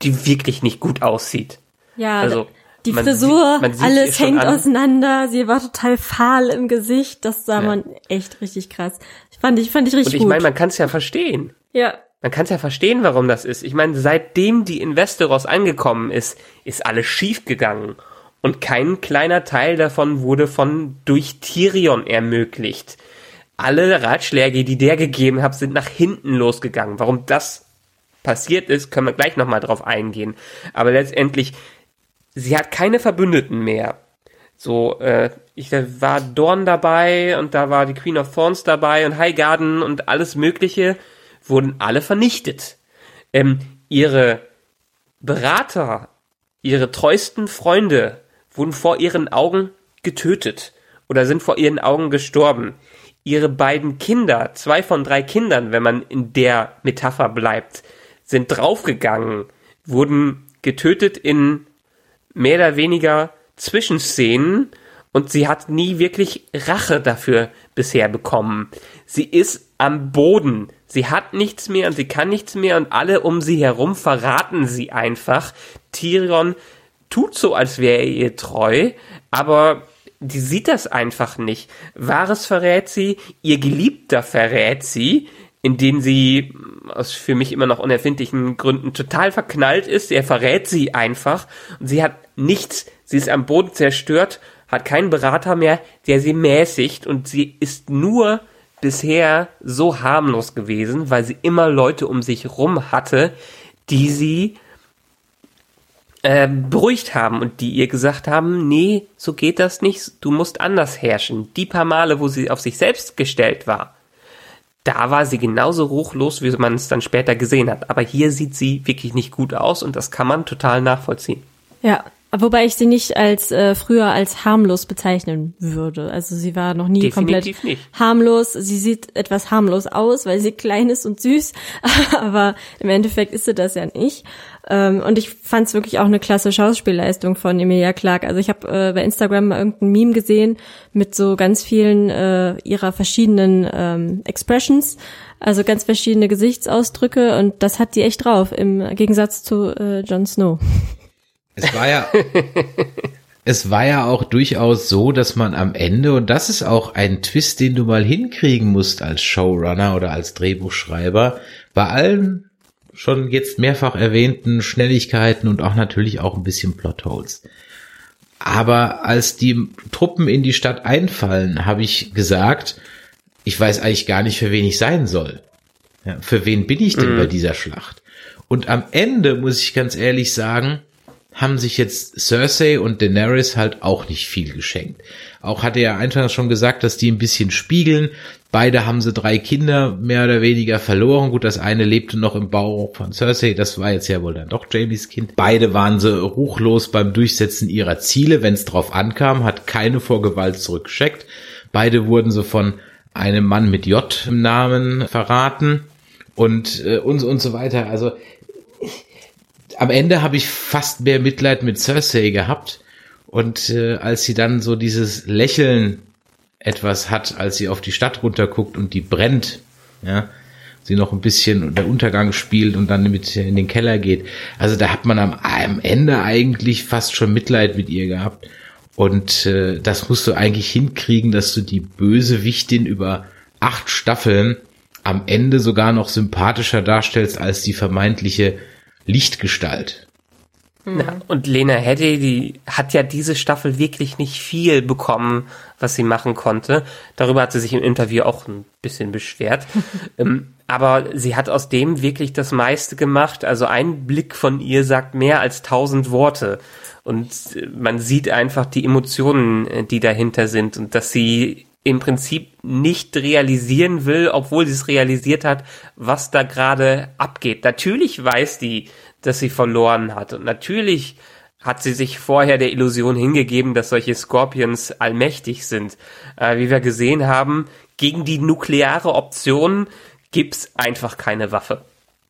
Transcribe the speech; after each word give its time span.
die 0.02 0.26
wirklich 0.26 0.64
nicht 0.64 0.80
gut 0.80 1.04
aussieht. 1.04 1.60
Ja, 1.98 2.20
Also, 2.22 2.48
die 2.86 2.92
man 2.94 3.04
Frisur, 3.04 3.60
sieht- 3.62 3.80
ihr 3.80 3.84
alles 3.86 4.20
hängt 4.20 4.42
an. 4.42 4.56
auseinander. 4.56 5.28
Sie 5.30 5.48
war 5.48 5.60
total 5.62 5.98
fahl 5.98 6.50
im 6.50 6.68
Gesicht. 6.68 7.26
Das 7.26 7.46
sah 7.46 7.62
man 7.62 7.84
echt 8.10 8.42
richtig 8.42 8.70
krass. 8.70 9.00
Fand 9.40 9.60
ich, 9.60 9.70
fand 9.72 9.88
ich 9.88 9.94
Und 9.94 10.00
richtig 10.00 10.16
ich 10.16 10.20
gut. 10.22 10.30
meine, 10.30 10.44
man 10.44 10.54
kann 10.54 10.70
es 10.70 10.78
ja 10.78 10.88
verstehen. 10.88 11.54
ja, 11.74 11.96
Man 12.22 12.32
kann 12.32 12.46
es 12.46 12.50
ja 12.50 12.58
verstehen, 12.58 13.04
warum 13.04 13.28
das 13.28 13.46
ist. 13.46 13.64
Ich 13.64 13.74
meine, 13.76 13.96
seitdem 14.00 14.66
die 14.66 14.82
in 14.82 14.96
Westeros 14.96 15.46
angekommen 15.46 16.10
ist, 16.10 16.38
ist 16.64 16.86
alles 16.86 17.06
schief 17.06 17.46
gegangen. 17.46 17.96
Und 18.42 18.62
kein 18.62 19.02
kleiner 19.02 19.44
Teil 19.44 19.76
davon 19.76 20.22
wurde 20.22 20.48
von 20.48 20.98
durch 21.06 21.40
Tyrion 21.42 22.08
ermöglicht. 22.08 22.98
Alle 23.58 24.02
Ratschläge, 24.04 24.64
die 24.64 24.78
der 24.78 24.98
gegeben 24.98 25.42
hat, 25.42 25.56
sind 25.56 25.74
nach 25.74 25.88
hinten 25.88 26.34
losgegangen. 26.36 27.00
Warum 27.00 27.26
das 27.26 27.66
passiert 28.24 28.70
ist, 28.70 28.90
können 28.92 29.08
wir 29.08 29.14
gleich 29.14 29.38
nochmal 29.38 29.60
drauf 29.60 29.86
eingehen. 29.86 30.36
Aber 30.74 30.92
letztendlich, 30.92 31.54
sie 32.36 32.58
hat 32.58 32.70
keine 32.70 33.00
Verbündeten 33.00 33.60
mehr. 33.60 33.98
So, 34.58 35.00
äh, 35.00 35.32
ich, 35.56 35.70
da 35.70 35.86
war 36.00 36.22
Dorn 36.22 36.66
dabei 36.66 37.38
und 37.40 37.54
da 37.54 37.70
war 37.70 37.86
die 37.86 37.94
Queen 37.94 38.18
of 38.18 38.34
Thorns 38.34 38.64
dabei 38.64 39.06
und 39.06 39.18
Highgarden 39.18 39.82
und 39.82 40.08
alles 40.08 40.36
Mögliche 40.36 40.98
wurden 41.44 41.76
alle 41.80 42.02
vernichtet. 42.02 42.78
Ähm, 43.34 43.60
ihre 43.90 44.42
Berater, 45.20 46.10
ihre 46.62 46.92
treuesten 46.92 47.48
Freunde 47.48 48.22
wurden 48.52 48.74
vor 48.74 49.00
ihren 49.00 49.28
Augen 49.28 49.72
getötet 50.04 50.74
oder 51.10 51.26
sind 51.26 51.44
vor 51.44 51.58
ihren 51.58 51.80
Augen 51.80 52.10
gestorben. 52.10 52.76
Ihre 53.24 53.50
beiden 53.50 53.98
Kinder, 53.98 54.52
zwei 54.54 54.84
von 54.84 55.04
drei 55.04 55.24
Kindern, 55.24 55.72
wenn 55.72 55.84
man 55.84 56.04
in 56.04 56.32
der 56.32 56.74
Metapher 56.84 57.28
bleibt, 57.30 57.84
sind 58.24 58.48
draufgegangen, 58.48 59.46
wurden 59.84 60.46
getötet 60.62 61.18
in 61.18 61.68
mehr 62.36 62.58
oder 62.58 62.76
weniger 62.76 63.32
Zwischenszenen 63.56 64.70
und 65.12 65.32
sie 65.32 65.48
hat 65.48 65.70
nie 65.70 65.98
wirklich 65.98 66.44
Rache 66.54 67.02
dafür 67.02 67.50
bisher 67.74 68.10
bekommen. 68.10 68.70
Sie 69.06 69.24
ist 69.24 69.72
am 69.78 70.12
Boden. 70.12 70.68
Sie 70.88 71.08
hat 71.08 71.34
nichts 71.34 71.70
mehr 71.70 71.88
und 71.88 71.94
sie 71.94 72.08
kann 72.08 72.30
nichts 72.30 72.54
mehr 72.54 72.78
und 72.78 72.92
alle 72.92 73.22
um 73.22 73.42
sie 73.42 73.58
herum 73.58 73.96
verraten 73.96 74.68
sie 74.68 74.92
einfach. 74.92 75.54
Tyrion 75.92 76.56
tut 77.10 77.38
so, 77.38 77.56
als 77.56 77.80
wäre 77.80 78.00
er 78.00 78.08
ihr 78.08 78.36
treu, 78.36 78.92
aber 79.32 79.84
die 80.20 80.40
sieht 80.40 80.68
das 80.68 80.88
einfach 80.88 81.38
nicht. 81.38 81.70
Wahres 81.94 82.46
verrät 82.46 82.90
sie, 82.90 83.18
ihr 83.42 83.58
Geliebter 83.58 84.24
verrät 84.24 84.84
sie, 84.84 85.30
in 85.62 85.78
den 85.78 86.02
sie 86.02 86.54
aus 86.90 87.14
für 87.14 87.36
mich 87.36 87.52
immer 87.52 87.66
noch 87.66 87.80
unerfindlichen 87.80 88.58
Gründen 88.58 88.94
total 88.94 89.32
verknallt 89.32 89.88
ist. 89.88 90.12
Er 90.12 90.24
verrät 90.24 90.68
sie 90.68 90.94
einfach 90.94 91.48
und 91.80 91.88
sie 91.88 92.04
hat 92.04 92.16
nichts. 92.36 92.86
Sie 93.04 93.18
ist 93.18 93.30
am 93.30 93.46
Boden 93.46 93.74
zerstört, 93.74 94.40
hat 94.68 94.86
keinen 94.86 95.10
Berater 95.10 95.56
mehr, 95.56 95.80
der 96.08 96.20
sie 96.20 96.34
mäßigt 96.34 97.08
und 97.08 97.28
sie 97.28 97.56
ist 97.60 97.90
nur 97.90 98.42
bisher 98.82 99.48
so 99.62 100.02
harmlos 100.02 100.56
gewesen, 100.56 101.10
weil 101.10 101.24
sie 101.24 101.38
immer 101.42 101.70
Leute 101.70 102.08
um 102.08 102.22
sich 102.22 102.58
rum 102.58 102.92
hatte, 102.92 103.34
die 103.90 104.10
sie 104.10 104.58
äh, 106.24 106.48
beruhigt 106.48 107.16
haben 107.16 107.40
und 107.40 107.62
die 107.62 107.72
ihr 107.72 107.88
gesagt 107.88 108.28
haben, 108.28 108.68
nee, 108.68 109.06
so 109.16 109.34
geht 109.34 109.60
das 109.60 109.82
nicht, 109.82 110.14
du 110.22 110.32
musst 110.32 110.60
anders 110.60 111.02
herrschen. 111.02 111.54
Die 111.56 111.66
paar 111.66 111.86
Male, 111.86 112.20
wo 112.20 112.28
sie 112.28 112.50
auf 112.50 112.60
sich 112.60 112.78
selbst 112.78 113.16
gestellt 113.16 113.68
war, 113.68 113.96
da 114.84 115.10
war 115.10 115.26
sie 115.26 115.40
genauso 115.40 115.86
ruchlos, 115.86 116.42
wie 116.42 116.52
man 116.52 116.76
es 116.76 116.88
dann 116.88 117.02
später 117.02 117.36
gesehen 117.36 117.70
hat. 117.70 117.90
Aber 117.90 118.02
hier 118.02 118.32
sieht 118.32 118.56
sie 118.56 118.82
wirklich 118.86 119.14
nicht 119.14 119.32
gut 119.32 119.54
aus 119.54 119.84
und 119.84 119.96
das 119.96 120.12
kann 120.12 120.28
man 120.28 120.46
total 120.46 120.82
nachvollziehen. 120.82 121.44
ja. 121.82 122.04
Wobei 122.42 122.66
ich 122.66 122.76
sie 122.76 122.86
nicht 122.86 123.18
als 123.18 123.52
äh, 123.52 123.76
früher 123.76 124.08
als 124.08 124.46
harmlos 124.46 124.86
bezeichnen 124.86 125.54
würde. 125.60 126.12
Also 126.12 126.36
sie 126.36 126.56
war 126.56 126.74
noch 126.74 126.88
nie 126.88 127.02
Definitiv 127.02 127.58
komplett 127.58 127.64
nicht. 127.64 127.90
harmlos. 127.94 128.54
Sie 128.54 128.78
sieht 128.78 129.16
etwas 129.16 129.52
harmlos 129.52 129.88
aus, 129.88 130.26
weil 130.26 130.40
sie 130.40 130.52
klein 130.52 130.90
ist 130.90 131.06
und 131.06 131.20
süß. 131.20 131.54
Aber 132.20 132.56
im 132.80 132.90
Endeffekt 132.90 133.34
ist 133.34 133.46
sie 133.46 133.54
das 133.54 133.76
ja 133.76 133.86
nicht. 133.86 134.26
Ähm, 134.70 135.02
und 135.02 135.18
ich 135.18 135.30
fand 135.30 135.68
es 135.68 135.74
wirklich 135.74 136.00
auch 136.00 136.06
eine 136.06 136.20
klasse 136.20 136.52
Schauspielleistung 136.52 137.36
von 137.36 137.60
Emilia 137.60 137.94
Clarke. 137.94 138.28
Also 138.28 138.40
ich 138.40 138.50
habe 138.50 138.68
äh, 138.68 138.94
bei 138.94 139.04
Instagram 139.04 139.48
mal 139.48 139.58
irgendein 139.60 139.90
Meme 139.92 140.14
gesehen 140.14 140.58
mit 140.94 141.14
so 141.14 141.36
ganz 141.36 141.64
vielen 141.64 142.10
äh, 142.10 142.58
ihrer 142.64 142.92
verschiedenen 142.92 143.70
ähm, 143.72 144.22
Expressions. 144.26 144.98
Also 145.40 145.64
ganz 145.64 145.84
verschiedene 145.84 146.28
Gesichtsausdrücke 146.28 147.38
und 147.38 147.62
das 147.62 147.78
hat 147.78 147.96
die 147.96 148.02
echt 148.02 148.26
drauf, 148.26 148.52
im 148.52 148.96
Gegensatz 148.96 149.44
zu 149.44 149.76
äh, 149.76 150.00
Jon 150.00 150.26
Snow. 150.26 150.60
Es 151.56 151.74
war 151.74 151.88
ja, 151.88 152.08
es 153.46 153.70
war 153.70 153.86
ja 153.86 154.06
auch 154.06 154.24
durchaus 154.24 154.90
so, 154.90 155.12
dass 155.12 155.36
man 155.36 155.54
am 155.54 155.74
Ende, 155.74 156.14
und 156.14 156.30
das 156.30 156.50
ist 156.50 156.64
auch 156.64 156.96
ein 156.96 157.22
Twist, 157.22 157.60
den 157.60 157.76
du 157.76 157.86
mal 157.86 158.04
hinkriegen 158.04 158.70
musst 158.70 159.02
als 159.02 159.22
Showrunner 159.22 159.96
oder 159.96 160.12
als 160.12 160.34
Drehbuchschreiber, 160.34 161.40
bei 161.74 161.88
allen 161.88 162.50
schon 162.94 163.30
jetzt 163.30 163.60
mehrfach 163.60 163.96
erwähnten 163.96 164.62
Schnelligkeiten 164.62 165.50
und 165.50 165.62
auch 165.62 165.76
natürlich 165.76 166.20
auch 166.20 166.36
ein 166.36 166.44
bisschen 166.44 166.78
Plotholes. 166.78 167.44
Aber 168.40 169.06
als 169.06 169.38
die 169.38 169.70
Truppen 169.92 170.28
in 170.28 170.44
die 170.44 170.54
Stadt 170.54 170.86
einfallen, 170.86 171.66
habe 171.66 171.84
ich 171.84 172.14
gesagt, 172.14 172.80
ich 173.44 173.60
weiß 173.60 173.80
eigentlich 173.80 174.08
gar 174.08 174.24
nicht, 174.24 174.40
für 174.40 174.52
wen 174.52 174.66
ich 174.66 174.78
sein 174.78 175.08
soll. 175.08 175.42
Ja, 176.06 176.18
für 176.22 176.46
wen 176.46 176.68
bin 176.68 176.82
ich 176.82 176.96
denn 176.96 177.18
bei 177.18 177.26
dieser 177.26 177.54
Schlacht? 177.54 178.04
Und 178.48 178.70
am 178.70 178.84
Ende, 178.92 179.36
muss 179.36 179.62
ich 179.62 179.74
ganz 179.74 179.96
ehrlich 179.96 180.34
sagen, 180.34 180.82
haben 181.36 181.58
sich 181.58 181.78
jetzt 181.78 182.18
Cersei 182.18 182.80
und 182.80 183.02
Daenerys 183.02 183.58
halt 183.58 183.84
auch 183.84 184.08
nicht 184.08 184.26
viel 184.28 184.54
geschenkt. 184.54 185.02
Auch 185.42 185.64
hatte 185.64 185.82
er 185.82 185.98
anfangs 185.98 186.32
schon 186.32 186.48
gesagt, 186.48 186.82
dass 186.82 186.96
die 186.96 187.12
ein 187.12 187.18
bisschen 187.18 187.52
spiegeln. 187.52 188.10
Beide 188.54 188.86
haben 188.86 189.02
sie 189.02 189.12
drei 189.12 189.38
Kinder 189.38 189.98
mehr 190.00 190.24
oder 190.24 190.42
weniger 190.42 190.80
verloren. 190.80 191.32
Gut, 191.32 191.44
das 191.44 191.60
eine 191.60 191.84
lebte 191.84 192.18
noch 192.18 192.36
im 192.36 192.50
Bauch 192.50 192.96
von 192.96 193.12
Cersei, 193.12 193.54
das 193.54 193.78
war 193.78 193.92
jetzt 193.92 194.08
ja 194.08 194.22
wohl 194.22 194.34
dann 194.34 194.48
doch 194.48 194.66
Jamies 194.72 195.10
Kind. 195.10 195.36
Beide 195.36 195.74
waren 195.74 196.00
sie 196.00 196.18
ruchlos 196.18 196.90
beim 196.90 197.12
Durchsetzen 197.12 197.68
ihrer 197.68 198.00
Ziele, 198.00 198.42
wenn 198.42 198.54
es 198.54 198.64
drauf 198.64 198.96
ankam, 198.96 199.44
hat 199.44 199.68
keine 199.68 200.00
vor 200.00 200.22
Gewalt 200.22 200.58
zurückgescheckt. 200.58 201.26
Beide 201.74 202.08
wurden 202.08 202.32
so 202.32 202.44
von 202.44 202.76
einem 203.14 203.44
Mann 203.44 203.70
mit 203.70 203.86
J 203.86 204.26
im 204.26 204.42
Namen 204.42 205.06
verraten 205.10 205.82
und 206.36 206.86
äh, 206.86 207.00
und, 207.00 207.24
und 207.24 207.40
so 207.40 207.52
weiter. 207.52 207.88
Also 207.88 208.14
am 209.78 209.90
Ende 209.90 210.22
habe 210.22 210.38
ich 210.38 210.48
fast 210.48 211.02
mehr 211.02 211.20
Mitleid 211.20 211.64
mit 211.64 211.80
Cersei 211.80 212.30
gehabt. 212.30 212.82
Und 213.28 213.70
äh, 213.70 213.96
als 213.96 214.24
sie 214.24 214.34
dann 214.34 214.62
so 214.62 214.76
dieses 214.76 215.26
Lächeln 215.26 216.00
etwas 216.60 217.10
hat, 217.10 217.38
als 217.38 217.58
sie 217.58 217.68
auf 217.68 217.82
die 217.82 217.92
Stadt 217.92 218.24
runterguckt 218.24 218.78
und 218.78 218.94
die 218.94 219.02
brennt, 219.02 219.60
ja, 220.02 220.30
sie 220.84 220.96
noch 220.96 221.12
ein 221.12 221.22
bisschen 221.22 221.74
der 221.76 221.88
Untergang 221.88 222.32
spielt 222.32 222.76
und 222.76 222.88
dann 222.88 223.10
mit 223.10 223.36
in 223.36 223.56
den 223.56 223.68
Keller 223.68 223.98
geht. 223.98 224.26
Also 224.60 224.76
da 224.76 224.90
hat 224.90 225.06
man 225.06 225.20
am, 225.20 225.34
am 225.34 225.80
Ende 225.80 226.22
eigentlich 226.22 226.84
fast 226.84 227.16
schon 227.16 227.34
Mitleid 227.34 227.76
mit 227.76 227.90
ihr 227.90 228.08
gehabt. 228.08 228.48
Und 228.96 229.46
äh, 229.46 229.80
das 229.80 230.08
musst 230.10 230.28
du 230.28 230.34
eigentlich 230.34 230.72
hinkriegen, 230.72 231.32
dass 231.32 231.54
du 231.54 231.62
die 231.62 231.82
Bösewichtin 231.82 232.86
über 232.86 233.26
acht 233.60 233.90
Staffeln 233.90 234.58
am 235.04 235.24
Ende 235.26 235.60
sogar 235.60 235.92
noch 235.92 236.10
sympathischer 236.10 236.82
darstellst 236.82 237.40
als 237.40 237.62
die 237.62 237.74
vermeintliche 237.74 238.58
Lichtgestalt. 239.06 240.08
Ja, 240.86 241.20
und 241.28 241.48
Lena 241.48 241.74
Headey, 241.74 242.20
die 242.20 242.60
hat 242.68 242.94
ja 242.94 243.02
diese 243.02 243.36
Staffel 243.36 243.80
wirklich 243.80 244.20
nicht 244.20 244.40
viel 244.40 244.84
bekommen, 244.84 245.48
was 245.80 245.96
sie 245.96 246.04
machen 246.04 246.36
konnte. 246.36 246.84
Darüber 247.16 247.42
hat 247.42 247.52
sie 247.52 247.60
sich 247.60 247.74
im 247.74 247.82
Interview 247.82 248.22
auch 248.22 248.48
ein 248.48 248.66
bisschen 248.84 249.12
beschwert. 249.12 249.66
ähm, 250.20 250.54
aber 250.68 251.06
sie 251.16 251.36
hat 251.36 251.50
aus 251.50 251.70
dem 251.70 252.04
wirklich 252.04 252.34
das 252.34 252.52
meiste 252.52 252.96
gemacht. 252.96 253.44
Also 253.44 253.66
ein 253.66 254.06
Blick 254.06 254.36
von 254.36 254.60
ihr 254.60 254.84
sagt 254.84 255.16
mehr 255.16 255.40
als 255.40 255.64
tausend 255.64 256.12
Worte. 256.12 256.60
Und 257.04 257.32
äh, 257.56 257.66
man 257.68 257.98
sieht 257.98 258.30
einfach 258.30 258.68
die 258.68 258.86
Emotionen, 258.86 259.66
äh, 259.68 259.84
die 259.86 260.00
dahinter 260.00 260.48
sind 260.48 260.78
und 260.78 260.94
dass 260.94 261.12
sie 261.12 261.66
im 261.86 262.00
Prinzip 262.00 262.58
nicht 262.64 263.16
realisieren 263.16 264.06
will, 264.06 264.30
obwohl 264.30 264.66
sie 264.66 264.74
es 264.74 264.88
realisiert 264.88 265.46
hat, 265.46 265.64
was 265.96 266.32
da 266.32 266.42
gerade 266.42 267.10
abgeht. 267.20 267.64
Natürlich 267.64 268.22
weiß 268.22 268.58
die, 268.58 268.90
dass 269.22 269.40
sie 269.40 269.50
verloren 269.50 270.16
hat 270.16 270.34
und 270.34 270.44
natürlich 270.44 271.16
hat 271.62 271.82
sie 271.82 271.94
sich 271.94 272.20
vorher 272.20 272.58
der 272.58 272.72
Illusion 272.72 273.16
hingegeben, 273.16 273.74
dass 273.76 273.90
solche 273.90 274.16
Scorpions 274.16 274.92
allmächtig 275.00 275.66
sind. 275.66 275.98
Äh, 276.38 276.58
wie 276.58 276.70
wir 276.70 276.80
gesehen 276.80 277.28
haben, 277.28 277.66
gegen 277.98 278.26
die 278.26 278.40
nukleare 278.40 279.14
Option 279.14 279.88
gibt's 280.32 280.72
einfach 280.76 281.18
keine 281.18 281.52
Waffe. 281.52 281.82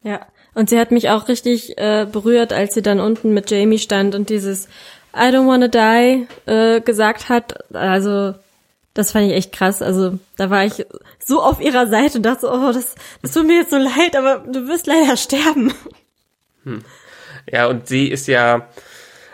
Ja, 0.03 0.26
und 0.53 0.70
sie 0.70 0.80
hat 0.80 0.91
mich 0.91 1.10
auch 1.10 1.28
richtig 1.30 1.78
äh, 1.78 2.06
berührt, 2.10 2.53
als 2.53 2.74
sie 2.74 2.82
dann 2.82 2.99
unten 2.99 3.34
mit 3.34 3.49
Jamie 3.51 3.80
stand 3.80 4.16
und 4.16 4.30
dieses 4.30 4.68
I 5.16 5.30
don't 5.30 5.47
wanna 5.47 5.70
die 5.70 6.28
äh, 6.45 6.82
gesagt 6.82 7.30
hat. 7.30 7.74
Also 7.74 8.36
das 8.96 9.12
fand 9.12 9.28
ich 9.28 9.34
echt 9.34 9.52
krass. 9.52 9.84
Also 9.84 10.18
da 10.38 10.50
war 10.50 10.66
ich 10.66 10.86
so 11.24 11.43
auf 11.43 11.62
ihrer 11.62 11.88
Seite 11.88 12.18
und 12.18 12.24
dachte 12.24 12.48
oh, 12.48 12.72
das, 12.72 12.96
das 13.22 13.32
tut 13.32 13.46
mir 13.46 13.58
jetzt 13.58 13.72
so 13.72 13.78
leid, 13.78 14.16
aber 14.18 14.43
du 14.52 14.68
wirst 14.68 14.88
leider 14.88 15.16
sterben. 15.18 15.74
Hm. 16.64 16.82
Ja, 17.52 17.68
und 17.68 17.88
sie 17.88 18.08
ist 18.08 18.28
ja, 18.28 18.70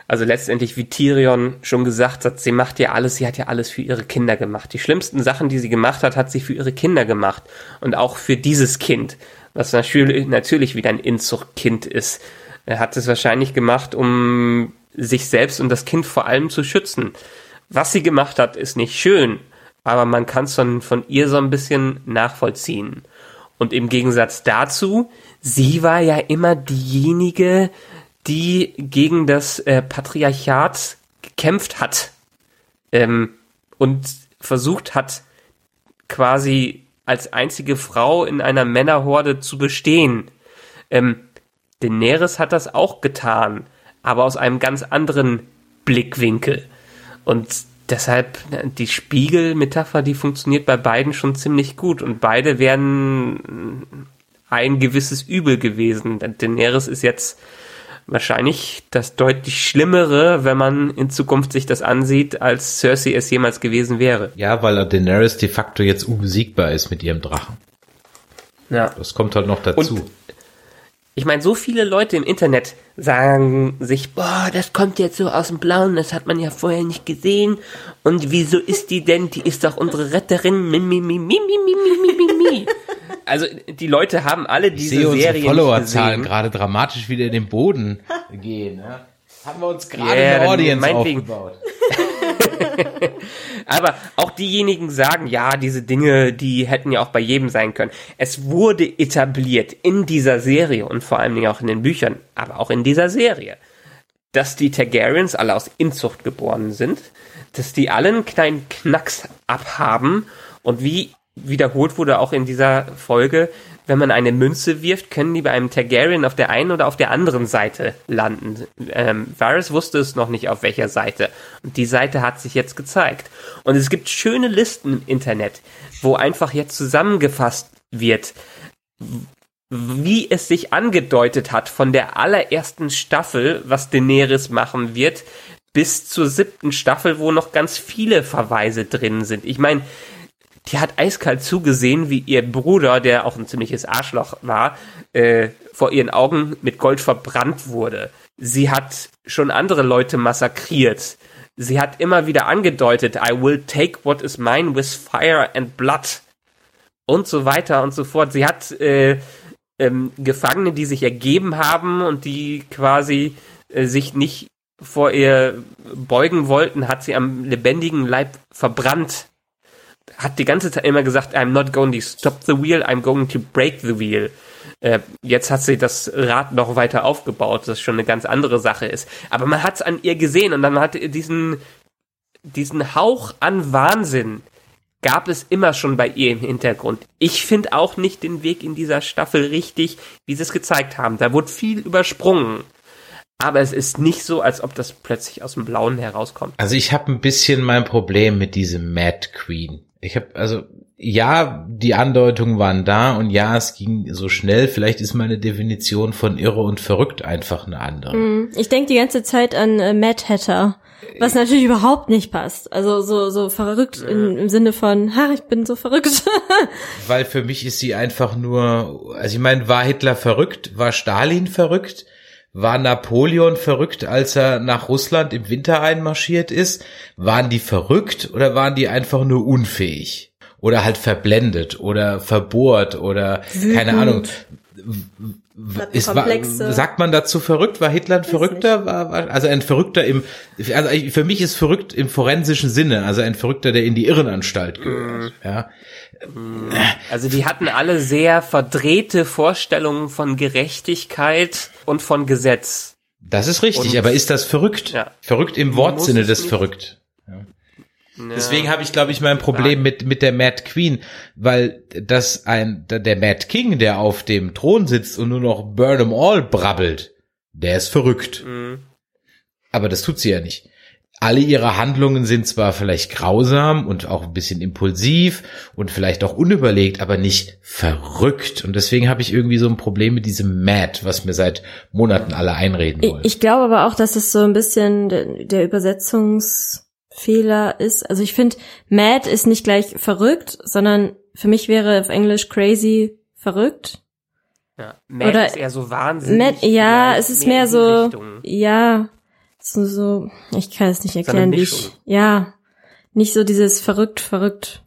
also 0.08 0.26
letztendlich, 0.26 0.78
wie 0.78 0.90
Tyrion 0.90 1.58
schon 1.62 1.86
gesagt 1.86 2.26
hat, 2.26 2.40
sie 2.40 2.52
macht 2.52 2.80
ja 2.80 2.92
alles, 2.92 3.18
sie 3.18 3.28
hat 3.28 3.38
ja 3.38 3.48
alles 3.48 3.70
für 3.70 3.84
ihre 3.84 4.04
Kinder 4.04 4.36
gemacht. 4.36 4.74
Die 4.74 4.80
schlimmsten 4.80 5.22
Sachen, 5.22 5.48
die 5.48 5.60
sie 5.60 5.70
gemacht 5.70 6.02
hat, 6.02 6.18
hat 6.18 6.32
sie 6.32 6.42
für 6.42 6.54
ihre 6.54 6.74
Kinder 6.74 7.06
gemacht. 7.06 7.44
Und 7.82 7.96
auch 7.96 8.18
für 8.18 8.38
dieses 8.38 8.80
Kind, 8.80 9.16
was 9.54 9.74
natürlich, 9.74 10.28
natürlich 10.28 10.74
wieder 10.74 10.90
ein 10.90 11.00
Inzuchtkind 11.00 11.86
ist. 11.86 12.20
Er 12.66 12.80
hat 12.80 12.98
es 12.98 13.06
wahrscheinlich 13.08 13.54
gemacht, 13.54 13.94
um 13.94 14.74
sich 14.96 15.30
selbst 15.30 15.62
und 15.62 15.70
das 15.70 15.86
Kind 15.86 16.08
vor 16.08 16.26
allem 16.26 16.50
zu 16.50 16.64
schützen. 16.64 17.14
Was 17.70 17.92
sie 17.92 18.02
gemacht 18.04 18.40
hat, 18.40 18.56
ist 18.58 18.76
nicht 18.76 19.00
schön, 19.00 19.40
aber 19.84 20.06
man 20.06 20.26
kann 20.26 20.46
es 20.46 20.56
von, 20.56 20.82
von 20.82 21.04
ihr 21.08 21.28
so 21.28 21.38
ein 21.38 21.50
bisschen 21.50 22.02
nachvollziehen. 22.06 23.04
Und 23.58 23.74
im 23.74 23.90
Gegensatz 23.90 24.44
dazu, 24.44 25.12
sie 25.40 25.84
war 25.84 26.00
ja 26.00 26.18
immer 26.18 26.56
diejenige, 26.56 27.70
die 28.28 28.74
gegen 28.78 29.28
das 29.28 29.60
äh, 29.60 29.82
Patriarchat 29.82 30.98
gekämpft 31.22 31.80
hat 31.80 32.12
ähm, 32.92 33.36
und 33.78 34.08
versucht 34.40 34.96
hat, 34.96 35.24
quasi 36.08 36.84
als 37.06 37.34
einzige 37.34 37.76
Frau 37.78 38.26
in 38.26 38.42
einer 38.42 38.66
Männerhorde 38.66 39.40
zu 39.40 39.58
bestehen. 39.58 40.30
Ähm, 40.90 41.28
Daenerys 41.80 42.38
hat 42.38 42.52
das 42.52 42.74
auch 42.74 43.02
getan, 43.02 43.66
aber 44.04 44.24
aus 44.24 44.38
einem 44.38 44.60
ganz 44.60 44.84
anderen 44.84 45.48
Blickwinkel. 45.86 46.68
Und 47.26 47.66
deshalb 47.92 48.40
die 48.78 48.88
Spiegelmetapher, 48.88 50.02
die 50.02 50.14
funktioniert 50.14 50.66
bei 50.66 50.78
beiden 50.78 51.14
schon 51.14 51.36
ziemlich 51.36 51.76
gut 51.76 52.02
und 52.02 52.20
beide 52.20 52.58
wären 52.58 53.86
ein 54.50 54.80
gewisses 54.80 55.24
Übel 55.24 55.58
gewesen. 55.58 56.20
Daenerys 56.20 56.88
ist 56.88 57.04
jetzt 57.04 57.40
wahrscheinlich 58.08 58.84
das 58.92 59.16
deutlich 59.16 59.66
Schlimmere, 59.66 60.44
wenn 60.44 60.58
man 60.58 60.90
in 60.92 61.10
Zukunft 61.10 61.54
sich 61.54 61.66
das 61.66 61.82
ansieht, 61.82 62.42
als 62.42 62.80
Cersei 62.80 63.14
es 63.14 63.30
jemals 63.30 63.60
gewesen 63.60 64.00
wäre. 64.00 64.32
Ja, 64.36 64.62
weil 64.64 64.86
Daenerys 64.86 65.38
de 65.38 65.50
facto 65.50 65.84
jetzt 65.84 66.04
unbesiegbar 66.04 66.72
ist 66.72 66.90
mit 66.90 67.04
ihrem 67.04 67.22
Drachen. 67.22 67.58
Ja. 68.70 68.90
Das 68.98 69.14
kommt 69.14 69.36
halt 69.36 69.48
noch 69.48 69.62
dazu. 69.62 69.96
Und 69.96 70.12
ich 71.14 71.26
meine, 71.26 71.42
so 71.42 71.56
viele 71.56 71.84
Leute 71.84 72.16
im 72.16 72.24
Internet 72.24 72.76
sagen 72.96 73.76
sich, 73.82 74.14
boah, 74.14 74.50
das 74.54 74.72
kommt 74.72 74.98
jetzt 74.98 75.18
so 75.18 75.28
aus 75.28 75.50
dem 75.50 75.60
Blauen, 75.60 75.98
das 75.98 76.14
hat 76.14 76.26
man 76.26 76.40
ja 76.40 76.52
vorher 76.52 76.84
nicht 76.84 77.06
gesehen. 77.06 77.58
Und 78.02 78.32
wieso 78.32 78.58
ist 78.58 78.92
die 78.92 79.04
denn? 79.04 79.30
Die 79.30 79.42
ist 79.42 79.66
doch 79.66 79.76
unsere 79.76 80.14
Retterin. 80.14 80.72
Also 83.26 83.46
die 83.68 83.88
Leute 83.88 84.24
haben 84.24 84.48
alle 84.48 84.72
diese 84.72 84.96
ich 84.96 85.02
sehe 85.02 85.22
Serien. 85.22 85.46
Followerzahlen 85.46 86.24
gerade 86.24 86.50
dramatisch 86.50 87.10
wieder 87.10 87.26
in 87.26 87.34
den 87.34 87.50
Boden 87.50 88.00
gehen. 88.32 88.78
Ne? 88.78 89.06
Haben 89.44 89.60
wir 89.60 89.68
uns 89.68 89.90
gerade 89.90 90.18
yeah, 90.18 90.36
eine 90.40 90.50
Audience 90.50 90.96
aufgebaut. 90.96 91.54
Aber 93.66 93.96
auch 94.16 94.32
diejenigen 94.32 94.90
sagen, 94.90 95.28
ja, 95.28 95.58
diese 95.58 95.82
Dinge, 95.82 96.34
die 96.34 96.68
hätten 96.68 96.92
ja 96.92 97.02
auch 97.02 97.10
bei 97.10 97.20
jedem 97.20 97.50
sein 97.50 97.74
können. 97.74 97.92
Es 98.18 98.46
wurde 98.46 98.86
etabliert 98.86 99.74
in 99.84 100.06
dieser 100.06 100.40
Serie 100.40 100.86
und 100.86 101.04
vor 101.04 101.20
allen 101.20 101.36
Dingen 101.36 101.48
auch 101.48 101.62
in 101.62 101.68
den 101.68 101.82
Büchern, 101.82 102.18
aber 102.36 102.60
auch 102.60 102.70
in 102.70 102.84
dieser 102.84 103.10
Serie, 103.10 103.58
dass 104.32 104.56
die 104.56 104.72
Targaryens 104.72 105.36
alle 105.36 105.56
aus 105.56 105.70
Inzucht 105.78 106.24
geboren 106.24 106.72
sind, 106.72 107.00
dass 107.54 107.74
die 107.74 107.90
alle 107.90 108.10
einen 108.10 108.26
kleinen 108.26 108.68
Knacks 108.70 109.28
abhaben 109.48 110.28
und 110.64 110.84
wie 110.84 111.12
wiederholt 111.36 111.98
wurde 111.98 112.20
auch 112.20 112.34
in 112.34 112.46
dieser 112.46 112.86
Folge, 112.98 113.50
wenn 113.88 113.98
man 113.98 114.12
eine 114.12 114.32
Münze 114.32 114.82
wirft, 114.82 115.12
können 115.12 115.34
die 115.34 115.42
bei 115.42 115.52
einem 115.52 115.70
Targaryen 115.70 116.24
auf 116.24 116.36
der 116.36 116.50
einen 116.50 116.72
oder 116.72 116.88
auf 116.88 116.98
der 116.98 117.12
anderen 117.12 117.46
Seite 117.48 117.96
landen. 118.08 118.68
Ähm, 118.90 119.34
Varys 119.38 119.72
wusste 119.72 119.98
es 120.00 120.16
noch 120.16 120.30
nicht, 120.30 120.50
auf 120.50 120.62
welcher 120.62 120.88
Seite. 120.88 121.30
Und 121.64 121.78
die 121.78 121.86
Seite 121.86 122.22
hat 122.22 122.40
sich 122.40 122.54
jetzt 122.54 122.76
gezeigt. 122.76 123.30
Und 123.64 123.76
es 123.76 123.90
gibt 123.90 124.08
schöne 124.08 124.48
Listen 124.48 124.94
im 124.94 125.04
Internet, 125.08 125.62
wo 126.02 126.16
einfach 126.16 126.54
jetzt 126.54 126.78
zusammengefasst 126.78 127.70
wird, 127.92 128.34
wie 129.70 130.30
es 130.30 130.48
sich 130.48 130.74
angedeutet 130.74 131.52
hat 131.52 131.70
von 131.70 131.92
der 131.92 132.18
allerersten 132.18 132.90
Staffel, 132.90 133.64
was 133.66 133.90
Daenerys 133.90 134.50
machen 134.50 134.96
wird, 134.96 135.24
bis 135.74 136.08
zur 136.08 136.28
siebten 136.28 136.72
Staffel, 136.72 137.20
wo 137.20 137.32
noch 137.32 137.52
ganz 137.52 137.78
viele 137.78 138.24
Verweise 138.24 138.86
drin 138.86 139.24
sind. 139.24 139.46
Ich 139.46 139.58
meine, 139.58 139.82
die 140.68 140.80
hat 140.80 140.98
eiskalt 140.98 141.44
zugesehen, 141.44 142.10
wie 142.10 142.24
ihr 142.26 142.50
Bruder, 142.50 143.00
der 143.00 143.26
auch 143.26 143.38
ein 143.38 143.48
ziemliches 143.48 143.86
Arschloch 143.86 144.38
war, 144.42 144.78
äh, 145.14 145.50
vor 145.74 145.92
ihren 145.92 146.10
Augen 146.10 146.56
mit 146.62 146.78
Gold 146.78 147.02
verbrannt 147.02 147.68
wurde. 147.68 148.12
Sie 148.38 148.70
hat 148.70 149.10
schon 149.26 149.52
andere 149.52 149.82
Leute 149.82 150.18
massakriert. 150.18 151.18
Sie 151.56 151.80
hat 151.80 152.00
immer 152.00 152.28
wieder 152.28 152.48
angedeutet, 152.48 153.16
I 153.16 153.42
will 153.42 153.64
take 153.66 154.00
what 154.04 154.22
is 154.22 154.38
mine 154.38 154.76
with 154.76 154.96
fire 154.96 155.50
and 155.56 155.76
blood. 155.78 156.22
Und 157.06 157.28
so 157.28 157.46
weiter 157.46 157.84
und 157.84 157.94
so 157.94 158.04
fort. 158.04 158.32
Sie 158.32 158.46
hat 158.46 158.72
äh, 158.80 159.20
ähm, 159.80 160.12
Gefangene, 160.18 160.72
die 160.72 160.86
sich 160.86 161.04
ergeben 161.04 161.58
haben 161.58 162.02
und 162.02 162.24
die 162.26 162.64
quasi 162.70 163.36
äh, 163.70 163.86
sich 163.86 164.14
nicht 164.14 164.48
vor 164.82 165.12
ihr 165.12 165.64
beugen 165.94 166.48
wollten, 166.48 166.88
hat 166.88 167.04
sie 167.04 167.16
am 167.16 167.44
lebendigen 167.44 168.06
Leib 168.06 168.38
verbrannt 168.52 169.28
hat 170.18 170.40
die 170.40 170.46
ganze 170.46 170.72
Zeit 170.72 170.86
immer 170.86 171.04
gesagt, 171.04 171.36
I'm 171.36 171.46
not 171.46 171.74
going 171.74 171.92
to 171.92 172.02
stop 172.02 172.44
the 172.44 172.62
wheel, 172.62 172.84
I'm 172.84 173.02
going 173.02 173.28
to 173.30 173.40
break 173.40 173.82
the 173.82 174.00
wheel. 174.00 174.30
Äh, 174.80 175.00
jetzt 175.24 175.52
hat 175.52 175.62
sie 175.62 175.78
das 175.78 176.12
Rad 176.14 176.54
noch 176.54 176.76
weiter 176.76 177.06
aufgebaut, 177.06 177.68
das 177.68 177.80
schon 177.80 177.96
eine 177.96 178.04
ganz 178.04 178.26
andere 178.26 178.60
Sache 178.60 178.86
ist. 178.86 179.08
Aber 179.30 179.46
man 179.46 179.64
hat 179.64 179.76
es 179.76 179.82
an 179.82 180.00
ihr 180.02 180.16
gesehen 180.16 180.54
und 180.54 180.62
dann 180.62 180.80
hat 180.80 180.96
diesen, 180.96 181.58
diesen 182.44 182.96
Hauch 182.96 183.36
an 183.40 183.72
Wahnsinn 183.72 184.42
gab 185.02 185.28
es 185.28 185.46
immer 185.50 185.74
schon 185.74 185.98
bei 185.98 186.08
ihr 186.08 186.32
im 186.32 186.40
Hintergrund. 186.40 187.06
Ich 187.18 187.46
finde 187.46 187.74
auch 187.74 187.98
nicht 187.98 188.24
den 188.24 188.44
Weg 188.44 188.64
in 188.64 188.76
dieser 188.76 189.02
Staffel 189.02 189.46
richtig, 189.46 189.98
wie 190.28 190.36
sie 190.36 190.44
es 190.44 190.52
gezeigt 190.52 190.98
haben. 190.98 191.18
Da 191.18 191.34
wurde 191.34 191.48
viel 191.48 191.80
übersprungen. 191.80 192.64
Aber 193.40 193.60
es 193.60 193.74
ist 193.74 193.98
nicht 193.98 194.24
so, 194.24 194.42
als 194.42 194.64
ob 194.64 194.76
das 194.76 194.94
plötzlich 194.94 195.42
aus 195.42 195.56
dem 195.56 195.66
Blauen 195.66 195.98
herauskommt. 195.98 196.54
Also 196.58 196.76
ich 196.76 196.92
habe 196.92 197.12
ein 197.12 197.22
bisschen 197.22 197.64
mein 197.64 197.86
Problem 197.86 198.38
mit 198.38 198.54
diesem 198.54 198.94
Mad 198.94 199.30
Queen. 199.34 199.84
Ich 200.02 200.16
habe 200.16 200.28
also 200.34 200.64
ja, 201.04 201.66
die 201.68 201.96
Andeutungen 201.96 202.60
waren 202.60 202.86
da 202.86 203.16
und 203.16 203.32
ja, 203.32 203.58
es 203.58 203.74
ging 203.74 204.14
so 204.14 204.30
schnell. 204.30 204.68
Vielleicht 204.68 205.02
ist 205.02 205.16
meine 205.16 205.40
Definition 205.40 206.14
von 206.14 206.38
irre 206.38 206.62
und 206.62 206.80
verrückt 206.80 207.24
einfach 207.26 207.66
eine 207.66 207.80
andere. 207.80 208.16
Mm, 208.16 208.52
Ich 208.56 208.70
denke 208.70 208.90
die 208.90 209.00
ganze 209.00 209.24
Zeit 209.24 209.56
an 209.56 209.80
äh, 209.80 209.96
Mad 209.96 210.24
Hatter, 210.30 210.76
was 211.20 211.34
natürlich 211.34 211.64
überhaupt 211.64 212.10
nicht 212.10 212.32
passt. 212.32 212.72
Also 212.72 213.02
so 213.02 213.32
so 213.32 213.50
verrückt 213.50 214.00
in, 214.00 214.38
im 214.38 214.50
Sinne 214.50 214.74
von, 214.74 215.16
ha, 215.16 215.32
ich 215.34 215.42
bin 215.42 215.66
so 215.66 215.76
verrückt. 215.76 216.24
Weil 217.08 217.26
für 217.26 217.44
mich 217.44 217.66
ist 217.66 217.80
sie 217.80 217.96
einfach 217.96 218.36
nur, 218.36 219.16
also 219.16 219.36
ich 219.36 219.42
meine, 219.42 219.68
war 219.68 219.84
Hitler 219.84 220.16
verrückt? 220.16 220.78
War 220.78 220.92
Stalin 220.92 221.48
verrückt? 221.48 222.06
War 222.54 222.78
Napoleon 222.78 223.56
verrückt, 223.56 224.04
als 224.04 224.36
er 224.36 224.60
nach 224.60 224.90
Russland 224.90 225.34
im 225.34 225.50
Winter 225.50 225.82
einmarschiert 225.82 226.52
ist? 226.52 226.84
Waren 227.16 227.50
die 227.50 227.60
verrückt 227.60 228.30
oder 228.34 228.56
waren 228.56 228.76
die 228.76 228.90
einfach 228.90 229.24
nur 229.24 229.48
unfähig? 229.48 230.32
oder 230.62 230.86
halt 230.86 230.98
verblendet 230.98 231.80
oder 231.80 232.20
verbohrt 232.20 232.96
oder 232.96 233.42
keine 233.74 233.98
Ahnung. 233.98 234.24
Ist, 235.92 236.16
war, 236.16 236.28
sagt 236.44 236.98
man 236.98 237.12
dazu 237.12 237.40
verrückt? 237.40 237.82
War 237.82 237.90
Hitler 237.90 238.18
ein 238.18 238.24
Verrückter? 238.24 238.86
War, 238.86 239.12
war, 239.12 239.30
also 239.30 239.48
ein 239.48 239.62
Verrückter 239.62 240.06
im, 240.06 240.24
also 240.74 240.90
für 241.12 241.24
mich 241.24 241.42
ist 241.42 241.56
verrückt 241.56 241.94
im 241.94 242.10
forensischen 242.10 242.70
Sinne, 242.70 243.04
also 243.04 243.22
ein 243.22 243.36
Verrückter, 243.36 243.72
der 243.72 243.84
in 243.84 243.94
die 243.94 244.08
Irrenanstalt 244.08 244.82
gehört. 244.82 245.34
Ja. 245.44 245.70
Also 247.10 247.30
die 247.30 247.46
hatten 247.46 247.68
alle 247.68 248.00
sehr 248.00 248.42
verdrehte 248.42 249.26
Vorstellungen 249.26 250.10
von 250.10 250.36
Gerechtigkeit 250.38 251.72
und 251.86 252.02
von 252.02 252.26
Gesetz. 252.26 252.96
Das 253.20 253.48
ist 253.48 253.64
richtig, 253.64 253.92
Und- 253.92 253.98
aber 253.98 254.12
ist 254.12 254.30
das 254.30 254.44
verrückt? 254.46 254.92
Ja. 254.92 255.12
Verrückt 255.22 255.58
im 255.58 255.76
Wortsinne 255.76 256.22
es 256.22 256.28
des 256.28 256.40
nicht. 256.42 256.50
verrückt. 256.50 257.02
Ja. 257.28 257.46
Deswegen 258.36 258.70
habe 258.70 258.84
ich, 258.84 258.92
glaube 258.92 259.12
ich, 259.12 259.22
mein 259.22 259.38
Problem 259.40 259.82
mit, 259.82 260.06
mit 260.06 260.22
der 260.22 260.32
Mad 260.32 260.64
Queen, 260.64 261.02
weil 261.36 261.84
das 261.90 262.46
ein, 262.46 262.86
der 262.90 263.00
der 263.00 263.16
Mad 263.16 263.46
King, 263.48 263.80
der 263.80 263.98
auf 264.00 264.24
dem 264.24 264.54
Thron 264.54 264.86
sitzt 264.88 265.18
und 265.18 265.30
nur 265.30 265.40
noch 265.40 265.64
Burn 265.64 266.00
'em 266.02 266.14
All 266.14 266.42
brabbelt, 266.44 267.14
der 267.54 267.78
ist 267.78 267.88
verrückt. 267.88 268.44
Mhm. 268.46 268.84
Aber 269.72 269.88
das 269.90 270.02
tut 270.02 270.20
sie 270.20 270.32
ja 270.32 270.42
nicht. 270.42 270.68
Alle 271.24 271.40
ihre 271.40 271.78
Handlungen 271.78 272.26
sind 272.26 272.48
zwar 272.48 272.74
vielleicht 272.74 273.12
grausam 273.12 273.86
und 273.86 274.08
auch 274.08 274.24
ein 274.24 274.34
bisschen 274.34 274.60
impulsiv 274.60 275.44
und 275.76 275.92
vielleicht 275.92 276.24
auch 276.24 276.34
unüberlegt, 276.34 277.00
aber 277.00 277.16
nicht 277.18 277.60
verrückt. 277.62 278.66
Und 278.66 278.76
deswegen 278.76 279.08
habe 279.08 279.22
ich 279.22 279.32
irgendwie 279.32 279.60
so 279.60 279.68
ein 279.70 279.78
Problem 279.78 280.16
mit 280.16 280.26
diesem 280.26 280.64
Mad, 280.64 281.02
was 281.04 281.24
mir 281.24 281.34
seit 281.34 281.62
Monaten 281.92 282.34
alle 282.34 282.54
einreden 282.54 283.04
Ich, 283.04 283.12
wollen. 283.12 283.22
ich 283.24 283.40
glaube 283.40 283.66
aber 283.66 283.86
auch, 283.86 283.94
dass 283.94 284.16
es 284.16 284.32
so 284.32 284.40
ein 284.40 284.54
bisschen 284.54 285.10
der, 285.10 285.46
der 285.46 285.64
Übersetzungsfehler 285.64 287.80
ist. 287.80 288.10
Also 288.10 288.24
ich 288.24 288.34
finde, 288.34 288.58
mad 288.90 289.30
ist 289.30 289.46
nicht 289.48 289.64
gleich 289.64 289.94
verrückt, 289.98 290.58
sondern 290.64 291.16
für 291.36 291.48
mich 291.48 291.68
wäre 291.68 292.00
auf 292.00 292.10
Englisch 292.10 292.50
crazy 292.50 293.20
verrückt. 293.36 294.00
Ja. 294.80 294.96
Mad 295.08 295.30
Oder- 295.30 295.46
ist 295.46 295.58
eher 295.58 295.70
so 295.70 295.92
wahnsinnig. 295.92 296.40
Mad, 296.62 296.68
ja, 296.68 297.16
es 297.16 297.30
ist 297.30 297.46
mehr 297.46 297.68
so, 297.68 298.06
Richtung. 298.06 298.40
ja, 298.44 299.10
so, 299.62 299.86
so, 299.86 300.30
ich 300.58 300.72
kann 300.72 300.90
es 300.90 301.04
nicht 301.04 301.16
erklären, 301.16 301.52
wie 301.52 301.62
ich, 301.62 301.92
ja, 302.06 302.54
nicht 303.14 303.34
so 303.34 303.44
dieses 303.44 303.80
verrückt, 303.82 304.20
verrückt. 304.20 304.84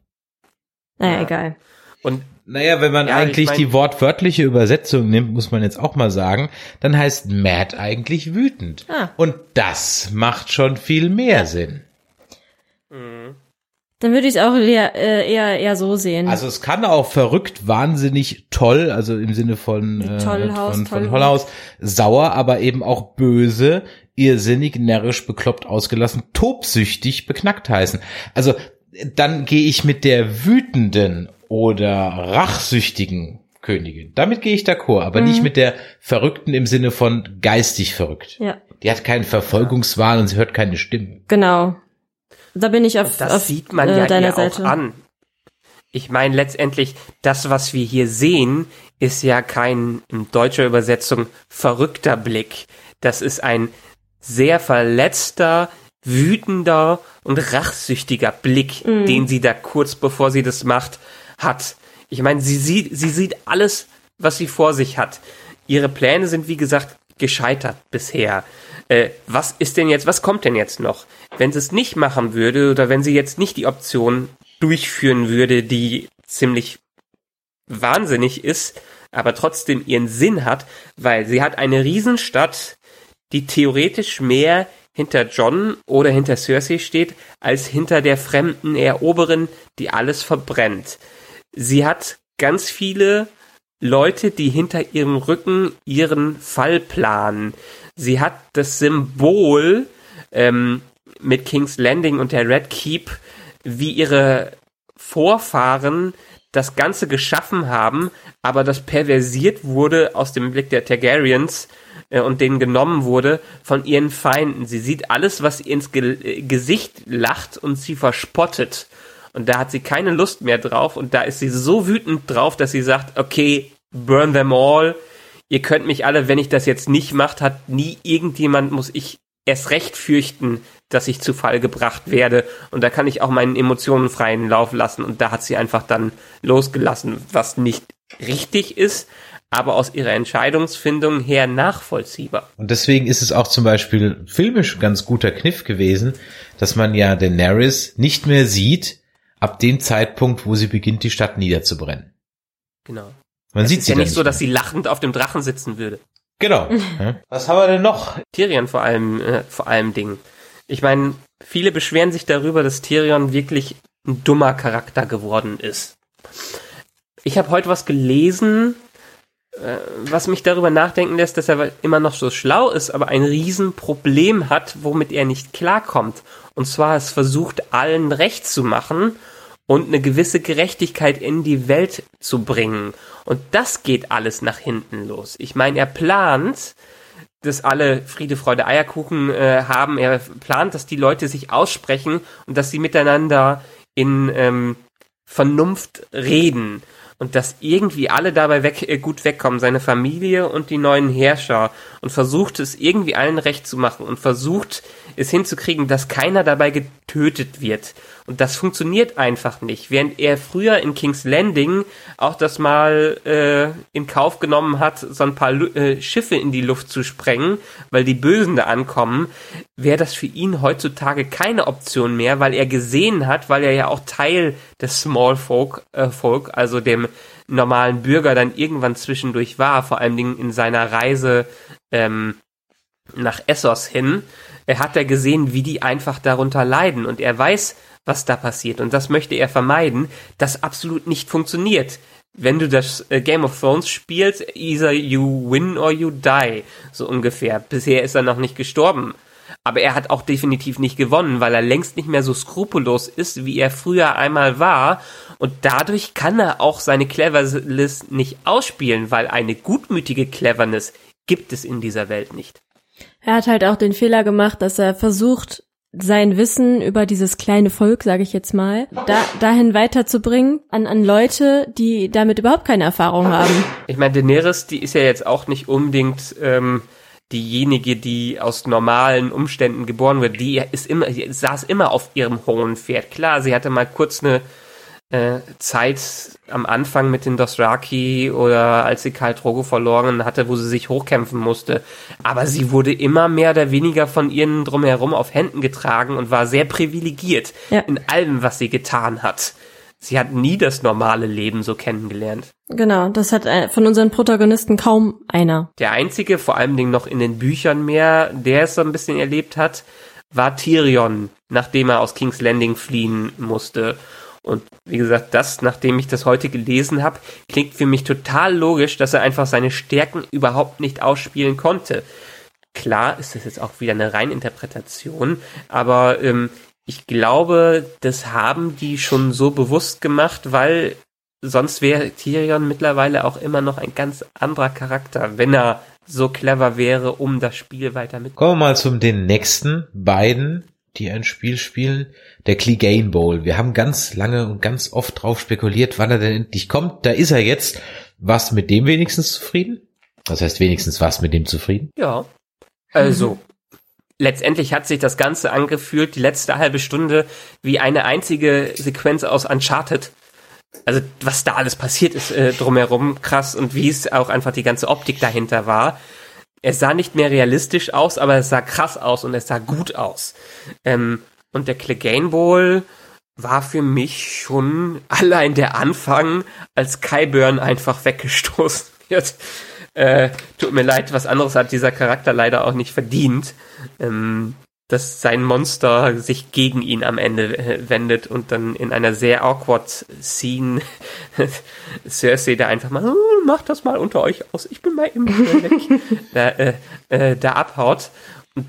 Naja, 0.99 1.15
Ja. 1.17 1.23
egal. 1.23 1.57
Und 2.03 2.23
Naja, 2.47 2.83
wenn 2.83 2.93
man 2.93 3.09
Ja, 3.09 3.17
ich 3.23 3.23
eigentlich 3.29 3.47
mein- 3.49 3.57
die 3.57 3.73
wortwörtliche 3.73 4.43
Übersetzung 4.43 5.09
nimmt, 5.09 5.33
muss 5.33 5.51
man 5.51 5.63
jetzt 5.63 5.79
auch 5.79 5.97
mal 5.97 6.11
sagen, 6.11 6.51
dann 6.81 6.95
heißt 6.97 7.31
mad 7.31 7.75
eigentlich 7.79 8.35
wütend. 8.35 8.85
Ah. 8.91 9.09
Und 9.17 9.35
das 9.55 10.11
macht 10.13 10.53
schon 10.53 10.77
viel 10.77 11.09
mehr 11.09 11.47
Sinn. 11.47 11.81
Dann 12.91 14.13
würde 14.13 14.27
ich 14.29 14.37
es 14.37 14.43
auch 14.43 14.55
eher, 14.55 14.95
äh, 14.95 15.33
eher, 15.33 15.59
eher 15.59 15.77
so 15.77 15.97
sehen. 15.97 16.29
Also 16.29 16.47
es 16.47 16.61
kann 16.61 16.85
auch 16.85 17.11
verrückt, 17.11 17.67
wahnsinnig 17.67 18.47
toll, 18.51 18.91
also 18.91 19.17
im 19.19 19.33
Sinne 19.33 19.57
von, 19.57 20.03
äh, 20.03 20.19
Tollhaus, 20.19 20.77
von, 20.77 20.87
von 20.87 20.99
Tollhut. 20.99 21.11
Hollhaus, 21.13 21.47
sauer, 21.81 22.33
aber 22.33 22.61
eben 22.61 22.83
auch 22.83 23.15
böse, 23.15 23.83
irrsinnig, 24.17 24.77
närrisch, 24.77 25.27
bekloppt, 25.27 25.67
ausgelassen, 25.67 26.23
tobsüchtig, 26.33 27.27
beknackt 27.27 27.69
heißen. 27.69 28.01
Also 28.35 28.55
dann 29.15 29.45
gehe 29.45 29.67
ich 29.69 29.85
mit 29.85 30.05
der 30.05 30.45
wütenden 30.45 31.29
oder 31.49 31.89
rachsüchtigen 31.89 33.41
Königin. 33.61 34.13
Damit 34.15 34.43
gehe 34.43 34.55
ich 34.55 34.65
d'accord, 34.65 35.03
aber 35.03 35.21
nicht 35.21 35.43
mit 35.43 35.57
der 35.57 35.75
Verrückten 35.99 36.53
im 36.55 36.67
Sinne 36.67 36.91
von 36.91 37.39
geistig 37.41 37.95
verrückt. 37.95 38.39
ja, 38.39 38.59
Die 38.83 38.91
hat 38.91 39.05
keinen 39.05 39.25
Verfolgungswahn 39.25 40.21
und 40.21 40.29
sie 40.29 40.37
hört 40.37 40.55
keine 40.55 40.77
Stimmen. 40.77 41.25
genau. 41.29 41.77
Da 42.57 42.69
bin 42.69 42.85
ich 42.85 43.01
auf, 43.01 43.17
das 43.17 43.33
auf 43.33 43.43
sieht 43.43 43.73
man 43.73 43.89
äh, 43.89 43.99
ja 43.99 44.07
deiner 44.07 44.29
ihr 44.29 44.33
Seite. 44.33 44.63
auch 44.63 44.67
an. 44.69 44.93
Ich 45.91 46.09
meine 46.09 46.37
letztendlich, 46.37 46.95
das, 47.23 47.51
was 47.51 47.73
wir 47.75 47.85
hier 47.85 48.07
sehen, 48.07 48.67
ist 49.01 49.23
ja 49.25 49.43
kein 49.43 50.03
in 50.09 50.31
deutscher 50.31 50.65
Übersetzung 50.65 51.27
verrückter 51.49 52.17
Blick. 52.17 52.67
Das 53.01 53.23
ist 53.23 53.43
ein 53.43 53.71
sehr 54.27 54.61
verletzter, 54.61 55.71
wütender 56.05 57.01
und 57.23 57.39
rachsüchtiger 57.53 58.33
Blick, 58.33 58.85
den 58.85 59.27
sie 59.27 59.41
da 59.41 59.55
kurz 59.55 59.95
bevor 59.95 60.31
sie 60.31 60.43
das 60.43 60.65
macht, 60.65 60.99
hat. 61.39 61.77
Ich 62.09 62.23
meine, 62.23 62.41
sie 62.41 62.57
sieht, 62.57 62.97
sie 62.97 63.09
sieht 63.09 63.37
alles, 63.47 63.87
was 64.19 64.37
sie 64.37 64.47
vor 64.47 64.75
sich 64.75 64.99
hat. 64.99 65.21
Ihre 65.67 65.89
Pläne 65.89 66.29
sind, 66.29 66.47
wie 66.47 66.57
gesagt, 66.57 66.97
gescheitert 67.19 67.77
bisher. 67.91 68.45
Äh, 68.89 69.11
was 69.27 69.55
ist 69.59 69.77
denn 69.77 69.89
jetzt, 69.89 70.07
was 70.07 70.23
kommt 70.23 70.45
denn 70.45 70.57
jetzt 70.57 70.81
noch? 70.81 71.07
Wenn 71.39 71.53
sie 71.53 71.59
es 71.59 71.73
nicht 71.73 71.97
machen 71.97 72.35
würde 72.35 72.71
oder 72.71 72.89
wenn 72.89 73.03
sie 73.03 73.15
jetzt 73.15 73.39
nicht 73.39 73.57
die 73.57 73.67
Option 73.67 74.29
durchführen 74.61 75.29
würde, 75.29 75.63
die 75.63 76.09
ziemlich 76.27 76.79
wahnsinnig 77.67 78.45
ist, 78.45 78.81
aber 79.11 79.35
trotzdem 79.35 79.83
ihren 79.87 80.09
Sinn 80.09 80.45
hat, 80.45 80.67
weil 80.97 81.27
sie 81.27 81.41
hat 81.41 81.57
eine 81.59 81.85
Riesenstadt, 81.85 82.77
die 83.35 83.47
theoretisch 83.47 84.21
mehr 84.21 84.69
hinter 84.93 85.29
John 85.29 85.77
oder 85.87 86.11
hinter 86.11 86.37
Cersei 86.37 86.79
steht, 86.79 87.15
als 87.41 87.67
hinter 87.67 88.01
der 88.01 88.17
fremden 88.17 88.77
Eroberin, 88.77 89.49
die 89.81 89.91
alles 89.91 90.23
verbrennt. 90.23 90.99
Sie 91.53 91.85
hat 91.85 92.17
ganz 92.39 92.71
viele 92.71 93.27
Leute, 93.81 94.31
die 94.31 94.51
hinter 94.51 94.95
ihrem 94.95 95.17
Rücken 95.17 95.73
ihren 95.85 96.39
Fall 96.39 96.79
planen. 96.79 97.55
Sie 97.97 98.21
hat 98.21 98.41
das 98.53 98.79
Symbol 98.79 99.87
ähm, 100.31 100.83
mit 101.21 101.45
King's 101.45 101.77
Landing 101.77 102.21
und 102.21 102.31
der 102.31 102.49
Red 102.49 102.71
Keep, 102.71 103.11
wie 103.65 103.91
ihre 103.91 104.53
Vorfahren 104.97 106.15
das 106.53 106.77
Ganze 106.77 107.09
geschaffen 107.09 107.69
haben, 107.69 108.13
aber 108.43 108.63
das 108.63 108.81
perversiert 108.81 109.65
wurde 109.65 110.15
aus 110.15 110.33
dem 110.33 110.53
Blick 110.53 110.71
der 110.71 110.85
Targaryens 110.85 111.67
und 112.21 112.41
denen 112.41 112.59
genommen 112.59 113.05
wurde 113.05 113.41
von 113.63 113.85
ihren 113.85 114.11
Feinden. 114.11 114.67
Sie 114.67 114.79
sieht 114.79 115.11
alles, 115.11 115.43
was 115.43 115.61
ihr 115.61 115.73
ins 115.73 115.93
Ge 115.93 116.17
äh, 116.23 116.43
Gesicht 116.43 117.03
lacht 117.07 117.59
und 117.59 117.77
sie 117.77 117.97
verspottet. 117.97 118.87
Und 119.33 119.49
da 119.49 119.59
hat 119.59 119.71
sie 119.71 119.81
keine 119.81 120.13
Lust 120.13 120.43
mehr 120.43 120.59
drauf 120.59 120.97
und 120.97 121.13
da 121.13 121.23
ist 121.23 121.41
sie 121.41 121.49
so 121.49 121.89
wütend 121.89 122.23
drauf, 122.31 122.57
dass 122.57 122.71
sie 122.71 122.83
sagt, 122.83 123.19
okay, 123.19 123.73
burn 123.91 124.33
them 124.33 124.53
all. 124.53 124.95
Ihr 125.49 125.61
könnt 125.61 125.87
mich 125.87 126.07
alle, 126.07 126.29
wenn 126.29 126.39
ich 126.39 126.49
das 126.49 126.67
jetzt 126.67 126.89
nicht 126.89 127.13
macht, 127.13 127.41
hat 127.41 127.69
nie 127.69 127.99
irgendjemand, 128.03 128.71
muss 128.71 128.91
ich 128.93 129.19
erst 129.45 129.71
recht 129.71 129.97
fürchten, 129.97 130.61
dass 130.89 131.09
ich 131.09 131.21
zu 131.21 131.35
Fall 131.35 131.61
gebracht 131.61 132.03
werde. 132.07 132.45
Und 132.71 132.83
da 132.83 132.91
kann 132.91 133.07
ich 133.07 133.23
auch 133.23 133.31
meinen 133.31 133.57
Emotionen 133.57 134.09
freien 134.09 134.49
Lauf 134.49 134.73
lassen. 134.73 135.05
Und 135.05 135.21
da 135.21 135.31
hat 135.31 135.43
sie 135.43 135.57
einfach 135.57 135.83
dann 135.83 136.13
losgelassen, 136.43 137.21
was 137.33 137.57
nicht 137.57 137.85
richtig 138.21 138.79
ist, 138.79 139.09
aber 139.55 139.77
aus 139.77 139.95
ihrer 139.95 140.13
Entscheidungsfindung 140.13 141.21
her 141.21 141.47
nachvollziehbar. 141.47 142.49
Und 142.57 142.71
deswegen 142.71 143.07
ist 143.07 143.23
es 143.23 143.33
auch 143.33 143.47
zum 143.47 143.65
Beispiel 143.65 144.23
filmisch 144.27 144.77
ein 144.77 144.81
ganz 144.81 145.05
guter 145.05 145.31
Kniff 145.31 145.65
gewesen, 145.65 146.15
dass 146.59 146.77
man 146.77 146.95
ja 146.95 147.17
Daenerys 147.17 147.95
nicht 147.97 148.27
mehr 148.27 148.47
sieht, 148.47 149.01
ab 149.41 149.59
dem 149.59 149.81
Zeitpunkt, 149.81 150.47
wo 150.47 150.55
sie 150.55 150.67
beginnt, 150.67 151.03
die 151.03 151.11
Stadt 151.11 151.39
niederzubrennen. 151.39 152.13
Genau. 152.85 153.11
Man 153.53 153.65
Es 153.65 153.71
sieht 153.71 153.81
ist 153.81 153.87
sie 153.87 153.93
ja 153.93 153.99
nicht 153.99 154.11
so, 154.13 154.21
mehr. 154.21 154.25
dass 154.25 154.39
sie 154.39 154.47
lachend 154.47 154.89
auf 154.89 155.01
dem 155.01 155.13
Drachen 155.13 155.43
sitzen 155.43 155.79
würde. 155.79 155.99
Genau. 156.39 156.69
Was 157.29 157.49
haben 157.49 157.59
wir 157.59 157.67
denn 157.69 157.83
noch? 157.83 158.19
Tyrion 158.33 158.69
vor 158.69 158.83
allem, 158.83 159.21
äh, 159.21 159.43
vor 159.45 159.69
allem 159.69 159.95
Dingen. 159.95 160.19
Ich 160.67 160.83
meine, 160.83 161.15
viele 161.45 161.73
beschweren 161.73 162.11
sich 162.11 162.25
darüber, 162.27 162.63
dass 162.63 162.83
Tyrion 162.83 163.33
wirklich 163.33 163.77
ein 164.07 164.25
dummer 164.25 164.55
Charakter 164.55 165.07
geworden 165.07 165.59
ist. 165.61 165.95
Ich 167.23 167.39
habe 167.39 167.51
heute 167.51 167.69
was 167.69 167.87
gelesen, 167.87 168.75
was 170.11 170.27
mich 170.27 170.43
darüber 170.43 170.71
nachdenken 170.71 171.17
lässt, 171.17 171.37
dass 171.37 171.49
er 171.49 171.71
immer 171.83 172.01
noch 172.01 172.15
so 172.15 172.31
schlau 172.31 172.71
ist, 172.71 172.91
aber 172.91 173.09
ein 173.09 173.23
Riesenproblem 173.23 174.51
hat, 174.51 174.77
womit 174.83 175.13
er 175.13 175.25
nicht 175.25 175.53
klarkommt. 175.53 176.23
Und 176.55 176.67
zwar 176.67 176.97
es 176.97 177.11
versucht, 177.11 177.73
allen 177.73 178.13
recht 178.13 178.47
zu 178.47 178.65
machen 178.65 179.17
und 179.67 179.89
eine 179.89 180.01
gewisse 180.01 180.41
Gerechtigkeit 180.41 181.23
in 181.23 181.45
die 181.45 181.69
Welt 181.69 182.03
zu 182.21 182.45
bringen. 182.45 182.95
Und 183.25 183.41
das 183.53 183.83
geht 183.83 184.11
alles 184.11 184.43
nach 184.43 184.59
hinten 184.59 185.07
los. 185.07 185.37
Ich 185.39 185.55
meine, 185.55 185.79
er 185.79 185.87
plant, 185.87 186.75
dass 187.43 187.63
alle 187.63 188.03
Friede, 188.03 188.37
Freude, 188.37 188.67
Eierkuchen 188.67 189.31
äh, 189.31 189.65
haben. 189.69 189.99
Er 189.99 190.19
plant, 190.19 190.75
dass 190.75 190.87
die 190.87 190.97
Leute 190.97 191.29
sich 191.29 191.51
aussprechen 191.51 192.21
und 192.47 192.57
dass 192.57 192.71
sie 192.71 192.79
miteinander 192.79 193.63
in 193.95 194.31
ähm, 194.35 194.77
Vernunft 195.25 196.07
reden 196.13 196.83
und 197.19 197.35
dass 197.35 197.57
irgendwie 197.61 198.11
alle 198.11 198.33
dabei 198.33 198.63
weg, 198.63 198.89
äh, 198.89 198.99
gut 198.99 199.25
wegkommen, 199.25 199.61
seine 199.61 199.81
Familie 199.81 200.49
und 200.49 200.71
die 200.71 200.79
neuen 200.79 201.09
Herrscher 201.09 201.71
und 202.01 202.11
versucht 202.11 202.61
es 202.61 202.75
irgendwie 202.75 203.15
allen 203.15 203.39
recht 203.39 203.67
zu 203.67 203.77
machen 203.77 204.07
und 204.07 204.19
versucht 204.19 204.83
es 205.17 205.31
hinzukriegen, 205.31 205.87
dass 205.87 206.09
keiner 206.09 206.45
dabei 206.45 206.71
ge 206.71 206.85
getötet 207.15 207.61
wird. 207.61 207.95
Und 208.27 208.41
das 208.41 208.57
funktioniert 208.57 209.19
einfach 209.19 209.61
nicht. 209.61 209.91
Während 209.91 210.19
er 210.19 210.39
früher 210.39 210.79
in 210.79 210.95
King's 210.95 211.25
Landing 211.25 211.85
auch 212.17 212.37
das 212.37 212.59
mal 212.59 213.21
äh, 213.27 213.79
in 213.93 214.07
Kauf 214.07 214.41
genommen 214.41 214.79
hat, 214.79 214.99
so 214.99 215.25
ein 215.25 215.35
paar 215.35 215.53
äh, 215.53 216.01
Schiffe 216.01 216.37
in 216.37 216.51
die 216.51 216.63
Luft 216.63 216.89
zu 216.89 217.03
sprengen, 217.03 217.59
weil 217.91 218.05
die 218.05 218.15
Bösen 218.15 218.57
da 218.57 218.65
ankommen, 218.65 219.29
wäre 219.77 219.99
das 219.99 220.15
für 220.15 220.25
ihn 220.27 220.63
heutzutage 220.63 221.27
keine 221.27 221.67
Option 221.67 222.17
mehr, 222.17 222.41
weil 222.41 222.55
er 222.55 222.65
gesehen 222.65 223.27
hat, 223.27 223.51
weil 223.51 223.63
er 223.63 223.73
ja 223.73 223.89
auch 223.89 224.01
Teil 224.07 224.55
des 224.81 225.03
Small 225.03 225.37
Folk, 225.37 225.83
äh, 225.93 226.09
Folk 226.09 226.51
also 226.55 226.81
dem 226.81 227.09
normalen 227.47 228.01
Bürger 228.03 228.35
dann 228.35 228.55
irgendwann 228.57 228.97
zwischendurch 228.97 229.59
war, 229.59 229.83
vor 229.83 230.01
allen 230.01 230.17
Dingen 230.17 230.39
in 230.39 230.51
seiner 230.51 230.91
Reise 230.91 231.45
ähm, 231.93 232.37
nach 233.15 233.43
Essos 233.47 233.87
hin, 233.87 234.23
er 234.67 234.79
hat 234.79 234.97
er 234.97 235.05
gesehen, 235.05 235.53
wie 235.53 235.63
die 235.63 235.83
einfach 235.83 236.19
darunter 236.19 236.65
leiden 236.65 237.05
und 237.05 237.21
er 237.21 237.37
weiß, 237.37 237.77
was 238.07 238.25
da 238.25 238.37
passiert 238.37 238.81
und 238.81 238.93
das 238.93 239.09
möchte 239.09 239.35
er 239.35 239.49
vermeiden, 239.49 240.09
das 240.39 240.63
absolut 240.63 241.07
nicht 241.07 241.31
funktioniert. 241.31 241.99
Wenn 242.37 242.59
du 242.59 242.69
das 242.69 243.07
äh, 243.11 243.21
Game 243.21 243.45
of 243.45 243.59
Thrones 243.59 243.89
spielst, 243.89 244.45
either 244.55 244.93
you 244.93 245.51
win 245.51 245.79
or 245.79 245.93
you 245.93 246.11
die, 246.11 246.65
so 246.91 247.09
ungefähr. 247.09 247.61
Bisher 247.61 248.03
ist 248.03 248.17
er 248.17 248.23
noch 248.23 248.39
nicht 248.39 248.57
gestorben. 248.57 249.15
Aber 249.63 249.81
er 249.81 249.95
hat 249.95 250.11
auch 250.11 250.23
definitiv 250.23 250.79
nicht 250.79 250.97
gewonnen, 250.97 251.39
weil 251.41 251.55
er 251.55 251.63
längst 251.63 251.97
nicht 251.97 252.09
mehr 252.09 252.23
so 252.23 252.35
skrupellos 252.35 253.09
ist, 253.09 253.45
wie 253.45 253.59
er 253.59 253.71
früher 253.71 254.17
einmal 254.17 254.59
war. 254.59 255.01
Und 255.39 255.53
dadurch 255.63 256.15
kann 256.15 256.41
er 256.41 256.61
auch 256.61 256.81
seine 256.81 257.07
Cleverness 257.07 258.11
nicht 258.11 258.37
ausspielen, 258.45 259.11
weil 259.11 259.29
eine 259.29 259.55
gutmütige 259.55 260.27
Cleverness 260.27 260.93
gibt 261.27 261.53
es 261.53 261.65
in 261.65 261.81
dieser 261.81 262.09
Welt 262.09 262.33
nicht. 262.33 262.61
Er 263.21 263.37
hat 263.37 263.47
halt 263.47 263.65
auch 263.65 263.77
den 263.77 263.93
Fehler 263.93 264.25
gemacht, 264.25 264.61
dass 264.61 264.79
er 264.79 264.95
versucht, 264.95 265.63
sein 265.99 266.37
Wissen 266.37 266.83
über 266.83 267.07
dieses 267.07 267.37
kleine 267.37 267.71
Volk, 267.71 268.03
sage 268.03 268.23
ich 268.23 268.33
jetzt 268.33 268.55
mal, 268.55 268.87
da, 269.07 269.17
dahin 269.41 269.75
weiterzubringen 269.75 270.61
an, 270.71 270.87
an 270.87 271.05
Leute, 271.05 271.73
die 271.77 272.11
damit 272.11 272.39
überhaupt 272.39 272.65
keine 272.65 272.85
Erfahrung 272.85 273.29
haben. 273.29 273.65
Ich 273.87 273.97
meine, 273.97 274.15
Daenerys, 274.15 274.67
die 274.67 274.83
ist 274.83 274.95
ja 274.95 275.03
jetzt 275.03 275.27
auch 275.27 275.47
nicht 275.47 275.69
unbedingt 275.69 276.35
ähm, 276.41 276.83
diejenige, 277.33 277.97
die 277.97 278.41
aus 278.41 278.67
normalen 278.67 279.33
Umständen 279.33 279.87
geboren 279.87 280.21
wird. 280.21 280.41
Die 280.41 280.63
ist 280.73 280.87
immer, 280.87 281.07
die 281.07 281.33
saß 281.33 281.65
immer 281.65 281.91
auf 281.91 282.11
ihrem 282.15 282.41
hohen 282.47 282.77
Pferd. 282.77 283.11
Klar, 283.11 283.43
sie 283.43 283.55
hatte 283.55 283.71
mal 283.71 283.87
kurz 283.87 284.23
eine 284.23 284.41
äh, 285.15 285.41
Zeit 285.59 286.01
am 286.51 286.67
Anfang 286.67 287.11
mit 287.11 287.25
den 287.25 287.37
Dothraki 287.37 288.33
oder 288.33 288.85
als 288.85 289.05
sie 289.05 289.13
Karl 289.13 289.35
Drogo 289.35 289.63
verloren 289.63 290.25
hatte, 290.25 290.49
wo 290.49 290.57
sie 290.57 290.69
sich 290.69 290.89
hochkämpfen 290.89 291.39
musste. 291.39 291.83
Aber 292.23 292.47
sie 292.47 292.73
wurde 292.73 292.93
immer 292.93 293.29
mehr 293.29 293.51
oder 293.51 293.71
weniger 293.71 294.09
von 294.09 294.31
ihren 294.31 294.65
drumherum 294.65 295.15
auf 295.15 295.33
Händen 295.33 295.61
getragen 295.61 296.17
und 296.17 296.31
war 296.33 296.47
sehr 296.47 296.65
privilegiert 296.65 297.55
ja. 297.71 297.81
in 297.81 298.01
allem, 298.09 298.43
was 298.43 298.59
sie 298.59 298.69
getan 298.69 299.23
hat. 299.23 299.55
Sie 300.01 300.19
hat 300.19 300.33
nie 300.33 300.59
das 300.59 300.83
normale 300.83 301.27
Leben 301.27 301.63
so 301.63 301.77
kennengelernt. 301.77 302.49
Genau, 302.69 303.09
das 303.09 303.33
hat 303.33 303.47
äh, 303.47 303.69
von 303.69 303.87
unseren 303.87 304.11
Protagonisten 304.11 304.77
kaum 304.77 305.21
einer. 305.29 305.71
Der 305.79 305.93
einzige, 305.93 306.39
vor 306.39 306.57
allem 306.57 306.77
Dingen 306.77 306.91
noch 306.91 307.07
in 307.07 307.21
den 307.21 307.39
Büchern 307.39 307.85
mehr, 307.85 308.31
der 308.33 308.65
es 308.65 308.75
so 308.75 308.81
ein 308.81 308.93
bisschen 308.93 309.19
erlebt 309.19 309.57
hat, 309.57 309.85
war 310.33 310.57
Tyrion, 310.57 311.31
nachdem 311.49 311.89
er 311.89 312.01
aus 312.01 312.15
King's 312.15 312.41
Landing 312.41 312.75
fliehen 312.75 313.33
musste. 313.39 313.97
Und 314.45 314.63
wie 314.85 314.99
gesagt, 314.99 315.33
das, 315.33 315.63
nachdem 315.63 315.99
ich 315.99 316.07
das 316.07 316.27
heute 316.27 316.51
gelesen 316.51 317.03
habe, 317.03 317.19
klingt 317.49 317.75
für 317.75 317.87
mich 317.87 318.05
total 318.05 318.55
logisch, 318.55 318.99
dass 318.99 319.15
er 319.15 319.23
einfach 319.23 319.47
seine 319.47 319.71
Stärken 319.71 320.25
überhaupt 320.31 320.81
nicht 320.81 321.03
ausspielen 321.03 321.57
konnte. 321.57 322.03
Klar 322.75 323.19
ist 323.19 323.35
das 323.35 323.45
jetzt 323.45 323.61
auch 323.61 323.81
wieder 323.81 323.93
eine 323.93 324.13
Reininterpretation, 324.13 325.41
aber 325.69 326.23
ähm, 326.23 326.51
ich 326.85 327.07
glaube, 327.07 327.87
das 328.01 328.27
haben 328.33 328.77
die 328.77 328.99
schon 328.99 329.33
so 329.33 329.51
bewusst 329.51 330.03
gemacht, 330.03 330.53
weil 330.53 330.97
sonst 331.41 331.81
wäre 331.81 332.11
Tyrion 332.11 332.69
mittlerweile 332.69 333.25
auch 333.25 333.41
immer 333.41 333.63
noch 333.63 333.79
ein 333.79 333.95
ganz 333.95 334.25
anderer 334.35 334.69
Charakter, 334.69 335.39
wenn 335.39 335.55
er 335.55 335.83
so 336.07 336.29
clever 336.29 336.77
wäre, 336.77 337.13
um 337.13 337.41
das 337.41 337.57
Spiel 337.57 337.95
weiter 337.95 338.21
mit. 338.21 338.37
Kommen 338.37 338.59
wir 338.59 338.67
mal 338.67 338.77
zum 338.77 339.01
den 339.01 339.25
nächsten 339.25 339.87
beiden 339.95 340.65
die 340.97 341.11
ein 341.11 341.25
Spiel 341.25 341.57
spielen, 341.57 342.15
der 342.47 342.57
Clegane 342.57 343.11
Bowl. 343.11 343.45
Wir 343.45 343.59
haben 343.59 343.75
ganz 343.75 344.15
lange 344.15 344.47
und 344.47 344.63
ganz 344.63 344.93
oft 344.93 345.23
drauf 345.23 345.41
spekuliert, 345.41 345.99
wann 345.99 346.11
er 346.11 346.19
denn 346.19 346.45
endlich 346.45 346.69
kommt. 346.69 347.05
Da 347.05 347.11
ist 347.11 347.31
er 347.31 347.41
jetzt. 347.41 347.81
Was 348.19 348.53
mit 348.53 348.71
dem 348.71 348.87
wenigstens 348.87 349.33
zufrieden? 349.33 349.83
Das 350.25 350.41
heißt 350.41 350.61
wenigstens 350.61 351.01
was 351.01 351.21
mit 351.21 351.35
dem 351.35 351.47
zufrieden? 351.47 351.91
Ja. 351.99 352.25
Also, 352.93 353.39
letztendlich 354.19 354.73
hat 354.73 354.87
sich 354.87 355.01
das 355.01 355.17
Ganze 355.17 355.53
angefühlt, 355.53 356.15
die 356.15 356.21
letzte 356.21 356.57
halbe 356.57 356.79
Stunde, 356.79 357.27
wie 357.63 357.81
eine 357.81 358.05
einzige 358.05 358.73
Sequenz 358.77 359.25
aus 359.25 359.45
Uncharted. 359.45 360.13
Also, 360.87 361.01
was 361.21 361.43
da 361.43 361.55
alles 361.55 361.75
passiert 361.77 362.15
ist 362.15 362.31
äh, 362.31 362.53
drumherum, 362.53 363.21
krass, 363.21 363.57
und 363.57 363.75
wie 363.75 363.89
es 363.89 364.11
auch 364.11 364.29
einfach 364.29 364.53
die 364.53 364.63
ganze 364.63 364.89
Optik 364.89 365.19
dahinter 365.19 365.67
war 365.67 365.99
es 366.65 366.79
sah 366.79 366.95
nicht 366.95 367.15
mehr 367.15 367.31
realistisch 367.31 367.93
aus, 367.93 368.17
aber 368.17 368.37
es 368.37 368.49
sah 368.49 368.63
krass 368.63 368.97
aus 368.97 369.25
und 369.25 369.35
es 369.35 369.47
sah 369.47 369.59
gut 369.59 369.97
aus. 369.97 370.35
Ähm, 370.83 371.23
und 371.53 371.69
der 371.69 371.75
Clegane 371.75 372.29
Bowl 372.29 372.83
war 373.37 373.61
für 373.61 373.83
mich 373.83 374.41
schon 374.41 375.03
allein 375.09 375.55
der 375.55 375.77
Anfang, 375.77 376.45
als 376.75 377.03
Kai 377.03 377.27
Burn 377.27 377.59
einfach 377.59 378.05
weggestoßen 378.07 378.87
wird. 379.11 379.35
Äh, 379.93 380.31
tut 380.57 380.73
mir 380.73 380.83
leid, 380.83 381.13
was 381.13 381.27
anderes 381.27 381.55
hat 381.55 381.71
dieser 381.71 381.93
Charakter 381.93 382.33
leider 382.33 382.67
auch 382.67 382.73
nicht 382.73 382.93
verdient. 382.93 383.55
Ähm, 384.01 384.55
dass 384.95 385.21
sein 385.21 385.43
Monster 385.43 386.19
sich 386.19 386.53
gegen 386.53 386.81
ihn 386.81 387.03
am 387.03 387.19
Ende 387.19 387.59
äh, 387.59 387.89
wendet 387.89 388.29
und 388.29 388.53
dann 388.53 388.77
in 388.77 388.93
einer 388.93 389.13
sehr 389.13 389.43
awkward 389.43 390.07
Scene 390.23 390.83
Cersei 392.09 392.55
da 392.55 392.69
einfach 392.69 392.91
mal, 392.91 393.03
hm, 393.03 393.15
macht 393.45 393.69
das 393.69 393.83
mal 393.83 393.99
unter 393.99 394.21
euch 394.21 394.45
aus, 394.53 394.67
ich 394.71 394.83
bin 394.83 394.95
mal 394.95 395.09
eben 395.09 395.27
weg, 395.27 396.01
da, 396.33 396.49
äh, 396.51 396.75
äh, 397.09 397.37
da 397.37 397.55
abhaut. 397.55 398.11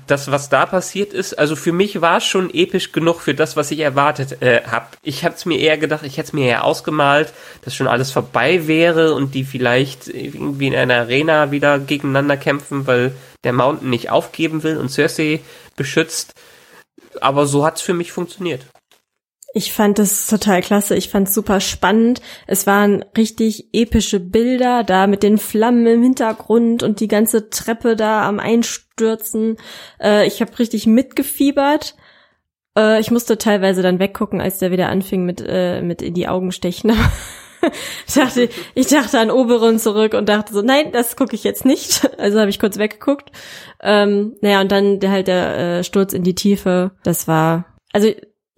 Das, 0.08 0.32
was 0.32 0.48
da 0.48 0.66
passiert 0.66 1.12
ist, 1.12 1.38
also 1.38 1.54
für 1.54 1.70
mich 1.70 2.00
war 2.00 2.16
es 2.16 2.24
schon 2.24 2.52
episch 2.52 2.90
genug 2.90 3.20
für 3.20 3.34
das, 3.34 3.54
was 3.54 3.70
ich 3.70 3.78
erwartet 3.78 4.42
äh, 4.42 4.62
habe. 4.64 4.86
Ich 5.02 5.24
habe 5.24 5.36
es 5.36 5.46
mir 5.46 5.60
eher 5.60 5.78
gedacht, 5.78 6.04
ich 6.04 6.16
hätte 6.16 6.26
es 6.26 6.32
mir 6.32 6.46
eher 6.46 6.64
ausgemalt, 6.64 7.32
dass 7.62 7.76
schon 7.76 7.86
alles 7.86 8.10
vorbei 8.10 8.66
wäre 8.66 9.14
und 9.14 9.36
die 9.36 9.44
vielleicht 9.44 10.08
irgendwie 10.08 10.66
in 10.66 10.74
einer 10.74 10.96
Arena 10.96 11.52
wieder 11.52 11.78
gegeneinander 11.78 12.36
kämpfen, 12.36 12.88
weil 12.88 13.12
der 13.44 13.52
Mountain 13.52 13.88
nicht 13.88 14.10
aufgeben 14.10 14.64
will 14.64 14.76
und 14.76 14.88
Cersei 14.88 15.38
beschützt. 15.76 16.34
Aber 17.20 17.46
so 17.46 17.64
hat's 17.64 17.80
für 17.80 17.94
mich 17.94 18.10
funktioniert. 18.10 18.66
Ich 19.56 19.72
fand 19.72 19.98
es 19.98 20.26
total 20.26 20.60
klasse. 20.60 20.94
Ich 20.96 21.08
fand 21.08 21.28
es 21.28 21.34
super 21.34 21.60
spannend. 21.60 22.20
Es 22.46 22.66
waren 22.66 23.02
richtig 23.16 23.70
epische 23.72 24.20
Bilder 24.20 24.84
da 24.84 25.06
mit 25.06 25.22
den 25.22 25.38
Flammen 25.38 25.86
im 25.86 26.02
Hintergrund 26.02 26.82
und 26.82 27.00
die 27.00 27.08
ganze 27.08 27.48
Treppe 27.48 27.96
da 27.96 28.28
am 28.28 28.38
Einstürzen. 28.38 29.56
Äh, 29.98 30.26
ich 30.26 30.42
habe 30.42 30.58
richtig 30.58 30.86
mitgefiebert. 30.86 31.96
Äh, 32.76 33.00
ich 33.00 33.10
musste 33.10 33.38
teilweise 33.38 33.80
dann 33.80 33.98
weggucken, 33.98 34.42
als 34.42 34.58
der 34.58 34.72
wieder 34.72 34.90
anfing 34.90 35.24
mit 35.24 35.42
äh, 35.42 35.80
mit 35.80 36.02
in 36.02 36.12
die 36.12 36.28
Augen 36.28 36.52
stechen. 36.52 36.92
ich 38.06 38.12
dachte, 38.12 38.50
ich 38.74 38.88
dachte 38.88 39.18
an 39.18 39.30
Oberon 39.30 39.78
zurück 39.78 40.12
und 40.12 40.28
dachte 40.28 40.52
so, 40.52 40.60
nein, 40.60 40.92
das 40.92 41.16
gucke 41.16 41.34
ich 41.34 41.44
jetzt 41.44 41.64
nicht. 41.64 42.06
Also 42.18 42.40
habe 42.40 42.50
ich 42.50 42.58
kurz 42.58 42.76
weggeguckt. 42.76 43.32
Ähm, 43.80 44.36
naja, 44.42 44.60
und 44.60 44.70
dann 44.70 45.00
der 45.00 45.10
halt 45.10 45.28
der 45.28 45.56
äh, 45.78 45.82
Sturz 45.82 46.12
in 46.12 46.24
die 46.24 46.34
Tiefe. 46.34 46.90
Das 47.04 47.26
war, 47.26 47.64
also 47.94 48.10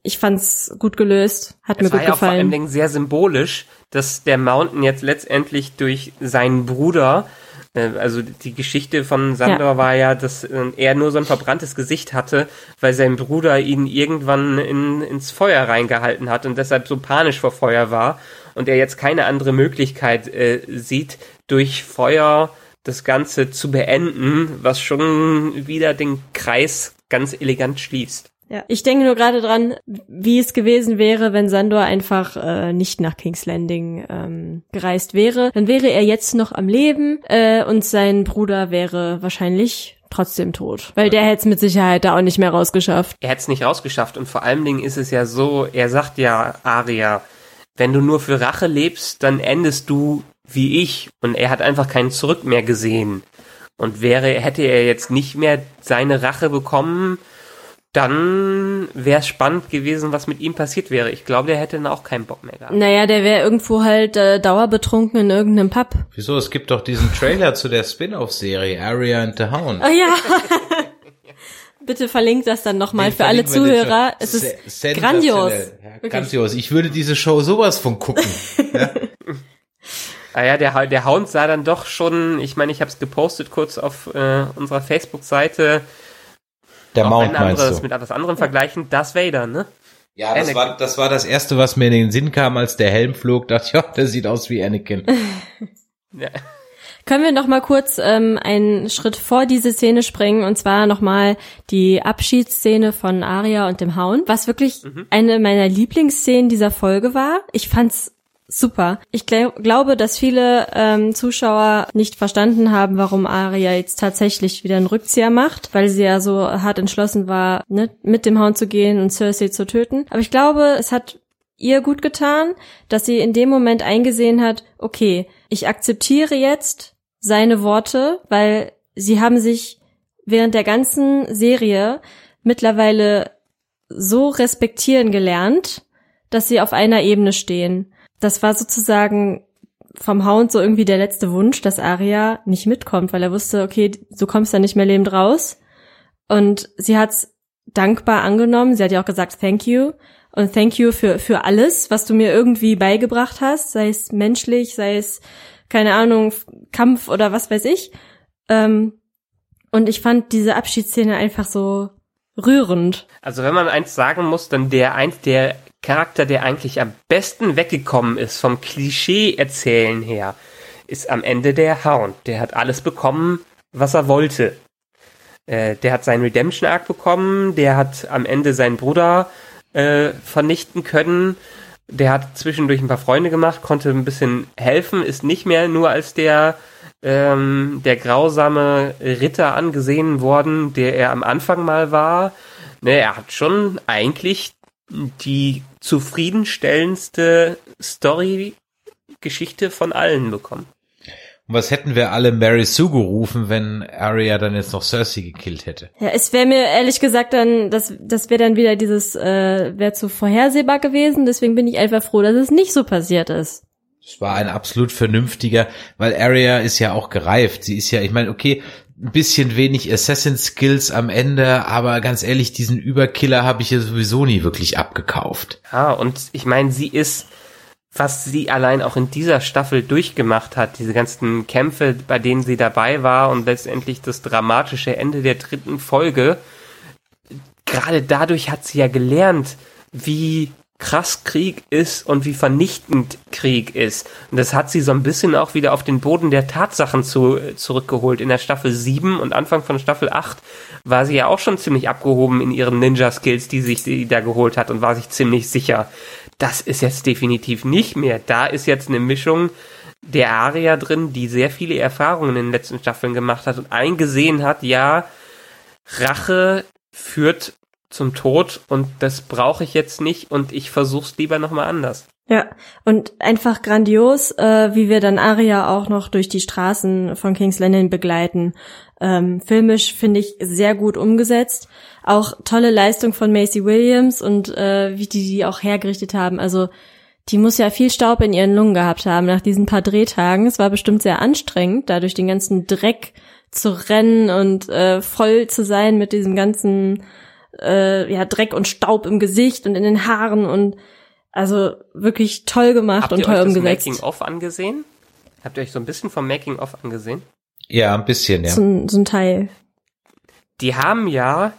ich 0.08 0.18
fand's 0.18 0.74
gut 0.78 0.96
gelöst, 0.96 1.58
hat 1.62 1.76
es 1.76 1.84
mir 1.84 1.90
gut 1.90 2.00
ja 2.00 2.10
gefallen. 2.10 2.18
Vor 2.18 2.38
allen 2.38 2.50
Dingen 2.50 2.68
sehr 2.68 2.88
symbolisch, 2.88 3.66
dass 3.90 4.24
der 4.24 4.38
Mountain 4.38 4.82
jetzt 4.82 5.02
letztendlich 5.02 5.72
durch 5.76 6.12
seinen 6.20 6.66
Bruder 6.66 7.26
äh, 7.74 7.90
also 7.98 8.22
die 8.22 8.54
Geschichte 8.54 9.04
von 9.04 9.36
Sandor 9.36 9.72
ja. 9.72 9.76
war 9.76 9.94
ja, 9.94 10.14
dass 10.14 10.44
äh, 10.44 10.72
er 10.76 10.94
nur 10.94 11.10
so 11.12 11.18
ein 11.18 11.26
verbranntes 11.26 11.74
Gesicht 11.74 12.14
hatte, 12.14 12.48
weil 12.80 12.94
sein 12.94 13.16
Bruder 13.16 13.58
ihn 13.60 13.86
irgendwann 13.86 14.58
in, 14.58 15.02
ins 15.02 15.30
Feuer 15.30 15.68
reingehalten 15.68 16.30
hat 16.30 16.46
und 16.46 16.56
deshalb 16.56 16.88
so 16.88 16.96
panisch 16.96 17.38
vor 17.38 17.52
Feuer 17.52 17.90
war 17.90 18.18
und 18.54 18.68
er 18.68 18.76
jetzt 18.76 18.96
keine 18.96 19.26
andere 19.26 19.52
Möglichkeit 19.52 20.26
äh, 20.28 20.62
sieht, 20.68 21.18
durch 21.46 21.84
Feuer 21.84 22.50
das 22.82 23.04
Ganze 23.04 23.50
zu 23.50 23.70
beenden, 23.70 24.60
was 24.62 24.80
schon 24.80 25.66
wieder 25.66 25.92
den 25.92 26.22
Kreis 26.32 26.94
ganz 27.10 27.34
elegant 27.38 27.80
schließt. 27.80 28.30
Ja, 28.48 28.64
ich 28.68 28.82
denke 28.82 29.04
nur 29.04 29.14
gerade 29.14 29.40
dran, 29.40 29.74
wie 29.86 30.38
es 30.38 30.54
gewesen 30.54 30.98
wäre, 30.98 31.32
wenn 31.32 31.48
Sandor 31.48 31.80
einfach 31.80 32.36
äh, 32.36 32.72
nicht 32.72 33.00
nach 33.00 33.16
King's 33.16 33.44
Landing 33.44 34.06
ähm, 34.08 34.62
gereist 34.72 35.12
wäre. 35.14 35.50
Dann 35.52 35.66
wäre 35.66 35.88
er 35.88 36.02
jetzt 36.02 36.34
noch 36.34 36.52
am 36.52 36.66
Leben 36.66 37.20
äh, 37.28 37.62
und 37.64 37.84
sein 37.84 38.24
Bruder 38.24 38.70
wäre 38.70 39.20
wahrscheinlich 39.20 39.98
trotzdem 40.10 40.54
tot. 40.54 40.92
Weil 40.94 41.10
der 41.10 41.22
hätte 41.22 41.40
es 41.40 41.44
mit 41.44 41.60
Sicherheit 41.60 42.04
da 42.04 42.16
auch 42.16 42.22
nicht 42.22 42.38
mehr 42.38 42.50
rausgeschafft. 42.50 43.16
Er 43.20 43.28
hätte 43.28 43.40
es 43.40 43.48
nicht 43.48 43.62
rausgeschafft 43.62 44.16
und 44.16 44.26
vor 44.26 44.42
allen 44.42 44.64
Dingen 44.64 44.82
ist 44.82 44.96
es 44.96 45.10
ja 45.10 45.26
so, 45.26 45.66
er 45.70 45.90
sagt 45.90 46.16
ja 46.16 46.54
Aria, 46.62 47.20
wenn 47.76 47.92
du 47.92 48.00
nur 48.00 48.18
für 48.18 48.40
Rache 48.40 48.66
lebst, 48.66 49.22
dann 49.22 49.40
endest 49.40 49.90
du 49.90 50.24
wie 50.50 50.82
ich. 50.82 51.10
Und 51.20 51.34
er 51.34 51.50
hat 51.50 51.62
einfach 51.62 51.88
keinen 51.88 52.10
Zurück 52.10 52.44
mehr 52.44 52.62
gesehen. 52.62 53.22
Und 53.76 54.00
wäre, 54.00 54.28
hätte 54.28 54.62
er 54.62 54.86
jetzt 54.86 55.10
nicht 55.10 55.36
mehr 55.36 55.62
seine 55.80 56.22
Rache 56.22 56.50
bekommen, 56.50 57.18
dann 57.92 58.88
wäre 58.94 59.20
es 59.20 59.26
spannend 59.26 59.70
gewesen, 59.70 60.12
was 60.12 60.26
mit 60.26 60.40
ihm 60.40 60.54
passiert 60.54 60.90
wäre. 60.90 61.10
Ich 61.10 61.24
glaube, 61.24 61.48
der 61.48 61.56
hätte 61.56 61.76
dann 61.76 61.86
auch 61.86 62.04
keinen 62.04 62.26
Bock 62.26 62.44
mehr 62.44 62.56
gehabt. 62.58 62.74
Naja, 62.74 63.06
der 63.06 63.24
wäre 63.24 63.42
irgendwo 63.42 63.82
halt 63.82 64.16
äh, 64.16 64.40
dauerbetrunken 64.40 65.18
in 65.20 65.30
irgendeinem 65.30 65.70
Pub. 65.70 65.88
Wieso? 66.14 66.36
Es 66.36 66.50
gibt 66.50 66.70
doch 66.70 66.82
diesen 66.82 67.12
Trailer 67.14 67.54
zu 67.54 67.68
der 67.68 67.84
Spin-off-Serie 67.84 68.80
Area 68.80 69.22
and 69.22 69.38
the 69.38 69.46
Hound. 69.46 69.82
Oh 69.82 69.88
ja. 69.88 70.14
Bitte 71.86 72.08
verlinkt 72.08 72.46
das 72.46 72.62
dann 72.62 72.76
nochmal 72.76 73.10
für 73.10 73.24
alle 73.24 73.46
Zuhörer. 73.46 74.12
Es 74.18 74.34
ist 74.34 74.80
Se- 74.80 74.92
grandios. 74.92 75.52
Ja, 76.02 76.06
grandios. 76.08 76.52
Ich 76.52 76.70
würde 76.70 76.90
diese 76.90 77.16
Show 77.16 77.40
sowas 77.40 77.78
von 77.78 77.98
gucken. 77.98 78.24
Ah 80.34 80.44
ja, 80.44 80.56
der, 80.56 80.86
der 80.86 81.04
Hound 81.04 81.28
sah 81.28 81.48
dann 81.48 81.64
doch 81.64 81.86
schon, 81.86 82.38
ich 82.38 82.56
meine, 82.56 82.70
ich 82.70 82.80
habe 82.80 82.88
es 82.90 83.00
gepostet 83.00 83.50
kurz 83.50 83.76
auf 83.76 84.14
äh, 84.14 84.44
unserer 84.54 84.80
Facebook-Seite, 84.80 85.80
Der 86.94 87.06
auch 87.06 87.10
Mount 87.10 87.28
ein 87.28 87.32
meinst 87.32 87.60
anderes 87.60 87.76
du? 87.78 87.82
mit 87.82 87.92
etwas 87.92 88.10
anderem 88.10 88.36
vergleichen, 88.36 88.86
das 88.90 89.14
Vader, 89.14 89.46
ne? 89.46 89.66
Ja, 90.14 90.34
das 90.34 90.48
Anakin. 90.48 90.54
war, 90.56 90.76
das 90.76 90.98
war 90.98 91.08
das 91.08 91.24
erste, 91.24 91.56
was 91.58 91.76
mir 91.76 91.86
in 91.86 91.92
den 91.92 92.10
Sinn 92.10 92.32
kam, 92.32 92.56
als 92.56 92.76
der 92.76 92.90
Helm 92.90 93.14
flog. 93.14 93.46
Dachte 93.48 93.66
ich, 93.66 93.72
ja, 93.74 93.82
der 93.82 94.06
sieht 94.06 94.26
aus 94.26 94.50
wie 94.50 94.62
Anakin. 94.62 95.04
Ja. 96.18 96.30
Können 97.04 97.22
wir 97.22 97.32
noch 97.32 97.46
mal 97.46 97.60
kurz 97.60 97.98
ähm, 98.02 98.38
einen 98.42 98.88
Schritt 98.88 99.14
vor 99.14 99.44
diese 99.44 99.72
Szene 99.72 100.02
springen 100.02 100.42
und 100.42 100.56
zwar 100.56 100.86
noch 100.86 101.02
mal 101.02 101.36
die 101.70 102.02
Abschiedsszene 102.02 102.94
von 102.94 103.22
Arya 103.22 103.68
und 103.68 103.82
dem 103.82 103.94
Hound, 103.94 104.26
was 104.26 104.46
wirklich 104.46 104.82
eine 105.10 105.38
meiner 105.38 105.68
Lieblingsszenen 105.68 106.48
dieser 106.48 106.70
Folge 106.70 107.12
war. 107.12 107.40
Ich 107.52 107.68
fand's 107.68 108.14
super. 108.48 108.98
Ich 109.10 109.26
gl 109.26 109.52
glaube, 109.52 109.96
dass 109.96 110.18
viele 110.18 110.68
ähm, 110.72 111.14
Zuschauer 111.14 111.86
nicht 111.92 112.16
verstanden 112.16 112.72
haben, 112.72 112.96
warum 112.96 113.26
Arya 113.26 113.74
jetzt 113.74 114.00
tatsächlich 114.00 114.64
wieder 114.64 114.78
einen 114.78 114.86
Rückzieher 114.86 115.30
macht, 115.30 115.74
weil 115.74 115.88
sie 115.90 116.02
ja 116.02 116.20
so 116.20 116.40
hart 116.40 116.78
entschlossen 116.78 117.28
war, 117.28 117.62
ne, 117.68 117.90
mit 118.02 118.24
dem 118.24 118.40
Hound 118.40 118.56
zu 118.56 118.66
gehen 118.66 119.00
und 119.00 119.10
Cersei 119.10 119.48
zu 119.48 119.66
töten. 119.66 120.06
Aber 120.08 120.20
ich 120.20 120.30
glaube, 120.30 120.76
es 120.78 120.90
hat 120.90 121.20
ihr 121.58 121.82
gut 121.82 122.00
getan, 122.00 122.54
dass 122.88 123.04
sie 123.04 123.18
in 123.18 123.32
dem 123.32 123.50
Moment 123.50 123.82
eingesehen 123.82 124.42
hat, 124.42 124.64
okay, 124.78 125.26
ich 125.50 125.68
akzeptiere 125.68 126.34
jetzt 126.34 126.96
seine 127.20 127.62
Worte, 127.62 128.20
weil 128.28 128.72
sie 128.94 129.20
haben 129.20 129.38
sich 129.38 129.80
während 130.24 130.54
der 130.54 130.64
ganzen 130.64 131.34
Serie 131.34 132.00
mittlerweile 132.42 133.32
so 133.88 134.28
respektieren 134.28 135.10
gelernt, 135.10 135.82
dass 136.30 136.48
sie 136.48 136.60
auf 136.60 136.72
einer 136.72 137.02
Ebene 137.02 137.32
stehen. 137.32 137.92
Das 138.20 138.42
war 138.42 138.54
sozusagen 138.54 139.44
vom 139.94 140.24
Hound 140.26 140.52
so 140.52 140.60
irgendwie 140.60 140.84
der 140.84 140.98
letzte 140.98 141.32
Wunsch, 141.32 141.60
dass 141.60 141.78
Arya 141.78 142.40
nicht 142.44 142.66
mitkommt, 142.66 143.12
weil 143.12 143.22
er 143.22 143.32
wusste, 143.32 143.62
okay, 143.62 143.90
du 144.10 144.26
kommst 144.26 144.54
da 144.54 144.58
nicht 144.58 144.76
mehr 144.76 144.86
lebend 144.86 145.12
raus. 145.12 145.58
Und 146.28 146.68
sie 146.76 146.96
hat's 146.96 147.34
dankbar 147.66 148.22
angenommen. 148.22 148.76
Sie 148.76 148.84
hat 148.84 148.92
ja 148.92 149.00
auch 149.00 149.06
gesagt, 149.06 149.40
thank 149.40 149.66
you. 149.66 149.92
Und 150.32 150.52
thank 150.52 150.78
you 150.78 150.92
für, 150.92 151.18
für 151.18 151.44
alles, 151.44 151.90
was 151.90 152.04
du 152.04 152.14
mir 152.14 152.32
irgendwie 152.32 152.76
beigebracht 152.76 153.40
hast, 153.40 153.72
sei 153.72 153.88
es 153.88 154.12
menschlich, 154.12 154.74
sei 154.74 154.96
es, 154.96 155.20
keine 155.68 155.94
Ahnung, 155.94 156.32
Kampf 156.70 157.08
oder 157.08 157.32
was 157.32 157.50
weiß 157.50 157.64
ich. 157.64 157.90
Ähm, 158.48 159.00
und 159.70 159.88
ich 159.88 160.00
fand 160.00 160.32
diese 160.32 160.54
Abschiedsszene 160.54 161.16
einfach 161.16 161.44
so 161.44 161.90
rührend. 162.36 163.06
Also 163.20 163.42
wenn 163.42 163.54
man 163.54 163.68
eins 163.68 163.94
sagen 163.94 164.24
muss, 164.24 164.48
dann 164.48 164.70
der 164.70 164.94
eins 164.94 165.20
der 165.20 165.56
Charakter, 165.88 166.26
der 166.26 166.42
eigentlich 166.42 166.82
am 166.82 166.92
besten 167.08 167.56
weggekommen 167.56 168.18
ist 168.18 168.40
vom 168.40 168.60
Klischee-Erzählen 168.60 170.02
her, 170.02 170.34
ist 170.86 171.08
am 171.08 171.24
Ende 171.24 171.54
der 171.54 171.82
Hound. 171.82 172.14
Der 172.26 172.40
hat 172.40 172.52
alles 172.52 172.82
bekommen, 172.82 173.40
was 173.72 173.94
er 173.94 174.06
wollte. 174.06 174.54
Äh, 175.46 175.76
der 175.76 175.94
hat 175.94 176.04
seinen 176.04 176.20
Redemption-Arc 176.20 176.86
bekommen, 176.86 177.54
der 177.54 177.78
hat 177.78 178.06
am 178.10 178.26
Ende 178.26 178.52
seinen 178.52 178.76
Bruder 178.76 179.30
äh, 179.72 180.10
vernichten 180.10 180.84
können, 180.84 181.36
der 181.86 182.12
hat 182.12 182.36
zwischendurch 182.36 182.82
ein 182.82 182.88
paar 182.88 182.98
Freunde 182.98 183.30
gemacht, 183.30 183.62
konnte 183.62 183.88
ein 183.88 184.04
bisschen 184.04 184.46
helfen, 184.58 185.02
ist 185.02 185.24
nicht 185.24 185.46
mehr 185.46 185.68
nur 185.68 185.88
als 185.88 186.12
der 186.12 186.58
ähm, 187.02 187.80
der 187.82 187.96
grausame 187.96 188.94
Ritter 189.00 189.54
angesehen 189.54 190.20
worden, 190.20 190.74
der 190.74 190.96
er 190.96 191.12
am 191.12 191.22
Anfang 191.22 191.64
mal 191.64 191.92
war. 191.92 192.32
Ne, 192.82 192.98
er 192.98 193.16
hat 193.16 193.32
schon 193.32 193.80
eigentlich 193.86 194.52
die 194.90 195.62
zufriedenstellendste 195.80 197.58
Story-Geschichte 197.80 199.70
von 199.70 199.92
allen 199.92 200.30
bekommen. 200.30 200.66
Und 201.48 201.54
was 201.54 201.70
hätten 201.70 201.94
wir 201.94 202.12
alle 202.12 202.30
Mary 202.30 202.66
Sue 202.66 202.90
gerufen, 202.90 203.48
wenn 203.48 203.82
Arya 203.82 204.36
dann 204.36 204.54
jetzt 204.54 204.72
noch 204.74 204.82
Cersei 204.82 205.22
gekillt 205.22 205.64
hätte? 205.64 205.88
Ja, 205.98 206.08
es 206.08 206.34
wäre 206.34 206.44
mir 206.44 206.62
ehrlich 206.62 207.00
gesagt 207.00 207.32
dann, 207.32 207.70
das, 207.70 207.94
das 207.98 208.28
wäre 208.28 208.44
dann 208.44 208.56
wieder 208.56 208.76
dieses, 208.76 209.16
äh, 209.16 209.72
wäre 209.78 209.94
zu 209.94 210.10
vorhersehbar 210.10 210.78
gewesen. 210.78 211.24
Deswegen 211.24 211.54
bin 211.54 211.66
ich 211.66 211.78
einfach 211.78 212.02
froh, 212.02 212.20
dass 212.20 212.34
es 212.34 212.50
nicht 212.50 212.74
so 212.74 212.84
passiert 212.84 213.30
ist. 213.30 213.64
Es 214.06 214.20
war 214.20 214.36
ein 214.36 214.48
absolut 214.48 214.92
vernünftiger, 214.92 215.68
weil 215.96 216.14
Arya 216.14 216.58
ist 216.58 216.78
ja 216.78 216.92
auch 216.92 217.08
gereift. 217.08 217.64
Sie 217.64 217.78
ist 217.78 217.90
ja, 217.90 218.02
ich 218.02 218.10
meine, 218.10 218.28
okay, 218.30 218.62
bisschen 218.98 219.56
wenig 219.56 219.92
Assassin 219.92 220.36
Skills 220.36 220.90
am 220.90 221.08
Ende, 221.08 221.66
aber 221.66 222.00
ganz 222.00 222.22
ehrlich, 222.22 222.52
diesen 222.52 222.78
Überkiller 222.78 223.44
habe 223.44 223.62
ich 223.62 223.70
ja 223.70 223.80
sowieso 223.80 224.26
nie 224.26 224.42
wirklich 224.42 224.78
abgekauft. 224.78 225.60
Ja, 225.72 225.92
und 225.92 226.28
ich 226.32 226.46
meine, 226.46 226.72
sie 226.72 226.88
ist, 226.88 227.26
was 227.94 228.24
sie 228.24 228.50
allein 228.50 228.82
auch 228.82 228.96
in 228.96 229.10
dieser 229.10 229.40
Staffel 229.40 229.82
durchgemacht 229.82 230.56
hat, 230.56 230.78
diese 230.78 230.92
ganzen 230.92 231.46
Kämpfe, 231.46 231.94
bei 232.06 232.18
denen 232.18 232.42
sie 232.42 232.56
dabei 232.56 233.02
war 233.02 233.30
und 233.30 233.46
letztendlich 233.46 234.00
das 234.00 234.22
dramatische 234.22 234.96
Ende 234.96 235.22
der 235.22 235.36
dritten 235.36 235.78
Folge, 235.78 236.38
gerade 237.66 238.02
dadurch 238.02 238.50
hat 238.50 238.66
sie 238.66 238.78
ja 238.78 238.88
gelernt, 238.88 239.56
wie 239.92 240.50
krass 240.78 241.24
Krieg 241.24 241.64
ist 241.70 242.06
und 242.06 242.24
wie 242.24 242.34
vernichtend 242.34 243.18
Krieg 243.32 243.74
ist. 243.74 244.08
Und 244.30 244.38
das 244.38 244.54
hat 244.54 244.70
sie 244.70 244.80
so 244.80 244.92
ein 244.92 245.02
bisschen 245.02 245.34
auch 245.34 245.54
wieder 245.54 245.72
auf 245.72 245.82
den 245.82 245.98
Boden 245.98 246.30
der 246.30 246.46
Tatsachen 246.46 247.02
zu, 247.02 247.38
zurückgeholt. 247.56 248.20
In 248.20 248.28
der 248.28 248.38
Staffel 248.38 248.72
7 248.72 249.18
und 249.18 249.32
Anfang 249.32 249.62
von 249.64 249.80
Staffel 249.80 250.08
8 250.08 250.38
war 250.84 251.04
sie 251.04 251.16
ja 251.16 251.26
auch 251.26 251.40
schon 251.40 251.58
ziemlich 251.58 251.88
abgehoben 251.88 252.40
in 252.40 252.52
ihren 252.52 252.78
Ninja-Skills, 252.78 253.48
die 253.48 253.60
sich 253.60 253.82
die 253.82 254.06
da 254.06 254.20
geholt 254.20 254.56
hat 254.56 254.70
und 254.70 254.80
war 254.80 254.94
sich 254.94 255.08
ziemlich 255.10 255.50
sicher. 255.50 255.90
Das 256.38 256.60
ist 256.60 256.80
jetzt 256.80 257.06
definitiv 257.06 257.64
nicht 257.64 257.96
mehr. 257.96 258.20
Da 258.24 258.46
ist 258.46 258.66
jetzt 258.66 258.88
eine 258.88 259.00
Mischung 259.00 259.50
der 260.02 260.30
Aria 260.30 260.76
drin, 260.76 261.12
die 261.12 261.26
sehr 261.26 261.50
viele 261.50 261.76
Erfahrungen 261.76 262.36
in 262.36 262.46
den 262.46 262.52
letzten 262.52 262.78
Staffeln 262.78 263.14
gemacht 263.14 263.48
hat 263.48 263.58
und 263.58 263.72
eingesehen 263.72 264.44
hat, 264.44 264.62
ja, 264.62 265.06
Rache 265.98 266.64
führt 266.92 267.54
zum 267.90 268.14
Tod 268.14 268.60
und 268.68 268.88
das 268.98 269.22
brauche 269.22 269.64
ich 269.64 269.74
jetzt 269.74 270.00
nicht 270.00 270.30
und 270.30 270.52
ich 270.52 270.70
versuch's 270.70 271.16
lieber 271.16 271.38
nochmal 271.38 271.68
anders. 271.68 272.06
Ja, 272.30 272.46
und 272.84 273.14
einfach 273.20 273.62
grandios, 273.62 274.32
äh, 274.32 274.74
wie 274.74 274.90
wir 274.90 275.00
dann 275.00 275.18
Aria 275.18 275.74
auch 275.74 275.88
noch 275.88 276.08
durch 276.08 276.28
die 276.28 276.40
Straßen 276.40 277.16
von 277.16 277.32
King's 277.32 277.58
Landing 277.58 277.88
begleiten. 277.88 278.52
Ähm, 279.00 279.40
filmisch 279.40 279.94
finde 279.94 280.20
ich 280.20 280.34
sehr 280.38 280.74
gut 280.74 280.98
umgesetzt. 280.98 281.68
Auch 282.04 282.34
tolle 282.44 282.70
Leistung 282.70 283.14
von 283.14 283.32
Macy 283.32 283.64
Williams 283.64 284.20
und 284.20 284.54
äh, 284.54 284.98
wie 284.98 285.06
die 285.06 285.26
die 285.26 285.46
auch 285.46 285.62
hergerichtet 285.62 286.12
haben. 286.12 286.38
Also 286.38 286.68
die 287.30 287.38
muss 287.38 287.56
ja 287.56 287.70
viel 287.70 287.90
Staub 287.90 288.20
in 288.20 288.34
ihren 288.34 288.54
Lungen 288.54 288.74
gehabt 288.74 289.06
haben 289.06 289.26
nach 289.26 289.40
diesen 289.40 289.64
paar 289.64 289.82
Drehtagen. 289.82 290.46
Es 290.46 290.58
war 290.58 290.68
bestimmt 290.68 291.02
sehr 291.02 291.22
anstrengend, 291.22 291.88
da 291.88 291.98
durch 291.98 292.14
den 292.14 292.26
ganzen 292.26 292.66
Dreck 292.66 293.14
zu 293.50 293.70
rennen 293.88 294.28
und 294.28 294.68
äh, 294.68 295.00
voll 295.00 295.46
zu 295.46 295.64
sein 295.64 295.96
mit 295.96 296.12
diesem 296.12 296.36
ganzen 296.36 297.02
äh, 297.60 298.12
ja, 298.12 298.24
Dreck 298.24 298.54
und 298.54 298.68
Staub 298.68 299.06
im 299.06 299.18
Gesicht 299.18 299.66
und 299.66 299.74
in 299.74 299.82
den 299.82 300.06
Haaren 300.06 300.46
und 300.46 300.76
also 301.32 301.72
wirklich 301.94 302.44
toll 302.44 302.74
gemacht 302.74 303.04
Habt 303.04 303.12
und 303.12 303.18
ihr 303.20 303.24
toll 303.24 303.34
euch 303.34 303.44
das 303.44 303.56
umgesetzt. 303.56 303.86
Making-of 303.86 304.22
angesehen? 304.22 304.84
Habt 305.44 305.56
ihr 305.56 305.62
euch 305.62 305.72
so 305.72 305.78
ein 305.78 305.84
bisschen 305.84 306.10
vom 306.10 306.26
Making-of 306.26 306.82
angesehen? 306.82 307.22
Ja, 307.68 307.94
ein 307.94 308.04
bisschen, 308.04 308.44
ja. 308.44 308.50
So, 308.50 308.62
ein, 308.62 308.88
so 308.88 308.98
ein 308.98 309.04
Teil. 309.04 309.48
Die 310.60 310.74
haben 310.74 311.06
ja, 311.06 311.52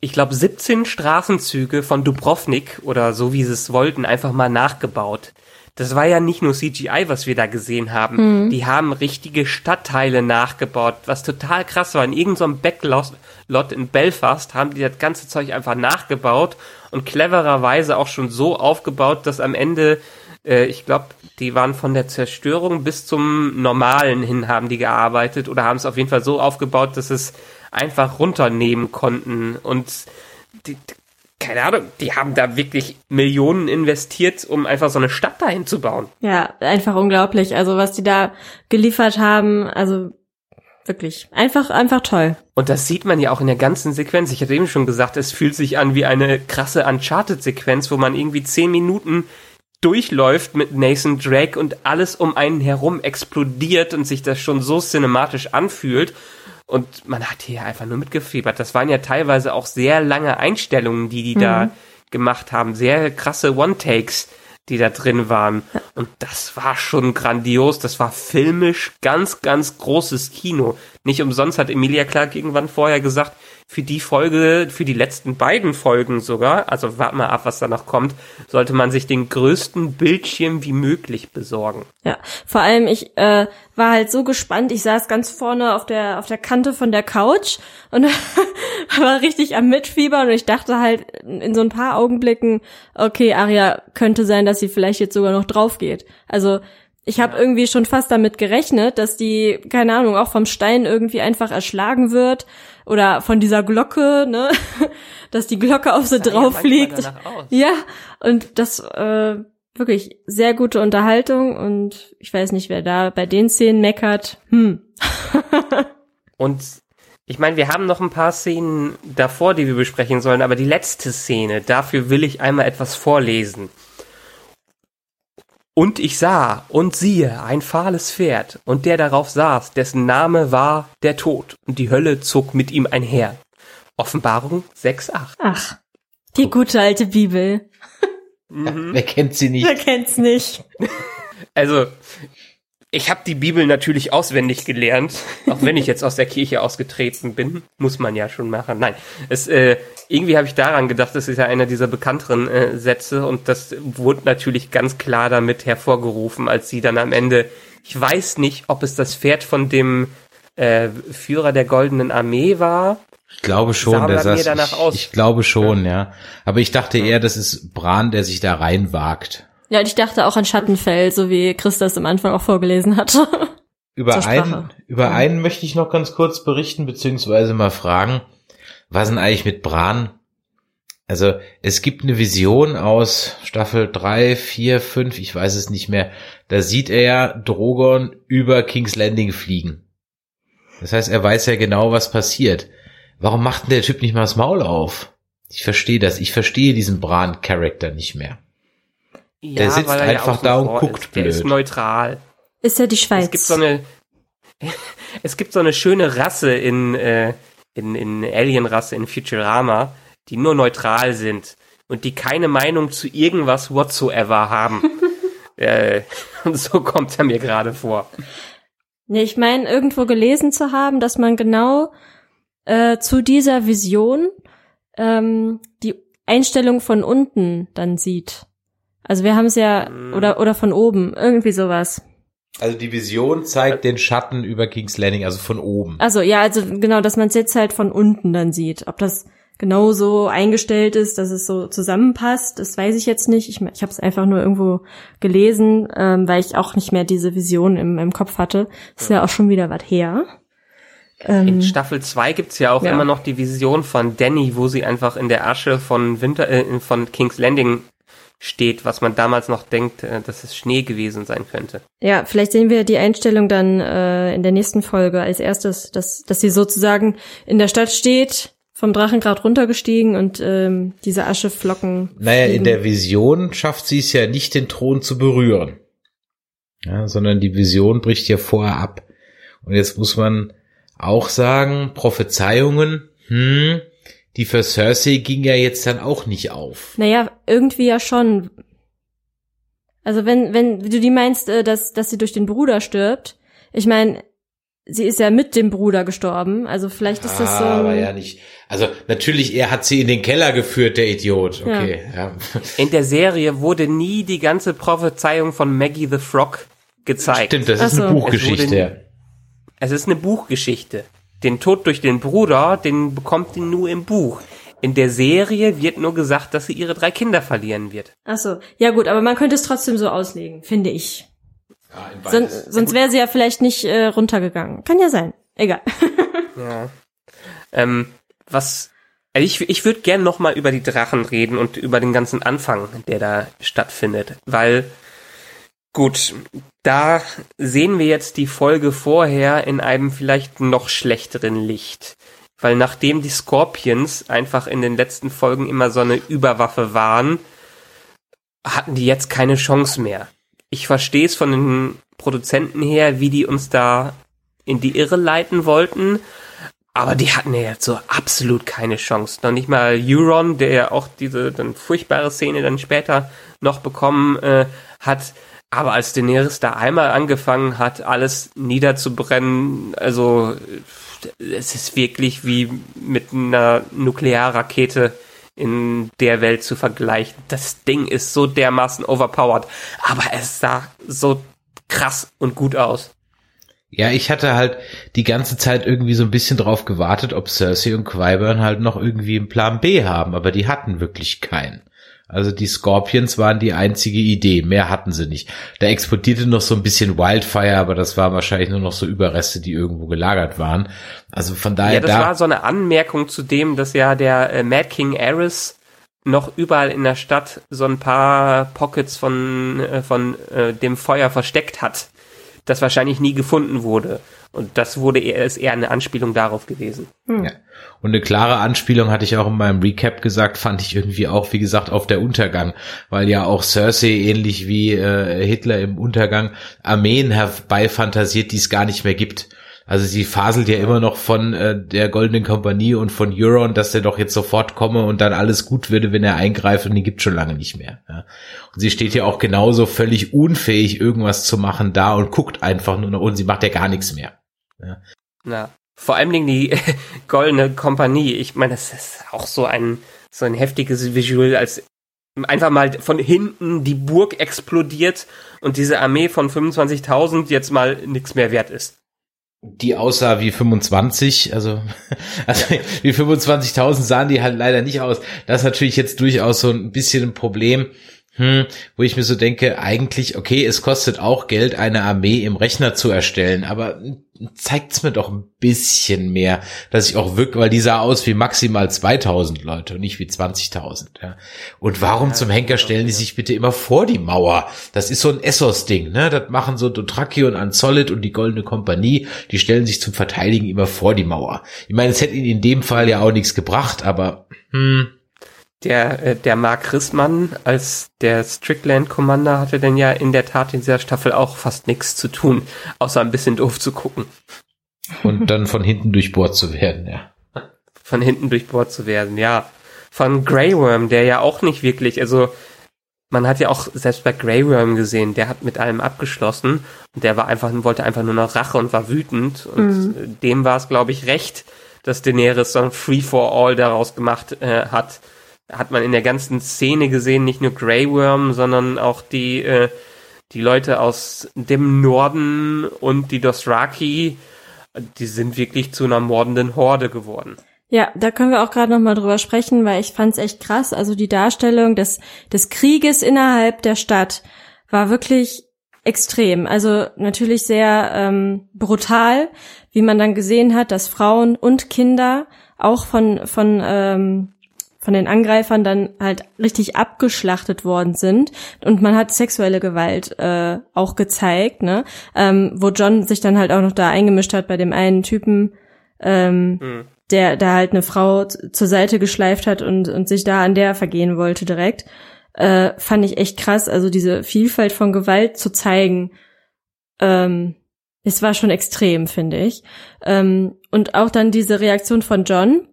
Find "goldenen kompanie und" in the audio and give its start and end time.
432.08-433.12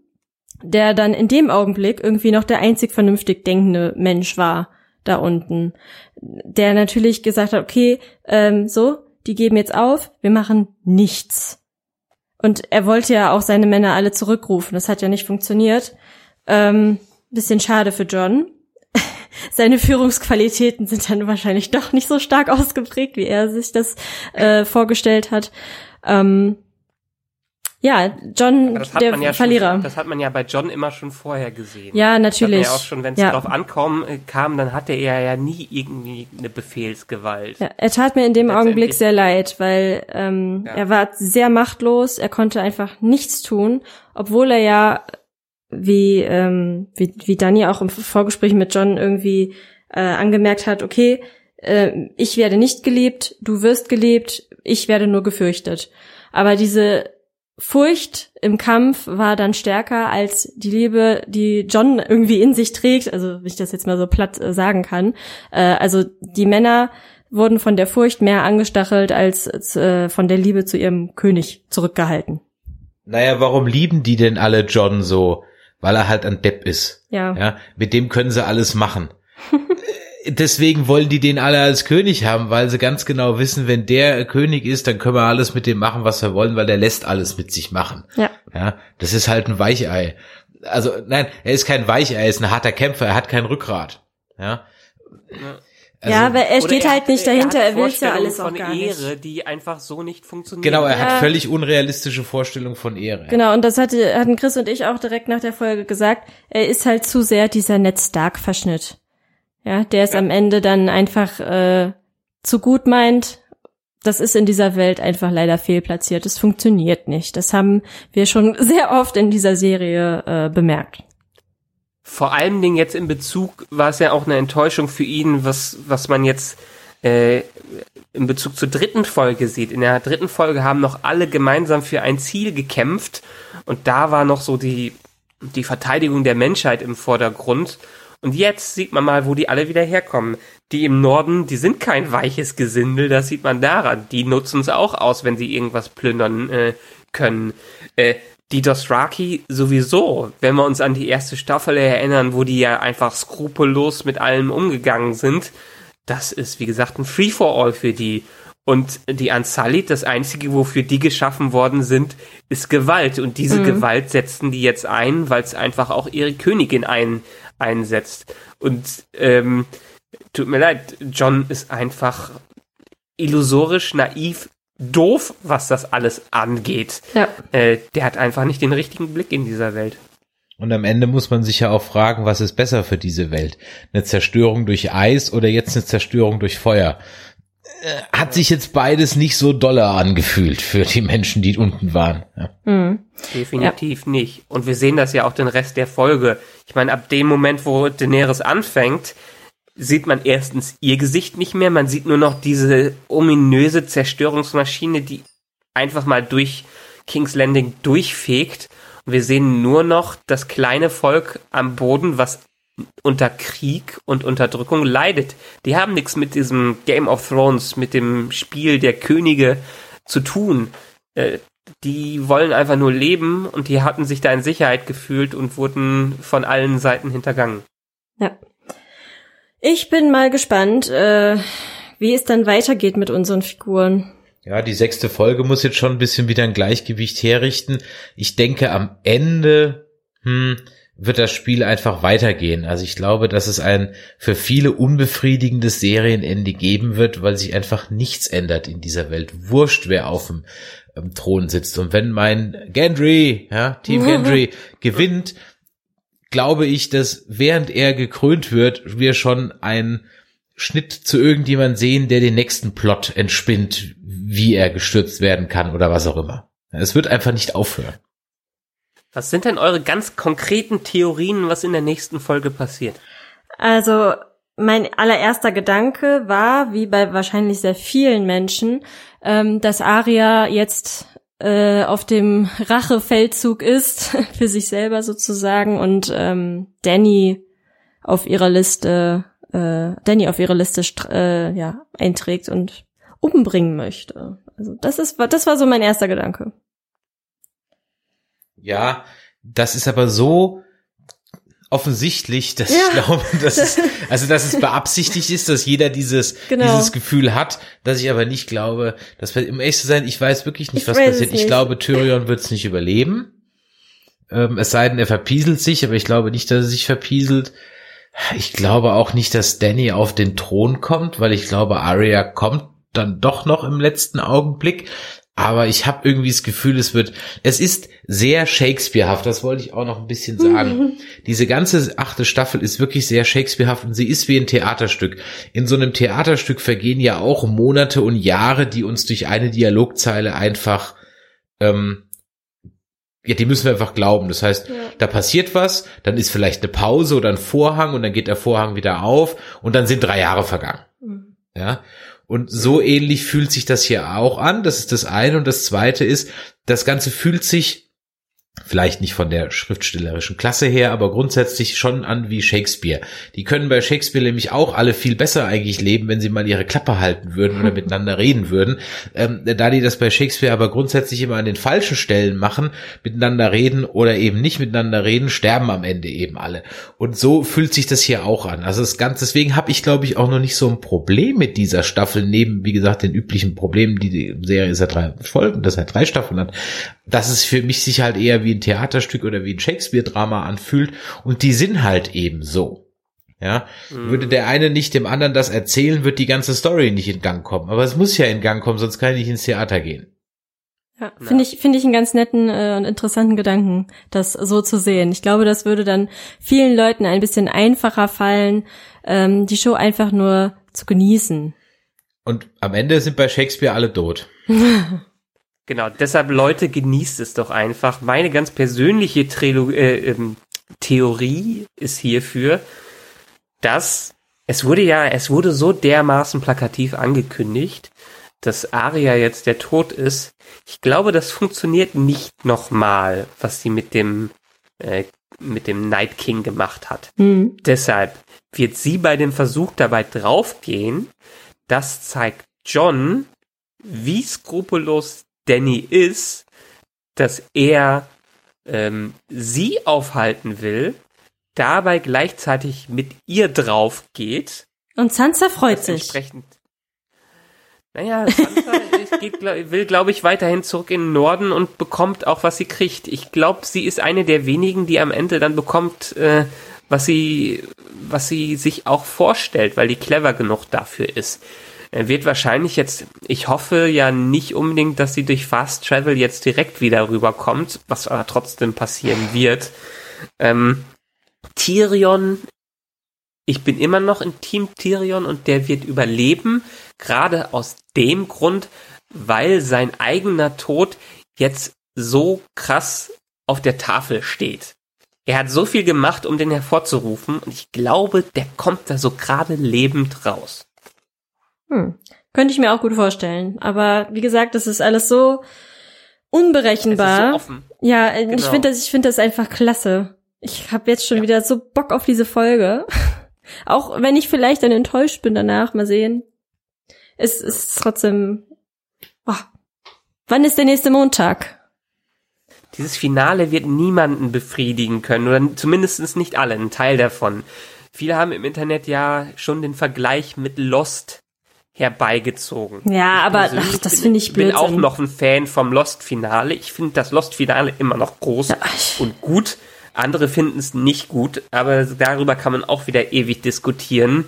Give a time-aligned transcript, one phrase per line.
[0.63, 4.69] der dann in dem Augenblick irgendwie noch der einzig vernünftig denkende Mensch war
[5.03, 5.73] da unten,
[6.15, 11.61] der natürlich gesagt hat, okay, ähm, so, die geben jetzt auf, wir machen nichts.
[12.41, 15.95] Und er wollte ja auch seine Männer alle zurückrufen, das hat ja nicht funktioniert.
[16.47, 16.99] Ähm,
[17.31, 18.51] bisschen schade für John.
[19.51, 23.95] Seine Führungsqualitäten sind dann wahrscheinlich doch nicht so stark ausgeprägt, wie er sich das
[24.33, 25.51] äh, vorgestellt hat.
[26.05, 26.57] Ähm,
[27.85, 29.73] ja, John, der ja Verlierer.
[29.73, 31.93] Schon, das hat man ja bei John immer schon vorher gesehen.
[31.93, 32.61] Ja, natürlich.
[32.61, 33.31] Das hat man ja auch schon, wenn es ja.
[33.31, 37.59] drauf ankommen äh, kam, dann hatte er ja nie irgendwie eine Befehlsgewalt.
[37.59, 40.75] Ja, er tat mir in dem Augenblick sehr leid, weil ähm, ja.
[40.75, 43.81] er war sehr machtlos, er konnte einfach nichts tun,
[44.13, 45.03] obwohl er ja,
[45.69, 49.55] wie, ähm, wie, wie Dani auch im Vorgespräch mit John irgendwie
[49.89, 51.21] äh, angemerkt hat, okay,
[51.57, 55.91] äh, ich werde nicht geliebt, du wirst geliebt, ich werde nur gefürchtet.
[56.31, 57.12] Aber diese
[57.59, 63.13] Furcht im Kampf war dann stärker als die Liebe, die John irgendwie in sich trägt,
[63.13, 65.13] also wenn ich das jetzt mal so platt äh, sagen kann.
[65.51, 66.89] Äh, also die Männer
[67.29, 71.65] wurden von der Furcht mehr angestachelt als, als äh, von der Liebe zu ihrem König
[71.69, 72.41] zurückgehalten.
[73.05, 75.43] Naja, warum lieben die denn alle John so?
[75.79, 77.05] Weil er halt ein Depp ist.
[77.09, 77.35] Ja.
[77.35, 79.09] Ja, mit dem können sie alles machen.
[80.25, 84.23] Deswegen wollen die den alle als König haben, weil sie ganz genau wissen, wenn der
[84.25, 87.03] König ist, dann können wir alles mit dem machen, was wir wollen, weil der lässt
[87.05, 88.05] alles mit sich machen.
[88.15, 88.29] Ja.
[88.53, 90.15] Ja, das ist halt ein Weichei.
[90.61, 94.01] Also, nein, er ist kein Weichei, er ist ein harter Kämpfer, er hat kein Rückgrat.
[94.39, 94.65] Ja.
[95.99, 98.11] Also, ja, aber er steht er halt hat- nicht er dahinter, hat er will ja
[98.13, 99.23] alles auch von gar Ehre, nicht.
[99.23, 100.61] die einfach so nicht funktionieren.
[100.63, 101.05] Genau, er Ja.
[101.05, 103.27] hat völlig unrealistische Vorstellungen von Ehre.
[103.29, 106.67] Genau, und das hatte, hatten Chris und ich auch direkt nach der Folge gesagt, er
[106.67, 108.97] ist halt zu sehr dieser Ned Stark-Verschnitt.
[109.63, 111.93] Ja, der es am Ende dann einfach äh,
[112.43, 113.39] zu gut meint.
[114.03, 116.25] Das ist in dieser Welt einfach leider fehlplatziert.
[116.25, 117.37] Es funktioniert nicht.
[117.37, 117.81] Das haben
[118.11, 121.03] wir schon sehr oft in dieser Serie äh, bemerkt.
[122.05, 125.77] Vor allen Dingen jetzt in Bezug war es ja auch eine Enttäuschung für ihn, was,
[125.87, 126.59] was man jetzt
[127.01, 127.43] äh,
[128.11, 129.71] in Bezug zur dritten Folge sieht.
[129.71, 133.23] In der dritten Folge haben noch alle gemeinsam für ein Ziel gekämpft
[133.65, 134.93] und da war noch so die,
[135.41, 137.79] die Verteidigung der Menschheit im Vordergrund.
[138.23, 140.37] Und jetzt sieht man mal, wo die alle wieder herkommen.
[140.71, 144.07] Die im Norden, die sind kein weiches Gesindel, das sieht man daran.
[144.11, 146.73] Die nutzen es auch aus, wenn sie irgendwas plündern äh,
[147.11, 147.53] können.
[147.97, 148.15] Äh,
[148.53, 153.13] die Dothraki sowieso, wenn wir uns an die erste Staffel erinnern, wo die ja einfach
[153.13, 155.51] skrupellos mit allem umgegangen sind,
[156.05, 158.23] das ist, wie gesagt, ein Free-for-all für die.
[158.65, 162.15] Und die Ansalit, das Einzige, wofür die geschaffen worden sind,
[162.47, 163.19] ist Gewalt.
[163.19, 167.21] Und diese Gewalt setzen die jetzt ein, weil es einfach auch ihre Königin ein,
[167.59, 168.33] einsetzt.
[168.59, 169.65] Und ähm,
[170.33, 172.31] tut mir leid, John ist einfach
[173.17, 174.49] illusorisch, naiv,
[174.79, 177.01] doof, was das alles angeht.
[177.13, 177.27] Ja.
[177.51, 179.97] Äh, der hat einfach nicht den richtigen Blick in dieser Welt.
[180.57, 183.57] Und am Ende muss man sich ja auch fragen, was ist besser für diese Welt?
[183.91, 186.99] Eine Zerstörung durch Eis oder jetzt eine Zerstörung durch Feuer?
[187.83, 192.23] Äh, Hat sich jetzt beides nicht so doller angefühlt für die Menschen, die unten waren.
[192.37, 192.49] Ja.
[192.63, 192.99] Mhm.
[193.33, 194.43] Definitiv nicht.
[194.47, 196.39] Und wir sehen das ja auch den Rest der Folge.
[196.65, 199.15] Ich meine, ab dem Moment, wo Daenerys anfängt,
[199.75, 205.23] sieht man erstens ihr Gesicht nicht mehr, man sieht nur noch diese ominöse Zerstörungsmaschine, die
[205.73, 206.63] einfach mal durch
[207.05, 208.67] King's Landing durchfegt.
[209.05, 212.39] Und wir sehen nur noch das kleine Volk am Boden, was
[213.03, 215.35] unter Krieg und Unterdrückung leidet.
[215.65, 219.57] Die haben nichts mit diesem Game of Thrones, mit dem Spiel der Könige
[220.05, 220.73] zu tun.
[221.15, 221.39] Äh,
[221.83, 226.17] die wollen einfach nur leben und die hatten sich da in Sicherheit gefühlt und wurden
[226.21, 227.63] von allen Seiten hintergangen.
[228.19, 228.37] Ja.
[229.61, 231.37] Ich bin mal gespannt, äh,
[231.99, 234.11] wie es dann weitergeht mit unseren Figuren.
[234.43, 237.77] Ja, die sechste Folge muss jetzt schon ein bisschen wieder ein Gleichgewicht herrichten.
[238.17, 239.87] Ich denke, am Ende
[240.23, 240.57] hm,
[240.95, 242.65] wird das Spiel einfach weitergehen.
[242.65, 247.89] Also ich glaube, dass es ein für viele unbefriedigendes Serienende geben wird, weil sich einfach
[247.89, 249.33] nichts ändert in dieser Welt.
[249.49, 250.45] Wurscht, wer auf dem
[250.95, 251.77] ähm, Thron sitzt.
[251.79, 254.51] Und wenn mein Gendry, ja, Team Gendry
[254.81, 255.33] gewinnt,
[256.29, 260.05] glaube ich, dass während er gekrönt wird, wir schon ein
[260.55, 265.89] Schnitt zu irgendjemand sehen, der den nächsten Plot entspinnt, wie er gestürzt werden kann oder
[265.89, 266.49] was auch immer.
[266.71, 267.95] Es wird einfach nicht aufhören.
[269.13, 272.95] Was sind denn eure ganz konkreten Theorien, was in der nächsten Folge passiert?
[273.57, 274.13] Also
[274.55, 278.83] mein allererster Gedanke war, wie bei wahrscheinlich sehr vielen Menschen,
[279.21, 281.07] ähm, dass Arya jetzt
[281.39, 287.45] äh, auf dem Rachefeldzug ist, für sich selber sozusagen, und ähm, Danny
[288.03, 292.85] auf ihrer Liste, äh, Danny auf ihre Liste äh, ja, einträgt und
[293.19, 294.39] umbringen möchte.
[294.57, 296.51] Also das ist, das war so mein erster Gedanke.
[298.63, 299.03] Ja,
[299.43, 300.61] das ist aber so
[301.69, 302.77] offensichtlich, dass Ja.
[302.77, 303.79] ich glaube, dass es,
[304.09, 306.65] also dass es beabsichtigt ist, dass jeder dieses Genau.
[306.75, 310.45] dieses Gefühl hat, dass ich aber nicht glaube, dass um ehrlich zu sein, ich weiß
[310.45, 311.21] wirklich nicht, Ich was passiert.
[311.21, 311.47] Ich nicht.
[311.47, 313.33] glaube, Tyrion wird es nicht überleben.
[314.31, 317.53] Ähm, es sei denn, er verpieselt sich, aber ich glaube nicht, dass er sich verpieselt.
[318.35, 322.65] Ich glaube auch nicht, dass Danny auf den Thron kommt, weil ich glaube, Arya kommt
[322.93, 324.87] dann doch noch im letzten Augenblick.
[325.35, 327.11] Aber ich habe irgendwie das Gefühl, es wird,
[327.41, 330.97] es ist sehr Shakespearehaft, das wollte ich auch noch ein bisschen sagen.
[331.25, 335.17] Diese ganze achte Staffel ist wirklich sehr Shakespearehaft und sie ist wie ein Theaterstück.
[335.51, 340.35] In so einem Theaterstück vergehen ja auch Monate und Jahre, die uns durch eine Dialogzeile
[340.35, 340.93] einfach,
[341.59, 342.03] ähm,
[343.25, 344.27] ja, die müssen wir einfach glauben.
[344.27, 344.69] Das heißt,
[344.99, 348.35] da passiert was, dann ist vielleicht eine Pause oder ein Vorhang und dann geht der
[348.35, 350.81] Vorhang wieder auf und dann sind drei Jahre vergangen.
[351.55, 351.81] Ja.
[352.33, 354.63] Und so ähnlich fühlt sich das hier auch an.
[354.63, 355.37] Das ist das eine.
[355.37, 356.29] Und das zweite ist,
[356.65, 357.92] das Ganze fühlt sich
[358.65, 363.01] vielleicht nicht von der schriftstellerischen Klasse her, aber grundsätzlich schon an wie Shakespeare.
[363.35, 366.63] Die können bei Shakespeare nämlich auch alle viel besser eigentlich leben, wenn sie mal ihre
[366.63, 368.77] Klappe halten würden oder miteinander reden würden.
[369.15, 372.69] Ähm, da die das bei Shakespeare aber grundsätzlich immer an den falschen Stellen machen,
[373.03, 376.63] miteinander reden oder eben nicht miteinander reden, sterben am Ende eben alle.
[376.97, 378.63] Und so fühlt sich das hier auch an.
[378.63, 381.57] Also das Ganze, deswegen habe ich glaube ich auch noch nicht so ein Problem mit
[381.57, 385.73] dieser Staffel, neben, wie gesagt, den üblichen Problemen, die die Serie seit drei Folgen, das
[385.73, 386.53] seit drei Staffeln hat,
[387.05, 390.91] dass es für mich sich halt eher wie ein Theaterstück oder wie ein Shakespeare-Drama anfühlt
[391.23, 392.87] und die sind halt eben so.
[393.41, 394.09] Ja, Mhm.
[394.09, 397.43] würde der eine nicht dem anderen das erzählen, wird die ganze Story nicht in Gang
[397.43, 397.69] kommen.
[397.69, 400.07] Aber es muss ja in Gang kommen, sonst kann ich nicht ins Theater gehen.
[400.97, 404.77] Ja, finde ich, finde ich einen ganz netten äh, und interessanten Gedanken, das so zu
[404.77, 405.11] sehen.
[405.11, 406.07] Ich glaube, das würde dann
[406.39, 408.63] vielen Leuten ein bisschen einfacher fallen,
[409.03, 411.53] ähm, die Show einfach nur zu genießen.
[412.23, 414.29] Und am Ende sind bei Shakespeare alle tot.
[415.65, 418.01] Genau, deshalb Leute, genießt es doch einfach.
[418.01, 420.35] Meine ganz persönliche Trilo äh, ähm,
[420.79, 422.59] Theorie ist hierfür,
[423.61, 424.13] dass
[424.45, 427.91] es wurde ja, es wurde so dermaßen plakativ angekündigt,
[428.41, 430.33] dass Aria jetzt der Tod ist.
[430.67, 434.31] Ich glaube, das funktioniert nicht nochmal, was sie mit dem
[434.79, 435.05] äh,
[435.39, 437.11] mit dem Night King gemacht hat.
[437.17, 437.57] Hm.
[437.65, 438.17] Deshalb
[438.53, 441.09] wird sie bei dem Versuch dabei draufgehen.
[441.67, 443.25] Das zeigt John,
[443.83, 446.45] wie skrupellos Danny ist,
[447.15, 448.07] dass er
[448.65, 450.95] ähm, sie aufhalten will,
[451.55, 454.65] dabei gleichzeitig mit ihr drauf geht.
[454.95, 456.01] Und Sansa freut sich.
[456.01, 456.45] Entsprechend.
[457.93, 458.71] Naja, Sansa
[459.19, 463.07] geht, will, glaube ich, weiterhin zurück in den Norden und bekommt auch, was sie kriegt.
[463.07, 466.45] Ich glaube, sie ist eine der wenigen, die am Ende dann bekommt, äh,
[466.89, 467.63] was sie,
[468.09, 471.43] was sie sich auch vorstellt, weil die clever genug dafür ist.
[471.93, 476.45] Er wird wahrscheinlich jetzt, ich hoffe ja nicht unbedingt, dass sie durch Fast Travel jetzt
[476.45, 479.71] direkt wieder rüberkommt, was aber trotzdem passieren wird.
[480.39, 480.83] Ähm,
[481.55, 482.39] Tyrion
[483.45, 486.63] ich bin immer noch in Team Tyrion und der wird überleben,
[486.97, 488.69] gerade aus dem Grund,
[489.13, 490.97] weil sein eigener Tod
[491.37, 493.11] jetzt so krass
[493.45, 494.75] auf der Tafel steht.
[495.25, 499.11] Er hat so viel gemacht, um den hervorzurufen und ich glaube, der kommt da so
[499.11, 500.65] gerade lebend raus.
[501.73, 501.95] Hm.
[502.33, 503.57] Könnte ich mir auch gut vorstellen.
[503.59, 505.49] Aber wie gesagt, das ist alles so Es ist
[506.31, 507.29] unberechenbar.
[507.31, 507.63] so offen.
[507.81, 508.49] Ja, äh, ich Genau.
[508.49, 510.17] finde das, ich finde das einfach klasse.
[510.39, 512.85] Ich habe jetzt schon wieder so Bock auf diese Folge.
[513.65, 516.23] Auch wenn ich vielleicht dann enttäuscht bin danach, mal sehen.
[517.17, 518.43] Es ist trotzdem.
[519.25, 519.33] Oh.
[520.27, 521.59] Wann ist der nächste Montag?
[522.77, 527.43] Dieses Finale wird niemanden befriedigen können, oder zumindest nicht alle, ein Teil davon.
[527.91, 531.22] Viele haben im Internet ja schon den Vergleich mit Lost
[531.73, 532.81] herbeigezogen.
[532.91, 534.55] Ja, aber persönlich ach, das bin- finde ich bin blöd.
[534.55, 536.53] auch noch ein Fan vom Lost-Finale.
[536.53, 539.57] Ich finde das Lost-Finale immer noch groß Ja, ich- und gut.
[539.95, 544.27] Andere finden es nicht gut, aber darüber kann man auch wieder ewig diskutieren.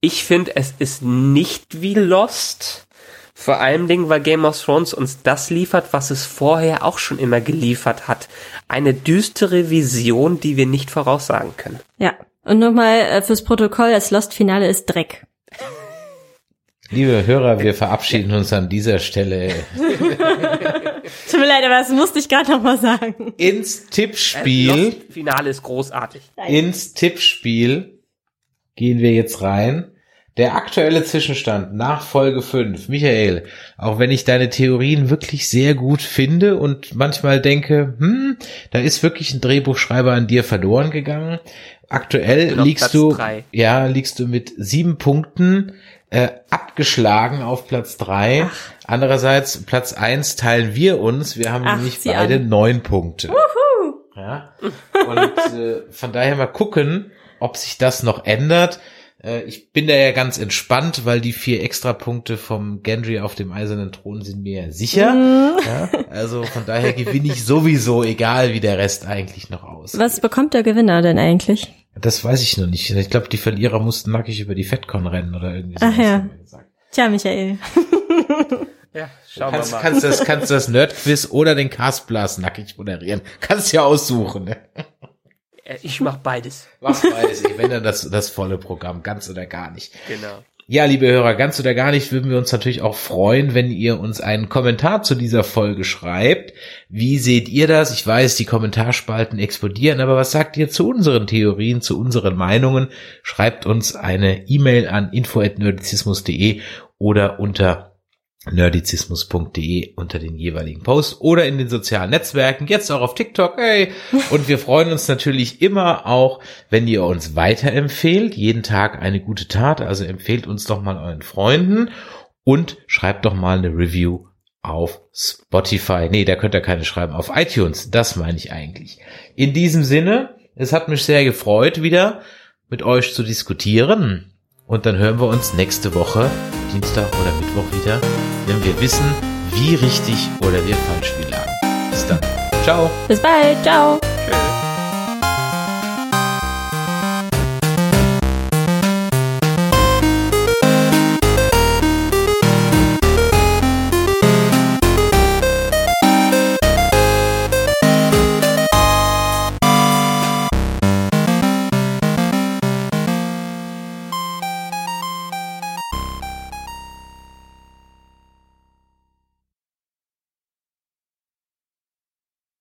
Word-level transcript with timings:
Ich 0.00 0.24
finde, 0.24 0.56
es 0.56 0.72
ist 0.78 1.02
nicht 1.02 1.82
wie 1.82 1.94
Lost. 1.94 2.86
Vor 3.34 3.60
allem 3.60 3.86
Dingen, 3.86 4.08
weil 4.08 4.20
Game 4.20 4.44
of 4.44 4.60
Thrones 4.60 4.94
uns 4.94 5.22
das 5.22 5.50
liefert, 5.50 5.92
was 5.92 6.10
es 6.10 6.24
vorher 6.26 6.84
auch 6.84 6.98
schon 6.98 7.18
immer 7.18 7.40
geliefert 7.40 8.08
hat. 8.08 8.28
Eine 8.66 8.94
düstere 8.94 9.70
Vision, 9.70 10.40
die 10.40 10.56
wir 10.56 10.66
nicht 10.66 10.90
voraussagen 10.90 11.54
können. 11.56 11.78
Ja. 11.98 12.14
Und 12.42 12.58
nochmal 12.58 12.98
äh, 13.00 13.22
fürs 13.22 13.44
Protokoll, 13.44 13.92
das 13.92 14.10
Lost-Finale 14.10 14.66
ist 14.68 14.86
Dreck. 14.86 15.24
Liebe 16.90 17.26
Hörer, 17.26 17.60
wir 17.60 17.74
verabschieden 17.74 18.32
uns 18.32 18.52
an 18.52 18.70
dieser 18.70 18.98
Stelle 18.98 19.52
Tut 21.30 21.40
mir 21.40 21.46
leid, 21.46 21.64
aber 21.64 21.78
das 21.78 21.90
musste 21.90 22.18
ich 22.18 22.28
gerade 22.28 22.50
nochmal 22.50 22.78
sagen. 22.78 23.34
ins 23.36 23.86
Tippspiel. 23.86 24.68
Lost-Finale 24.68 25.50
ist 25.50 25.62
großartig. 25.62 26.22
Ins 26.48 26.94
Tippspiel 26.94 28.00
gehen 28.74 29.00
wir 29.00 29.12
jetzt 29.12 29.42
rein. 29.42 29.92
Der 30.38 30.54
aktuelle 30.54 31.04
Zwischenstand 31.04 31.74
nach 31.74 32.02
Folge 32.02 32.42
5. 32.42 32.88
Michael, 32.88 33.44
auch 33.76 33.98
wenn 33.98 34.12
ich 34.12 34.24
deine 34.24 34.48
Theorien 34.48 35.10
wirklich 35.10 35.48
sehr 35.48 35.74
gut 35.74 36.00
finde 36.00 36.56
und 36.56 36.94
manchmal 36.94 37.40
denke, 37.42 37.96
hm, 37.98 38.36
da 38.70 38.78
ist 38.78 39.02
wirklich 39.02 39.34
ein 39.34 39.40
Drehbuchschreiber 39.40 40.12
an 40.12 40.28
dir 40.28 40.44
verloren 40.44 40.90
gegangen. 40.90 41.40
Aktuell 41.88 42.58
liegst 42.60 42.82
Platz 42.82 42.92
du, 42.92 43.12
drei. 43.12 43.44
ja, 43.50 43.86
liegst 43.86 44.18
du 44.20 44.28
mit 44.28 44.52
sieben 44.56 44.96
Punkten 44.98 45.72
äh, 46.10 46.28
abgeschlagen 46.50 47.42
auf 47.42 47.68
Platz 47.68 47.96
drei. 47.96 48.48
Andererseits 48.86 49.64
Platz 49.64 49.92
eins 49.92 50.36
teilen 50.36 50.74
wir 50.74 51.00
uns. 51.00 51.36
Wir 51.36 51.52
haben 51.52 51.64
Ach, 51.66 51.76
nämlich 51.76 52.00
beide 52.04 52.36
an. 52.36 52.48
neun 52.48 52.82
Punkte. 52.82 53.30
Ja. 54.16 54.52
Und 54.62 55.58
äh, 55.58 55.82
von 55.90 56.12
daher 56.12 56.36
mal 56.36 56.46
gucken, 56.46 57.12
ob 57.40 57.56
sich 57.56 57.78
das 57.78 58.02
noch 58.02 58.24
ändert. 58.24 58.80
Äh, 59.22 59.42
ich 59.42 59.72
bin 59.72 59.86
da 59.86 59.94
ja 59.94 60.12
ganz 60.12 60.38
entspannt, 60.38 61.04
weil 61.04 61.20
die 61.20 61.32
vier 61.32 61.62
Extrapunkte 61.62 62.36
vom 62.36 62.82
Gendry 62.82 63.20
auf 63.20 63.34
dem 63.34 63.52
eisernen 63.52 63.92
Thron 63.92 64.22
sind 64.22 64.42
mir 64.42 64.62
ja 64.64 64.70
sicher. 64.72 65.12
Mhm. 65.12 65.58
Ja, 65.64 65.90
also 66.10 66.42
von 66.42 66.64
daher 66.66 66.92
gewinne 66.94 67.28
ich 67.28 67.44
sowieso, 67.44 68.02
egal 68.02 68.52
wie 68.54 68.60
der 68.60 68.78
Rest 68.78 69.06
eigentlich 69.06 69.50
noch 69.50 69.62
aus. 69.62 69.98
Was 69.98 70.20
bekommt 70.20 70.54
der 70.54 70.62
Gewinner 70.62 71.02
denn 71.02 71.18
eigentlich? 71.18 71.72
Das 72.00 72.24
weiß 72.24 72.42
ich 72.42 72.56
noch 72.58 72.66
nicht. 72.66 72.90
Ich 72.90 73.10
glaube, 73.10 73.28
die 73.28 73.36
Verlierer 73.36 73.80
mussten 73.80 74.12
nackig 74.12 74.40
über 74.40 74.54
die 74.54 74.64
Fettcon 74.64 75.06
rennen 75.06 75.34
oder 75.34 75.54
irgendwie 75.54 75.76
Ach 75.80 75.92
sowas 75.92 75.96
ja. 75.98 76.28
Tja, 76.92 77.08
Michael. 77.08 77.58
Ja, 78.94 79.10
schauen 79.28 79.52
Kannst, 79.52 79.70
wir 79.70 79.76
mal. 79.76 79.82
kannst 79.82 80.02
das, 80.02 80.24
kannst 80.24 80.50
das 80.50 80.68
Nerdquiz 80.68 81.28
oder 81.30 81.54
den 81.54 81.68
Castblast 81.68 82.38
nackig 82.38 82.78
moderieren. 82.78 83.20
Kannst 83.40 83.72
ja 83.72 83.82
aussuchen. 83.82 84.44
Ne? 84.44 84.56
Ich 85.82 86.00
mach 86.00 86.16
beides. 86.16 86.66
Was 86.80 87.04
weiß 87.04 87.42
ich, 87.44 87.58
wenn 87.58 87.70
dann 87.70 87.82
das, 87.84 88.08
das 88.10 88.30
volle 88.30 88.56
Programm, 88.56 89.02
ganz 89.02 89.28
oder 89.28 89.44
gar 89.44 89.70
nicht. 89.70 89.92
Genau. 90.08 90.42
Ja, 90.70 90.84
liebe 90.84 91.06
Hörer, 91.06 91.34
ganz 91.34 91.58
oder 91.58 91.72
gar 91.72 91.92
nicht 91.92 92.12
würden 92.12 92.30
wir 92.30 92.36
uns 92.36 92.52
natürlich 92.52 92.82
auch 92.82 92.94
freuen, 92.94 93.54
wenn 93.54 93.70
ihr 93.70 93.98
uns 93.98 94.20
einen 94.20 94.50
Kommentar 94.50 95.02
zu 95.02 95.14
dieser 95.14 95.42
Folge 95.42 95.82
schreibt. 95.82 96.52
Wie 96.90 97.16
seht 97.16 97.48
ihr 97.48 97.66
das? 97.66 97.90
Ich 97.90 98.06
weiß, 98.06 98.36
die 98.36 98.44
Kommentarspalten 98.44 99.38
explodieren, 99.38 99.98
aber 100.00 100.16
was 100.16 100.30
sagt 100.30 100.58
ihr 100.58 100.68
zu 100.68 100.90
unseren 100.90 101.26
Theorien, 101.26 101.80
zu 101.80 101.98
unseren 101.98 102.36
Meinungen? 102.36 102.88
Schreibt 103.22 103.64
uns 103.64 103.96
eine 103.96 104.46
E-Mail 104.46 104.88
an 104.88 105.10
info@nerdizismus.de 105.10 106.60
oder 106.98 107.40
unter 107.40 107.87
nerdizismus.de 108.50 109.94
unter 109.96 110.18
den 110.18 110.36
jeweiligen 110.36 110.82
Posts 110.82 111.20
oder 111.20 111.46
in 111.46 111.58
den 111.58 111.68
sozialen 111.68 112.10
Netzwerken, 112.10 112.66
jetzt 112.66 112.90
auch 112.90 113.00
auf 113.00 113.14
TikTok, 113.14 113.56
hey. 113.56 113.92
Und 114.30 114.48
wir 114.48 114.58
freuen 114.58 114.92
uns 114.92 115.08
natürlich 115.08 115.60
immer 115.60 116.06
auch, 116.06 116.40
wenn 116.70 116.86
ihr 116.86 117.04
uns 117.04 117.34
weiterempfehlt, 117.34 118.34
jeden 118.34 118.62
Tag 118.62 119.02
eine 119.02 119.20
gute 119.20 119.48
Tat, 119.48 119.80
also 119.80 120.04
empfehlt 120.04 120.46
uns 120.46 120.64
doch 120.64 120.82
mal 120.82 120.96
euren 120.96 121.22
Freunden 121.22 121.90
und 122.44 122.78
schreibt 122.86 123.24
doch 123.24 123.34
mal 123.34 123.58
eine 123.58 123.68
Review 123.68 124.26
auf 124.62 125.00
Spotify. 125.12 126.08
Nee, 126.10 126.24
da 126.24 126.36
könnt 126.36 126.54
ihr 126.54 126.60
keine 126.60 126.84
schreiben, 126.84 127.12
auf 127.12 127.30
iTunes, 127.34 127.90
das 127.90 128.16
meine 128.16 128.38
ich 128.38 128.52
eigentlich. 128.52 129.00
In 129.34 129.52
diesem 129.52 129.82
Sinne, 129.84 130.36
es 130.54 130.72
hat 130.72 130.88
mich 130.88 131.04
sehr 131.04 131.24
gefreut, 131.24 131.82
wieder 131.82 132.22
mit 132.68 132.82
euch 132.82 133.14
zu 133.14 133.22
diskutieren. 133.22 134.32
Und 134.66 134.84
dann 134.84 134.98
hören 134.98 135.18
wir 135.18 135.28
uns 135.28 135.54
nächste 135.54 135.94
Woche, 135.94 136.30
Dienstag 136.72 137.08
oder 137.18 137.32
Mittwoch 137.40 137.80
wieder, 137.80 138.00
wenn 138.48 138.64
wir 138.64 138.80
wissen, 138.80 139.04
wie 139.52 139.74
richtig 139.74 140.28
oder 140.40 140.64
wie 140.66 140.72
falsch 140.72 141.12
wir 141.18 141.28
lagen. 141.28 141.52
Bis 141.90 142.06
dann. 142.06 142.18
Ciao. 142.64 142.90
Bis 143.06 143.20
bald. 143.20 143.62
Ciao. 143.62 144.00